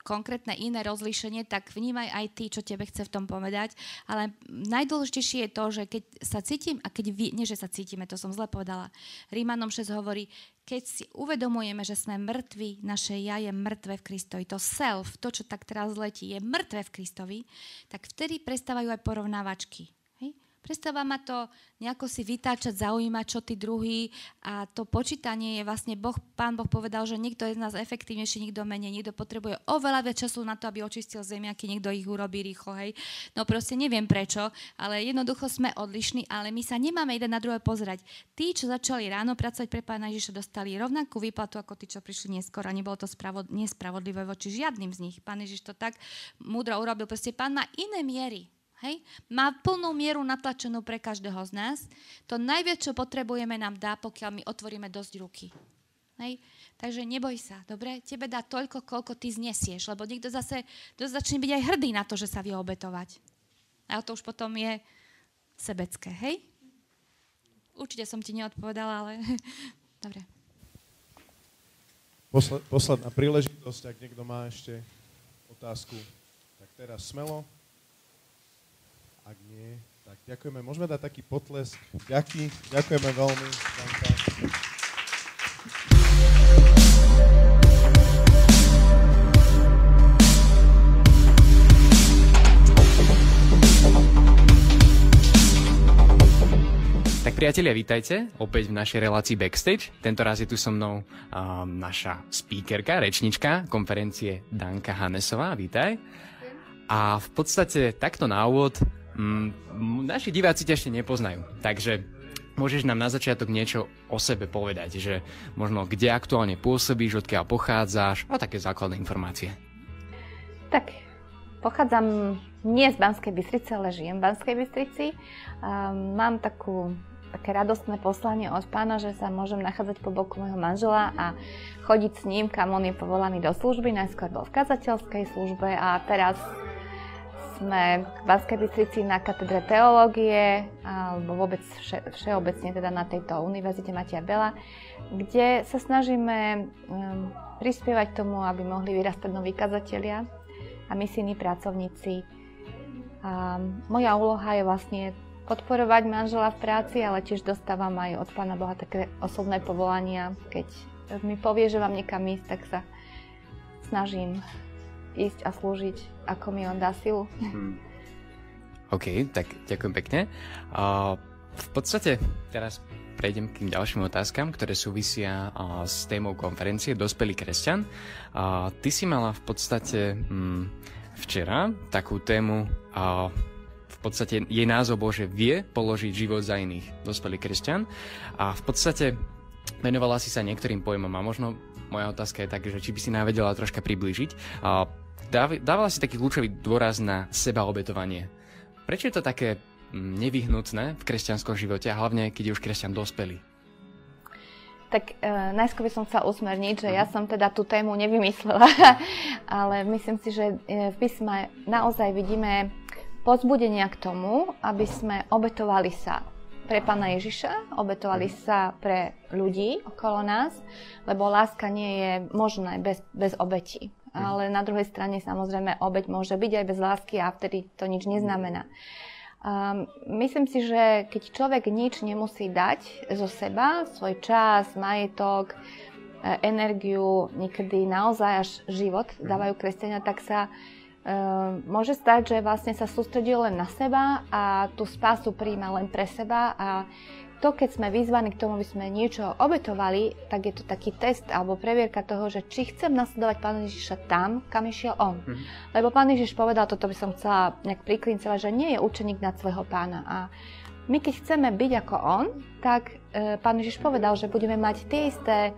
konkrétne 0.03 0.57
iné 0.57 0.81
rozlíšenie, 0.81 1.45
tak 1.45 1.69
vnímaj 1.77 2.09
aj 2.09 2.27
ty, 2.33 2.45
čo 2.49 2.65
tebe 2.65 2.89
chce 2.89 3.05
v 3.05 3.13
tom 3.13 3.25
povedať. 3.29 3.77
Ale 4.09 4.33
najdôležitejšie 4.49 5.47
je 5.47 5.51
to, 5.53 5.65
že 5.69 5.83
keď 5.85 6.03
sa 6.25 6.41
cítim, 6.41 6.81
a 6.81 6.89
keď 6.89 7.13
vy, 7.13 7.37
nie 7.37 7.45
že 7.45 7.61
sa 7.61 7.69
cítime, 7.69 8.09
to 8.09 8.17
som 8.17 8.33
zle 8.33 8.49
povedala, 8.49 8.89
Rímanom 9.29 9.69
6 9.69 9.93
hovorí, 9.93 10.33
keď 10.69 10.83
si 10.85 11.05
uvedomujeme, 11.17 11.81
že 11.81 11.97
sme 11.97 12.21
mŕtvi, 12.21 12.85
naše 12.85 13.17
ja 13.17 13.41
je 13.41 13.49
mŕtve 13.49 13.97
v 13.97 14.05
Kristovi, 14.05 14.45
to 14.45 14.61
self, 14.61 15.17
to, 15.17 15.33
čo 15.33 15.49
tak 15.49 15.65
teraz 15.65 15.97
letí, 15.97 16.37
je 16.37 16.45
mŕtve 16.45 16.85
v 16.85 16.93
Kristovi, 16.93 17.39
tak 17.89 18.05
vtedy 18.05 18.45
prestávajú 18.45 18.93
aj 18.93 19.01
porovnávačky. 19.01 19.98
Prestáva 20.59 21.07
ma 21.07 21.23
to 21.23 21.47
nejako 21.79 22.11
si 22.11 22.27
vytáčať, 22.27 22.75
zaujímať, 22.83 23.25
čo 23.25 23.41
tí 23.41 23.55
druhý 23.55 24.11
a 24.43 24.67
to 24.67 24.83
počítanie 24.83 25.63
je 25.63 25.63
vlastne, 25.63 25.95
boh, 25.95 26.15
pán 26.35 26.59
Boh 26.59 26.67
povedal, 26.67 27.07
že 27.07 27.15
niekto 27.15 27.47
je 27.47 27.55
z 27.55 27.63
nás 27.63 27.79
efektívnejší, 27.79 28.43
niekto 28.43 28.67
menej, 28.67 28.91
niekto 28.91 29.15
potrebuje 29.15 29.63
oveľa 29.71 30.03
viac 30.03 30.19
času 30.19 30.43
na 30.43 30.59
to, 30.59 30.67
aby 30.67 30.83
očistil 30.83 31.23
zemiaky, 31.23 31.71
niekto 31.71 31.95
ich 31.95 32.05
urobí 32.05 32.43
rýchlo, 32.43 32.75
hej. 32.75 32.93
No 33.39 33.47
proste 33.47 33.79
neviem 33.79 34.11
prečo, 34.11 34.51
ale 34.75 35.07
jednoducho 35.07 35.47
sme 35.47 35.71
odlišní, 35.79 36.27
ale 36.27 36.51
my 36.51 36.63
sa 36.67 36.75
nemáme 36.77 37.15
jeden 37.15 37.31
na 37.31 37.39
druhé 37.39 37.63
pozerať. 37.63 38.03
Tí, 38.35 38.51
čo 38.51 38.67
začali 38.67 39.07
ráno 39.07 39.39
pracovať 39.39 39.71
pre 39.71 39.87
pána 39.87 40.11
Ježiša, 40.11 40.35
dostali 40.35 40.75
rovnakú 40.75 41.23
výplatu 41.23 41.63
ako 41.63 41.79
tí, 41.79 41.87
čo 41.87 42.03
prišli 42.03 42.43
neskôr 42.43 42.67
a 42.67 42.75
nebolo 42.75 42.99
to 42.99 43.07
spravod- 43.07 43.49
nespravodlivé 43.55 44.27
voči 44.27 44.51
žiadnym 44.51 44.91
z 44.91 44.99
nich. 45.07 45.17
Pán 45.23 45.39
Ježiš 45.39 45.63
to 45.63 45.73
tak 45.73 45.95
múdro 46.43 46.75
urobil, 46.83 47.07
proste 47.07 47.31
pán 47.31 47.55
má 47.55 47.65
iné 47.79 48.03
miery 48.03 48.51
Hej? 48.85 49.03
Má 49.27 49.51
plnú 49.59 49.91
mieru 49.91 50.23
natlačenú 50.23 50.83
pre 50.87 51.03
každého 51.03 51.39
z 51.49 51.53
nás. 51.55 51.79
To 52.31 52.39
najviac, 52.39 52.79
čo 52.79 52.95
potrebujeme, 52.95 53.59
nám 53.59 53.75
dá, 53.75 53.99
pokiaľ 53.99 54.31
my 54.31 54.43
otvoríme 54.47 54.87
dosť 54.87 55.13
ruky. 55.19 55.47
Hej? 56.23 56.39
Takže 56.79 57.03
neboj 57.03 57.35
sa, 57.39 57.59
dobre? 57.67 57.99
Tebe 58.07 58.31
dá 58.31 58.43
toľko, 58.43 58.87
koľko 58.87 59.19
ty 59.19 59.35
znesieš, 59.35 59.91
lebo 59.91 60.07
niekto 60.07 60.31
zase 60.31 60.63
dosť 60.95 61.15
začne 61.15 61.39
byť 61.43 61.51
aj 61.59 61.67
hrdý 61.75 61.91
na 61.91 62.07
to, 62.07 62.15
že 62.15 62.31
sa 62.31 62.39
vie 62.39 62.55
obetovať. 62.55 63.19
A 63.91 63.99
to 64.03 64.15
už 64.15 64.23
potom 64.23 64.55
je 64.55 64.79
sebecké, 65.59 66.11
hej? 66.23 66.37
Určite 67.75 68.07
som 68.07 68.23
ti 68.23 68.31
neodpovedala, 68.35 68.95
ale 69.07 69.13
dobre. 70.05 70.23
Posled, 72.29 72.61
posledná 72.69 73.09
príležitosť, 73.09 73.83
ak 73.91 73.97
niekto 73.99 74.23
má 74.23 74.47
ešte 74.47 74.79
otázku, 75.49 75.97
tak 76.61 76.69
teraz 76.77 77.09
smelo. 77.09 77.43
Ak 79.29 79.37
nie, 79.45 79.77
tak 80.09 80.17
ďakujeme. 80.25 80.65
Môžeme 80.65 80.89
dať 80.89 81.05
taký 81.05 81.21
potlesk. 81.21 81.77
Ďaky, 82.09 82.49
ďakujeme 82.73 83.11
veľmi. 83.13 83.49
Danka. 83.77 84.09
Tak 97.21 97.37
priatelia, 97.37 97.77
vítajte 97.77 98.33
opäť 98.41 98.73
v 98.73 98.81
našej 98.81 98.99
relácii 99.05 99.37
Backstage. 99.37 99.93
Tento 100.01 100.25
raz 100.25 100.41
je 100.41 100.49
tu 100.49 100.57
so 100.57 100.73
mnou 100.73 101.05
um, 101.05 101.05
naša 101.77 102.25
speakerka, 102.33 102.97
rečnička 102.97 103.69
konferencie 103.69 104.41
Danka 104.49 104.97
Hanesová. 104.97 105.53
Vítaj. 105.53 106.01
A 106.89 107.21
v 107.21 107.29
podstate 107.37 107.93
takto 107.93 108.25
na 108.25 108.41
úvod 108.49 108.81
um, 109.19 109.51
naši 110.07 110.31
diváci 110.31 110.63
ťa 110.65 110.79
ešte 110.79 110.91
nepoznajú, 110.95 111.43
takže 111.61 112.07
môžeš 112.59 112.87
nám 112.87 112.99
na 112.99 113.11
začiatok 113.11 113.51
niečo 113.51 113.87
o 114.11 114.19
sebe 114.19 114.51
povedať, 114.51 114.99
že 114.99 115.15
možno 115.55 115.87
kde 115.87 116.11
aktuálne 116.11 116.59
pôsobíš, 116.59 117.23
odkiaľ 117.23 117.45
pochádzaš 117.47 118.27
a 118.31 118.39
také 118.39 118.59
základné 118.59 118.99
informácie. 118.99 119.55
Tak, 120.71 120.91
pochádzam 121.63 122.39
nie 122.67 122.91
z 122.91 122.99
Banskej 122.99 123.33
Bystrice, 123.33 123.79
ale 123.79 123.95
žijem 123.95 124.19
v 124.19 124.25
Banskej 124.27 124.55
Bystrici. 124.59 125.07
Um, 125.63 126.19
mám 126.19 126.43
takú, 126.43 126.93
také 127.31 127.55
radostné 127.55 128.03
poslanie 128.03 128.51
od 128.51 128.67
pána, 128.67 128.99
že 128.99 129.15
sa 129.17 129.31
môžem 129.31 129.63
nachádzať 129.63 130.03
po 130.03 130.11
boku 130.11 130.43
môjho 130.43 130.59
manžela 130.59 131.15
a 131.15 131.39
chodiť 131.87 132.13
s 132.19 132.25
ním, 132.27 132.51
kam 132.51 132.75
on 132.75 132.85
je 132.85 132.93
povolaný 132.93 133.39
do 133.39 133.55
služby. 133.55 133.95
Najskôr 133.95 134.29
bol 134.29 134.45
v 134.45 134.55
kazateľskej 134.59 135.25
službe 135.33 135.71
a 135.73 136.03
teraz 136.05 136.37
sme 137.59 138.07
v 138.07 138.23
Banskej 138.25 138.59
Bystrici 138.59 139.03
na 139.03 139.19
katedre 139.19 139.61
teológie, 139.67 140.65
alebo 140.87 141.35
vôbec 141.35 141.61
vše, 141.83 142.07
všeobecne 142.15 142.71
teda 142.71 142.91
na 142.95 143.03
tejto 143.03 143.43
univerzite 143.43 143.91
Matia 143.91 144.23
Bela, 144.23 144.55
kde 145.11 145.67
sa 145.67 145.83
snažíme 145.83 146.71
um, 146.87 147.35
prispievať 147.59 148.15
tomu, 148.15 148.47
aby 148.47 148.63
mohli 148.63 148.95
vyrastať 148.95 149.31
noví 149.35 149.51
kazatelia 149.53 150.23
a 150.89 150.93
misijní 150.95 151.35
pracovníci 151.35 152.23
a 153.23 153.59
moja 153.91 154.15
úloha 154.15 154.51
je 154.55 154.63
vlastne 154.63 155.03
podporovať 155.51 156.03
manžela 156.07 156.55
v 156.55 156.61
práci, 156.63 157.03
ale 157.03 157.25
tiež 157.25 157.43
dostávam 157.43 157.93
aj 157.99 158.23
od 158.23 158.29
Pána 158.37 158.55
Boha 158.55 158.79
také 158.79 159.11
osobné 159.19 159.59
povolania. 159.59 160.37
Keď 160.53 160.69
mi 161.25 161.35
povie, 161.35 161.67
že 161.73 161.83
mám 161.83 161.97
niekam 161.97 162.23
ísť, 162.29 162.45
tak 162.47 162.61
sa 162.69 162.81
snažím 163.89 164.39
ísť 165.17 165.47
a 165.47 165.51
slúžiť, 165.55 166.29
ako 166.29 166.47
mi 166.53 166.69
on 166.69 166.77
dá 166.77 166.93
silu. 166.93 167.25
Hmm. 167.41 167.79
OK, 168.89 169.29
tak 169.33 169.47
ďakujem 169.69 169.93
pekne. 169.93 170.21
Uh, 170.73 171.21
v 171.59 171.69
podstate 171.77 172.17
teraz 172.49 172.81
prejdem 173.21 173.51
k 173.51 173.61
tým 173.65 173.69
ďalším 173.75 174.07
otázkam, 174.09 174.55
ktoré 174.55 174.73
súvisia 174.73 175.53
uh, 175.53 175.85
s 175.85 176.09
témou 176.09 176.33
konferencie 176.39 176.97
Dospelý 176.97 177.37
kresťan. 177.37 177.85
Uh, 178.33 178.73
ty 178.81 178.89
si 178.89 179.05
mala 179.05 179.37
v 179.37 179.43
podstate 179.45 180.17
um, 180.17 180.71
včera 181.19 181.69
takú 181.91 182.23
tému 182.23 182.65
a 182.95 183.29
v 183.89 183.99
podstate 184.01 184.47
jej 184.47 184.63
názov 184.63 185.03
bol, 185.03 185.11
že 185.11 185.27
vie 185.27 185.67
položiť 185.67 186.15
život 186.15 186.47
za 186.47 186.55
iných, 186.55 187.03
dospelý 187.03 187.37
kresťan. 187.37 187.83
A 188.39 188.55
v 188.55 188.63
podstate 188.63 189.19
venovala 189.83 190.23
si 190.23 190.31
sa 190.31 190.47
niektorým 190.47 190.87
pojmom 190.87 191.11
a 191.11 191.21
možno 191.21 191.59
moja 191.89 192.13
otázka 192.13 192.45
je 192.45 192.53
tak, 192.53 192.63
že 192.65 192.81
či 192.81 192.93
by 192.93 193.01
si 193.01 193.11
nám 193.11 193.29
vedela 193.29 193.53
troška 193.57 193.81
priblížiť. 193.85 194.61
Dávala 195.61 195.93
si 195.93 196.01
taký 196.01 196.17
kľúčový 196.17 196.49
dôraz 196.65 197.05
na 197.05 197.29
sebaobetovanie. 197.29 198.33
Prečo 198.89 199.13
je 199.13 199.15
to 199.21 199.21
také 199.21 199.61
mm, 199.93 200.17
nevyhnutné 200.17 200.97
v 200.97 201.03
kresťanskom 201.05 201.53
živote 201.53 201.93
a 201.93 201.99
hlavne, 202.01 202.33
keď 202.33 202.49
je 202.49 202.55
už 202.57 202.65
kresťan 202.65 202.97
dospelý? 202.97 203.37
Tak 204.89 205.21
e, 205.21 205.53
najskôr 205.53 205.85
by 205.85 205.93
som 205.93 206.09
chcela 206.09 206.25
usmerniť, 206.25 206.89
že 206.89 206.91
ja 206.97 207.05
mhm. 207.05 207.13
som 207.13 207.23
teda 207.29 207.53
tú 207.53 207.69
tému 207.69 207.93
nevymyslela, 207.93 208.65
ale 209.61 209.85
myslím 209.85 210.17
si, 210.17 210.33
že 210.33 210.57
e, 210.65 210.89
v 210.93 210.97
písme 210.97 211.53
naozaj 211.69 212.17
vidíme 212.17 212.73
pozbudenia 213.29 213.93
k 213.93 214.01
tomu, 214.01 214.57
aby 214.65 214.89
sme 214.89 215.29
obetovali 215.29 215.93
sa 215.93 216.25
pre 216.69 216.85
Pána 216.85 217.17
Ježiša, 217.17 217.81
obetovali 217.81 218.29
mhm. 218.29 218.37
sa 218.45 218.77
pre 218.77 219.17
ľudí 219.33 219.81
okolo 219.89 220.21
nás, 220.21 220.53
lebo 221.09 221.33
láska 221.33 221.73
nie 221.73 221.93
je 221.99 222.13
možná 222.37 222.77
bez, 222.77 223.01
bez 223.17 223.33
obeti. 223.41 223.89
Mhm. 224.13 224.21
Ale 224.21 224.43
na 224.53 224.61
druhej 224.61 224.85
strane 224.85 225.25
samozrejme 225.25 225.81
obeť 225.81 226.05
môže 226.13 226.37
byť 226.37 226.53
aj 226.53 226.65
bez 226.69 226.79
lásky 226.79 227.17
a 227.19 227.33
vtedy 227.33 227.65
to 227.81 227.89
nič 227.89 228.05
neznamená. 228.05 228.69
Um, 229.39 229.87
myslím 230.19 230.51
si, 230.51 230.67
že 230.67 231.07
keď 231.09 231.23
človek 231.31 231.71
nič 231.71 232.03
nemusí 232.03 232.51
dať 232.51 233.07
zo 233.15 233.31
seba, 233.31 233.87
svoj 233.87 234.19
čas, 234.19 234.67
majetok, 234.75 235.55
e, 235.55 235.57
energiu, 236.43 237.31
niekedy 237.39 237.87
naozaj 237.87 238.33
až 238.43 238.51
život 238.67 239.07
mhm. 239.17 239.31
dávajú 239.31 239.55
kresťania, 239.57 240.03
tak 240.03 240.21
sa 240.21 240.51
um, 240.51 240.78
môže 241.65 241.97
stať, 241.97 242.37
že 242.37 242.45
vlastne 242.45 242.75
sa 242.77 242.85
sústredí 242.85 243.33
len 243.33 243.57
na 243.57 243.71
seba 243.71 244.27
a 244.29 244.69
tú 244.77 244.85
spásu 244.85 245.33
príjma 245.33 245.73
len 245.79 245.89
pre 245.89 246.05
seba 246.05 246.53
a 246.59 246.69
to, 247.39 247.55
keď 247.55 247.79
sme 247.79 247.95
vyzvaní 247.95 248.35
k 248.35 248.41
tomu, 248.43 248.59
aby 248.59 248.67
sme 248.67 248.91
niečo 248.91 249.39
obetovali, 249.39 250.11
tak 250.27 250.51
je 250.51 250.55
to 250.59 250.67
taký 250.67 250.91
test 250.91 251.23
alebo 251.31 251.55
previerka 251.55 252.03
toho, 252.03 252.27
že 252.27 252.43
či 252.51 252.67
chcem 252.75 252.91
nasledovať 252.91 253.37
Pána 253.39 253.61
Ježiša 253.71 254.11
tam, 254.11 254.43
kam 254.51 254.67
išiel 254.67 254.99
On. 254.99 255.23
Mm-hmm. 255.23 255.71
Lebo 255.79 255.95
Pán 255.95 256.11
Ježiš 256.11 256.35
povedal, 256.35 256.67
toto 256.67 256.91
by 256.91 256.97
som 256.99 257.15
chcela 257.15 257.55
nejak 257.63 257.87
priklincovať, 257.87 258.39
že 258.43 258.51
nie 258.51 258.75
je 258.75 258.83
učeník 258.83 259.23
nad 259.23 259.39
svojho 259.39 259.63
pána. 259.71 260.03
A 260.03 260.17
my 260.91 260.99
keď 260.99 261.15
chceme 261.23 261.49
byť 261.55 261.73
ako 261.87 261.97
On, 262.03 262.27
tak 262.59 262.99
e, 263.15 263.39
Pán 263.39 263.63
Ježiš 263.63 263.79
povedal, 263.79 264.19
že 264.19 264.27
budeme 264.27 264.59
mať 264.59 264.91
tie 264.91 265.07
isté 265.07 265.55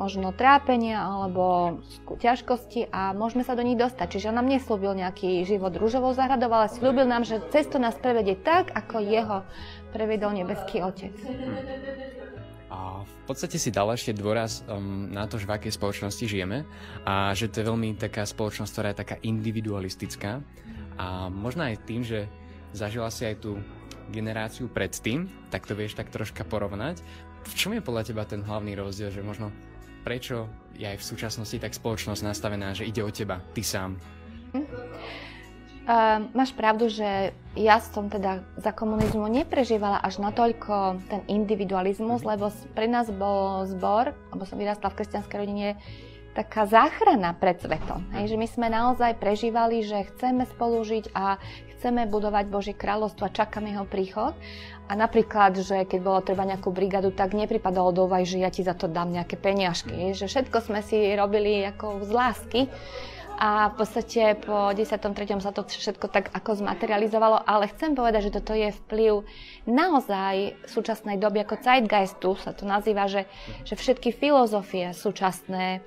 možno 0.00 0.32
trápenia 0.32 1.04
alebo 1.04 1.78
ťažkosti 2.08 2.88
a 2.88 3.12
môžeme 3.12 3.44
sa 3.44 3.52
do 3.52 3.64
nich 3.64 3.76
dostať. 3.76 4.06
Čiže 4.08 4.28
on 4.32 4.40
nám 4.40 4.48
neslúbil 4.48 4.96
nejaký 4.96 5.44
život 5.44 5.76
rúžovou 5.76 6.16
záhradou, 6.16 6.48
ale 6.48 6.72
slúbil 6.72 7.04
nám, 7.04 7.28
že 7.28 7.44
cestu 7.52 7.76
nás 7.76 7.96
prevedie 7.96 8.36
tak, 8.40 8.72
ako 8.72 9.04
jeho 9.04 9.44
prevedol 9.92 10.32
nebeský 10.32 10.80
Otec. 10.80 11.12
A 12.72 13.04
v 13.04 13.16
podstate 13.28 13.60
si 13.60 13.68
dal 13.68 13.92
ešte 13.92 14.16
dôraz 14.16 14.64
um, 14.64 15.12
na 15.12 15.28
to, 15.28 15.36
že 15.36 15.44
v 15.44 15.60
akej 15.60 15.76
spoločnosti 15.76 16.24
žijeme 16.24 16.64
a 17.04 17.36
že 17.36 17.52
to 17.52 17.60
je 17.60 17.68
veľmi 17.68 17.92
taká 18.00 18.24
spoločnosť, 18.24 18.72
ktorá 18.72 18.88
je 18.96 19.00
taká 19.04 19.16
individualistická 19.20 20.40
a 20.96 21.28
možno 21.28 21.68
aj 21.68 21.84
tým, 21.84 22.00
že 22.00 22.32
zažila 22.72 23.12
si 23.12 23.28
aj 23.28 23.44
tú 23.44 23.60
generáciu 24.08 24.72
predtým, 24.72 25.28
tak 25.52 25.68
to 25.68 25.76
vieš 25.76 26.00
tak 26.00 26.08
troška 26.08 26.48
porovnať. 26.48 27.04
V 27.44 27.52
čom 27.52 27.76
je 27.76 27.84
podľa 27.84 28.08
teba 28.08 28.24
ten 28.24 28.40
hlavný 28.40 28.72
rozdiel, 28.72 29.12
že 29.12 29.20
možno 29.20 29.52
prečo 30.02 30.50
je 30.76 30.86
aj 30.86 30.98
v 30.98 31.08
súčasnosti 31.14 31.56
tak 31.58 31.72
spoločnosť 31.72 32.22
nastavená, 32.26 32.74
že 32.74 32.86
ide 32.86 33.02
o 33.02 33.10
teba, 33.10 33.40
ty 33.54 33.62
sám? 33.62 33.98
Hm? 34.52 34.66
Uh, 35.82 36.30
máš 36.30 36.54
pravdu, 36.54 36.86
že 36.86 37.34
ja 37.58 37.82
som 37.82 38.06
teda 38.06 38.46
za 38.54 38.70
komunizmu 38.70 39.26
neprežívala 39.26 39.98
až 39.98 40.22
natoľko 40.22 41.02
ten 41.10 41.26
individualizmus, 41.26 42.22
lebo 42.22 42.54
pre 42.70 42.86
nás 42.86 43.10
bol 43.10 43.66
zbor, 43.66 44.14
alebo 44.30 44.46
som 44.46 44.62
vyrastla 44.62 44.94
v 44.94 45.02
kresťanskej 45.02 45.38
rodine, 45.42 45.74
taká 46.38 46.70
záchrana 46.70 47.34
pred 47.34 47.58
svetom. 47.58 48.06
Hej, 48.14 48.30
že 48.30 48.36
my 48.38 48.46
sme 48.46 48.68
naozaj 48.70 49.18
prežívali, 49.18 49.82
že 49.82 50.06
chceme 50.14 50.46
spolužiť 50.48 51.12
a 51.18 51.36
chceme 51.76 52.08
budovať 52.08 52.44
Božie 52.46 52.74
kráľovstvo 52.78 53.26
a 53.26 53.34
čakáme 53.34 53.74
jeho 53.74 53.84
príchod. 53.84 54.38
A 54.92 54.98
napríklad, 54.98 55.56
že 55.56 55.88
keď 55.88 56.00
bolo 56.04 56.20
treba 56.20 56.44
nejakú 56.44 56.68
brigadu, 56.68 57.16
tak 57.16 57.32
nepripadalo 57.32 57.96
do 57.96 58.04
úvahy, 58.04 58.28
že 58.28 58.44
ja 58.44 58.52
ti 58.52 58.60
za 58.60 58.76
to 58.76 58.92
dám 58.92 59.08
nejaké 59.08 59.40
peniažky. 59.40 60.12
Že 60.12 60.28
všetko 60.28 60.68
sme 60.68 60.84
si 60.84 61.16
robili 61.16 61.64
ako 61.64 62.04
z 62.04 62.10
lásky 62.12 62.60
a 63.40 63.72
v 63.72 63.74
podstate 63.80 64.36
po 64.36 64.68
13. 64.68 65.40
sa 65.40 65.48
to 65.56 65.64
všetko 65.64 66.12
tak 66.12 66.28
ako 66.36 66.60
zmaterializovalo, 66.60 67.40
ale 67.40 67.72
chcem 67.72 67.96
povedať, 67.96 68.28
že 68.28 68.36
toto 68.36 68.52
je 68.52 68.68
vplyv 68.84 69.24
naozaj 69.64 70.60
súčasnej 70.68 71.16
doby 71.16 71.40
ako 71.40 71.56
zeitgeistu, 71.64 72.36
sa 72.36 72.52
to 72.52 72.68
nazýva, 72.68 73.08
že, 73.08 73.24
že 73.64 73.80
všetky 73.80 74.12
filozofie 74.12 74.92
súčasné 74.92 75.80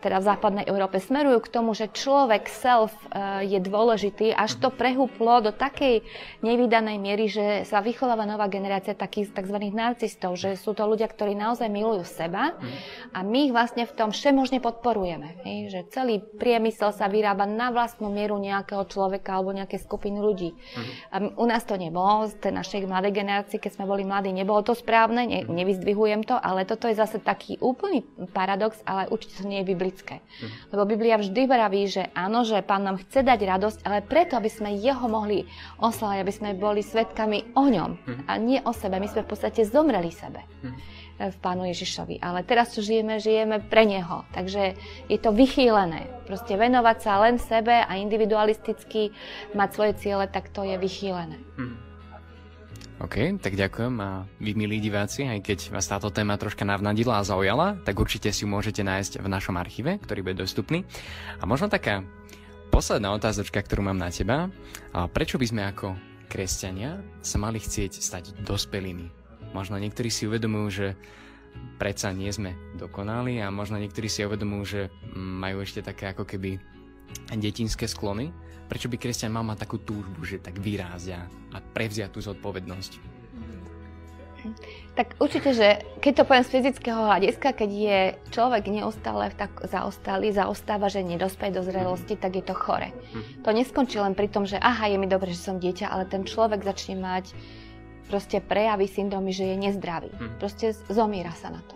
teda 0.00 0.22
v 0.22 0.28
západnej 0.28 0.64
Európe 0.66 0.98
smerujú 0.98 1.44
k 1.44 1.52
tomu, 1.52 1.76
že 1.76 1.92
človek 1.92 2.46
self 2.48 2.94
e, 3.10 3.46
je 3.46 3.58
dôležitý, 3.60 4.34
až 4.34 4.58
to 4.58 4.68
prehúplo 4.72 5.44
do 5.44 5.52
takej 5.54 6.02
nevydanej 6.40 6.96
miery, 6.98 7.26
že 7.30 7.46
sa 7.68 7.84
vychováva 7.84 8.24
nová 8.24 8.46
generácia 8.50 8.96
takých 8.96 9.34
tzv. 9.34 9.58
narcistov, 9.70 10.38
že 10.38 10.58
sú 10.58 10.72
to 10.72 10.86
ľudia, 10.86 11.06
ktorí 11.10 11.36
naozaj 11.36 11.68
milujú 11.68 12.06
seba 12.06 12.56
a 13.12 13.18
my 13.22 13.50
ich 13.50 13.52
vlastne 13.54 13.84
v 13.84 13.94
tom 13.94 14.10
všemožne 14.10 14.58
podporujeme. 14.58 15.42
Že 15.70 15.80
celý 15.90 16.14
priemysel 16.20 16.94
sa 16.94 17.10
vyrába 17.10 17.44
na 17.44 17.70
vlastnú 17.70 18.10
mieru 18.10 18.38
nejakého 18.38 18.86
človeka 18.88 19.36
alebo 19.36 19.54
nejaké 19.54 19.76
skupiny 19.80 20.18
ľudí. 20.18 20.54
A 21.10 21.22
u 21.22 21.46
nás 21.46 21.62
to 21.66 21.74
nebolo, 21.74 22.26
z 22.30 22.38
tej 22.38 22.52
našej 22.54 22.80
mladej 22.86 23.12
generácii, 23.14 23.58
keď 23.58 23.72
sme 23.76 23.84
boli 23.88 24.06
mladí, 24.06 24.30
nebolo 24.30 24.62
to 24.62 24.72
správne, 24.76 25.26
ne, 25.26 25.40
nevyzdvihujem 25.44 26.22
to, 26.26 26.36
ale 26.38 26.68
toto 26.68 26.86
je 26.86 26.96
zase 26.96 27.20
taký 27.20 27.56
úplný 27.58 28.04
paradox, 28.32 28.78
ale 28.84 29.08
určite 29.08 29.42
to 29.42 29.48
nie 29.48 29.62
je 29.62 29.70
biblické. 29.84 30.24
Lebo 30.72 30.88
Biblia 30.88 31.20
vždy 31.20 31.44
vraví, 31.44 31.84
že 31.92 32.08
áno, 32.16 32.40
že 32.48 32.64
Pán 32.64 32.88
nám 32.88 32.96
chce 33.04 33.20
dať 33.20 33.44
radosť, 33.44 33.78
ale 33.84 34.00
preto, 34.00 34.40
aby 34.40 34.48
sme 34.48 34.72
Jeho 34.72 35.04
mohli 35.04 35.44
oslávať, 35.76 36.24
aby 36.24 36.32
sme 36.32 36.50
boli 36.56 36.80
svetkami 36.80 37.52
o 37.52 37.68
ňom 37.68 38.24
a 38.24 38.32
nie 38.40 38.64
o 38.64 38.72
sebe. 38.72 38.96
My 38.96 39.12
sme 39.12 39.28
v 39.28 39.28
podstate 39.28 39.68
zomreli 39.68 40.08
sebe 40.08 40.40
v 41.20 41.36
Pánu 41.44 41.68
Ježišovi. 41.68 42.18
Ale 42.24 42.42
teraz, 42.42 42.72
čo 42.72 42.80
žijeme, 42.80 43.20
žijeme 43.20 43.60
pre 43.60 43.84
Neho. 43.84 44.24
Takže 44.32 44.74
je 45.06 45.18
to 45.20 45.30
vychýlené. 45.30 46.08
Proste 46.24 46.56
venovať 46.56 46.96
sa 47.04 47.20
len 47.22 47.36
sebe 47.36 47.84
a 47.84 47.92
individualisticky 48.00 49.12
mať 49.52 49.68
svoje 49.70 49.92
ciele, 50.00 50.24
tak 50.26 50.48
to 50.50 50.64
je 50.64 50.80
vychýlené. 50.80 51.36
OK, 53.02 53.42
tak 53.42 53.58
ďakujem 53.58 53.94
a 53.98 54.22
vy 54.38 54.54
milí 54.54 54.78
diváci, 54.78 55.26
aj 55.26 55.42
keď 55.42 55.58
vás 55.74 55.90
táto 55.90 56.14
téma 56.14 56.38
troška 56.38 56.62
navnadila 56.62 57.18
a 57.18 57.26
zaujala, 57.26 57.74
tak 57.82 57.98
určite 57.98 58.30
si 58.30 58.46
ju 58.46 58.48
môžete 58.48 58.86
nájsť 58.86 59.18
v 59.18 59.26
našom 59.26 59.58
archíve, 59.58 59.98
ktorý 59.98 60.22
bude 60.22 60.46
dostupný. 60.46 60.86
A 61.38 61.44
možno 61.44 61.66
taká 61.66 62.06
posledná 62.70 63.10
otázočka, 63.10 63.66
ktorú 63.66 63.90
mám 63.90 63.98
na 63.98 64.14
teba. 64.14 64.46
A 64.94 65.10
prečo 65.10 65.42
by 65.42 65.46
sme 65.46 65.62
ako 65.66 65.98
kresťania 66.30 67.02
sa 67.18 67.42
mali 67.42 67.58
chcieť 67.58 67.98
stať 67.98 68.24
dospelými? 68.46 69.10
Možno 69.50 69.74
niektorí 69.74 70.06
si 70.06 70.30
uvedomujú, 70.30 70.66
že 70.70 70.86
predsa 71.82 72.14
nie 72.14 72.30
sme 72.30 72.54
dokonali 72.78 73.42
a 73.42 73.50
možno 73.50 73.74
niektorí 73.78 74.06
si 74.06 74.22
uvedomujú, 74.22 74.62
že 74.62 74.80
majú 75.18 75.66
ešte 75.66 75.82
také 75.82 76.14
ako 76.14 76.30
keby 76.30 76.62
detinské 77.34 77.90
sklony 77.90 78.30
prečo 78.68 78.88
by 78.88 78.96
kresťan 78.96 79.32
mal 79.32 79.44
mať 79.44 79.68
takú 79.68 79.80
túžbu, 79.80 80.24
že 80.24 80.40
tak 80.40 80.58
vyrázť 80.60 81.08
a, 81.14 81.20
a 81.54 81.58
prevziať 81.60 82.10
tú 82.16 82.20
zodpovednosť? 82.24 83.14
Tak 84.94 85.16
určite, 85.18 85.56
že 85.56 85.80
keď 86.04 86.12
to 86.20 86.26
poviem 86.28 86.44
z 86.44 86.52
fyzického 86.52 87.00
hľadiska, 87.00 87.56
keď 87.56 87.70
je 87.72 87.98
človek 88.28 88.68
neustále 88.68 89.32
tak 89.32 89.56
zaostalý, 89.64 90.30
zaostáva, 90.36 90.92
že 90.92 91.00
nedospeje 91.00 91.56
do 91.56 91.64
zrelosti, 91.64 92.14
tak 92.14 92.36
je 92.36 92.44
to 92.44 92.52
chore. 92.52 92.92
Mhm. 92.92 93.42
To 93.42 93.50
neskončí 93.56 93.96
len 93.96 94.12
pri 94.12 94.28
tom, 94.28 94.44
že 94.44 94.60
aha, 94.60 94.92
je 94.92 95.00
mi 95.00 95.08
dobre, 95.08 95.32
že 95.32 95.40
som 95.40 95.56
dieťa, 95.56 95.88
ale 95.88 96.04
ten 96.04 96.28
človek 96.28 96.60
začne 96.60 97.00
mať 97.00 97.32
proste 98.04 98.38
prejavy 98.38 98.84
syndromy, 98.84 99.32
že 99.32 99.48
je 99.48 99.56
nezdravý. 99.56 100.12
Hmm. 100.12 100.36
Proste 100.36 100.76
zomiera 100.92 101.32
sa 101.32 101.48
na 101.48 101.64
to. 101.64 101.74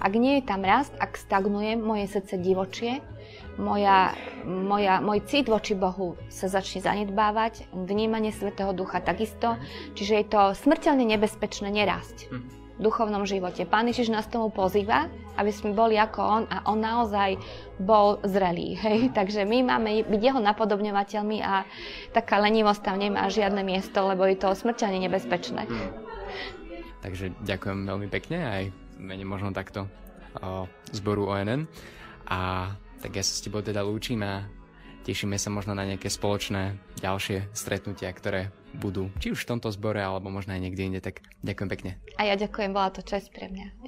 Ak 0.00 0.12
nie 0.16 0.40
je 0.40 0.48
tam 0.48 0.64
rast, 0.64 0.92
ak 0.96 1.20
stagnuje 1.20 1.76
moje 1.76 2.08
srdce 2.08 2.40
divočie, 2.40 3.04
moja, 3.56 4.12
moja, 4.44 5.00
môj 5.00 5.24
cit 5.24 5.48
voči 5.48 5.72
Bohu 5.76 6.16
sa 6.28 6.48
začne 6.48 6.84
zanedbávať, 6.84 7.68
vnímanie 7.72 8.32
Svetého 8.32 8.72
Ducha 8.76 9.00
takisto, 9.00 9.56
čiže 9.96 10.14
je 10.22 10.26
to 10.28 10.42
smrteľne 10.56 11.04
nebezpečné 11.04 11.68
nerásť 11.72 12.28
v 12.76 12.80
duchovnom 12.80 13.24
živote. 13.24 13.64
Pán 13.64 13.88
Ježiš 13.88 14.12
nás 14.12 14.28
tomu 14.28 14.52
pozýva, 14.52 15.08
aby 15.40 15.48
sme 15.48 15.72
boli 15.72 15.96
ako 15.96 16.20
On 16.20 16.44
a 16.52 16.60
On 16.68 16.76
naozaj 16.76 17.40
bol 17.80 18.20
zrelý. 18.20 18.76
Hej? 18.84 19.16
Takže 19.16 19.48
my 19.48 19.64
máme 19.64 20.04
byť 20.04 20.20
Jeho 20.20 20.40
napodobňovateľmi 20.44 21.40
a 21.40 21.64
taká 22.12 22.36
lenivosť 22.44 22.80
tam 22.84 23.00
nemá 23.00 23.32
žiadne 23.32 23.64
miesto, 23.64 24.04
lebo 24.04 24.28
je 24.28 24.36
to 24.36 24.52
smrteľne 24.52 25.08
nebezpečné. 25.08 25.64
Takže 27.00 27.32
ďakujem 27.44 27.88
veľmi 27.88 28.08
pekne 28.12 28.38
aj 28.44 28.62
mene 29.00 29.24
možno 29.24 29.52
takto 29.52 29.88
o 30.40 30.68
zboru 30.92 31.32
ONN 31.32 31.64
a 32.28 32.72
tak 33.06 33.14
ja 33.14 33.22
sa 33.22 33.38
s 33.38 33.44
tebou 33.46 33.62
teda 33.62 33.86
lúčim 33.86 34.18
a 34.26 34.50
tešíme 35.06 35.38
sa 35.38 35.46
možno 35.46 35.78
na 35.78 35.86
nejaké 35.86 36.10
spoločné 36.10 36.74
ďalšie 36.98 37.54
stretnutia, 37.54 38.10
ktoré 38.10 38.50
budú 38.74 39.14
či 39.22 39.30
už 39.30 39.46
v 39.46 39.50
tomto 39.54 39.70
zbore, 39.70 40.02
alebo 40.02 40.26
možno 40.26 40.58
aj 40.58 40.66
niekde 40.66 40.82
inde. 40.82 40.98
Tak 40.98 41.22
ďakujem 41.46 41.70
pekne. 41.70 41.90
A 42.18 42.26
ja 42.26 42.34
ďakujem, 42.34 42.74
bola 42.74 42.90
to 42.90 43.06
čest 43.06 43.30
pre 43.30 43.46
mňa. 43.46 43.78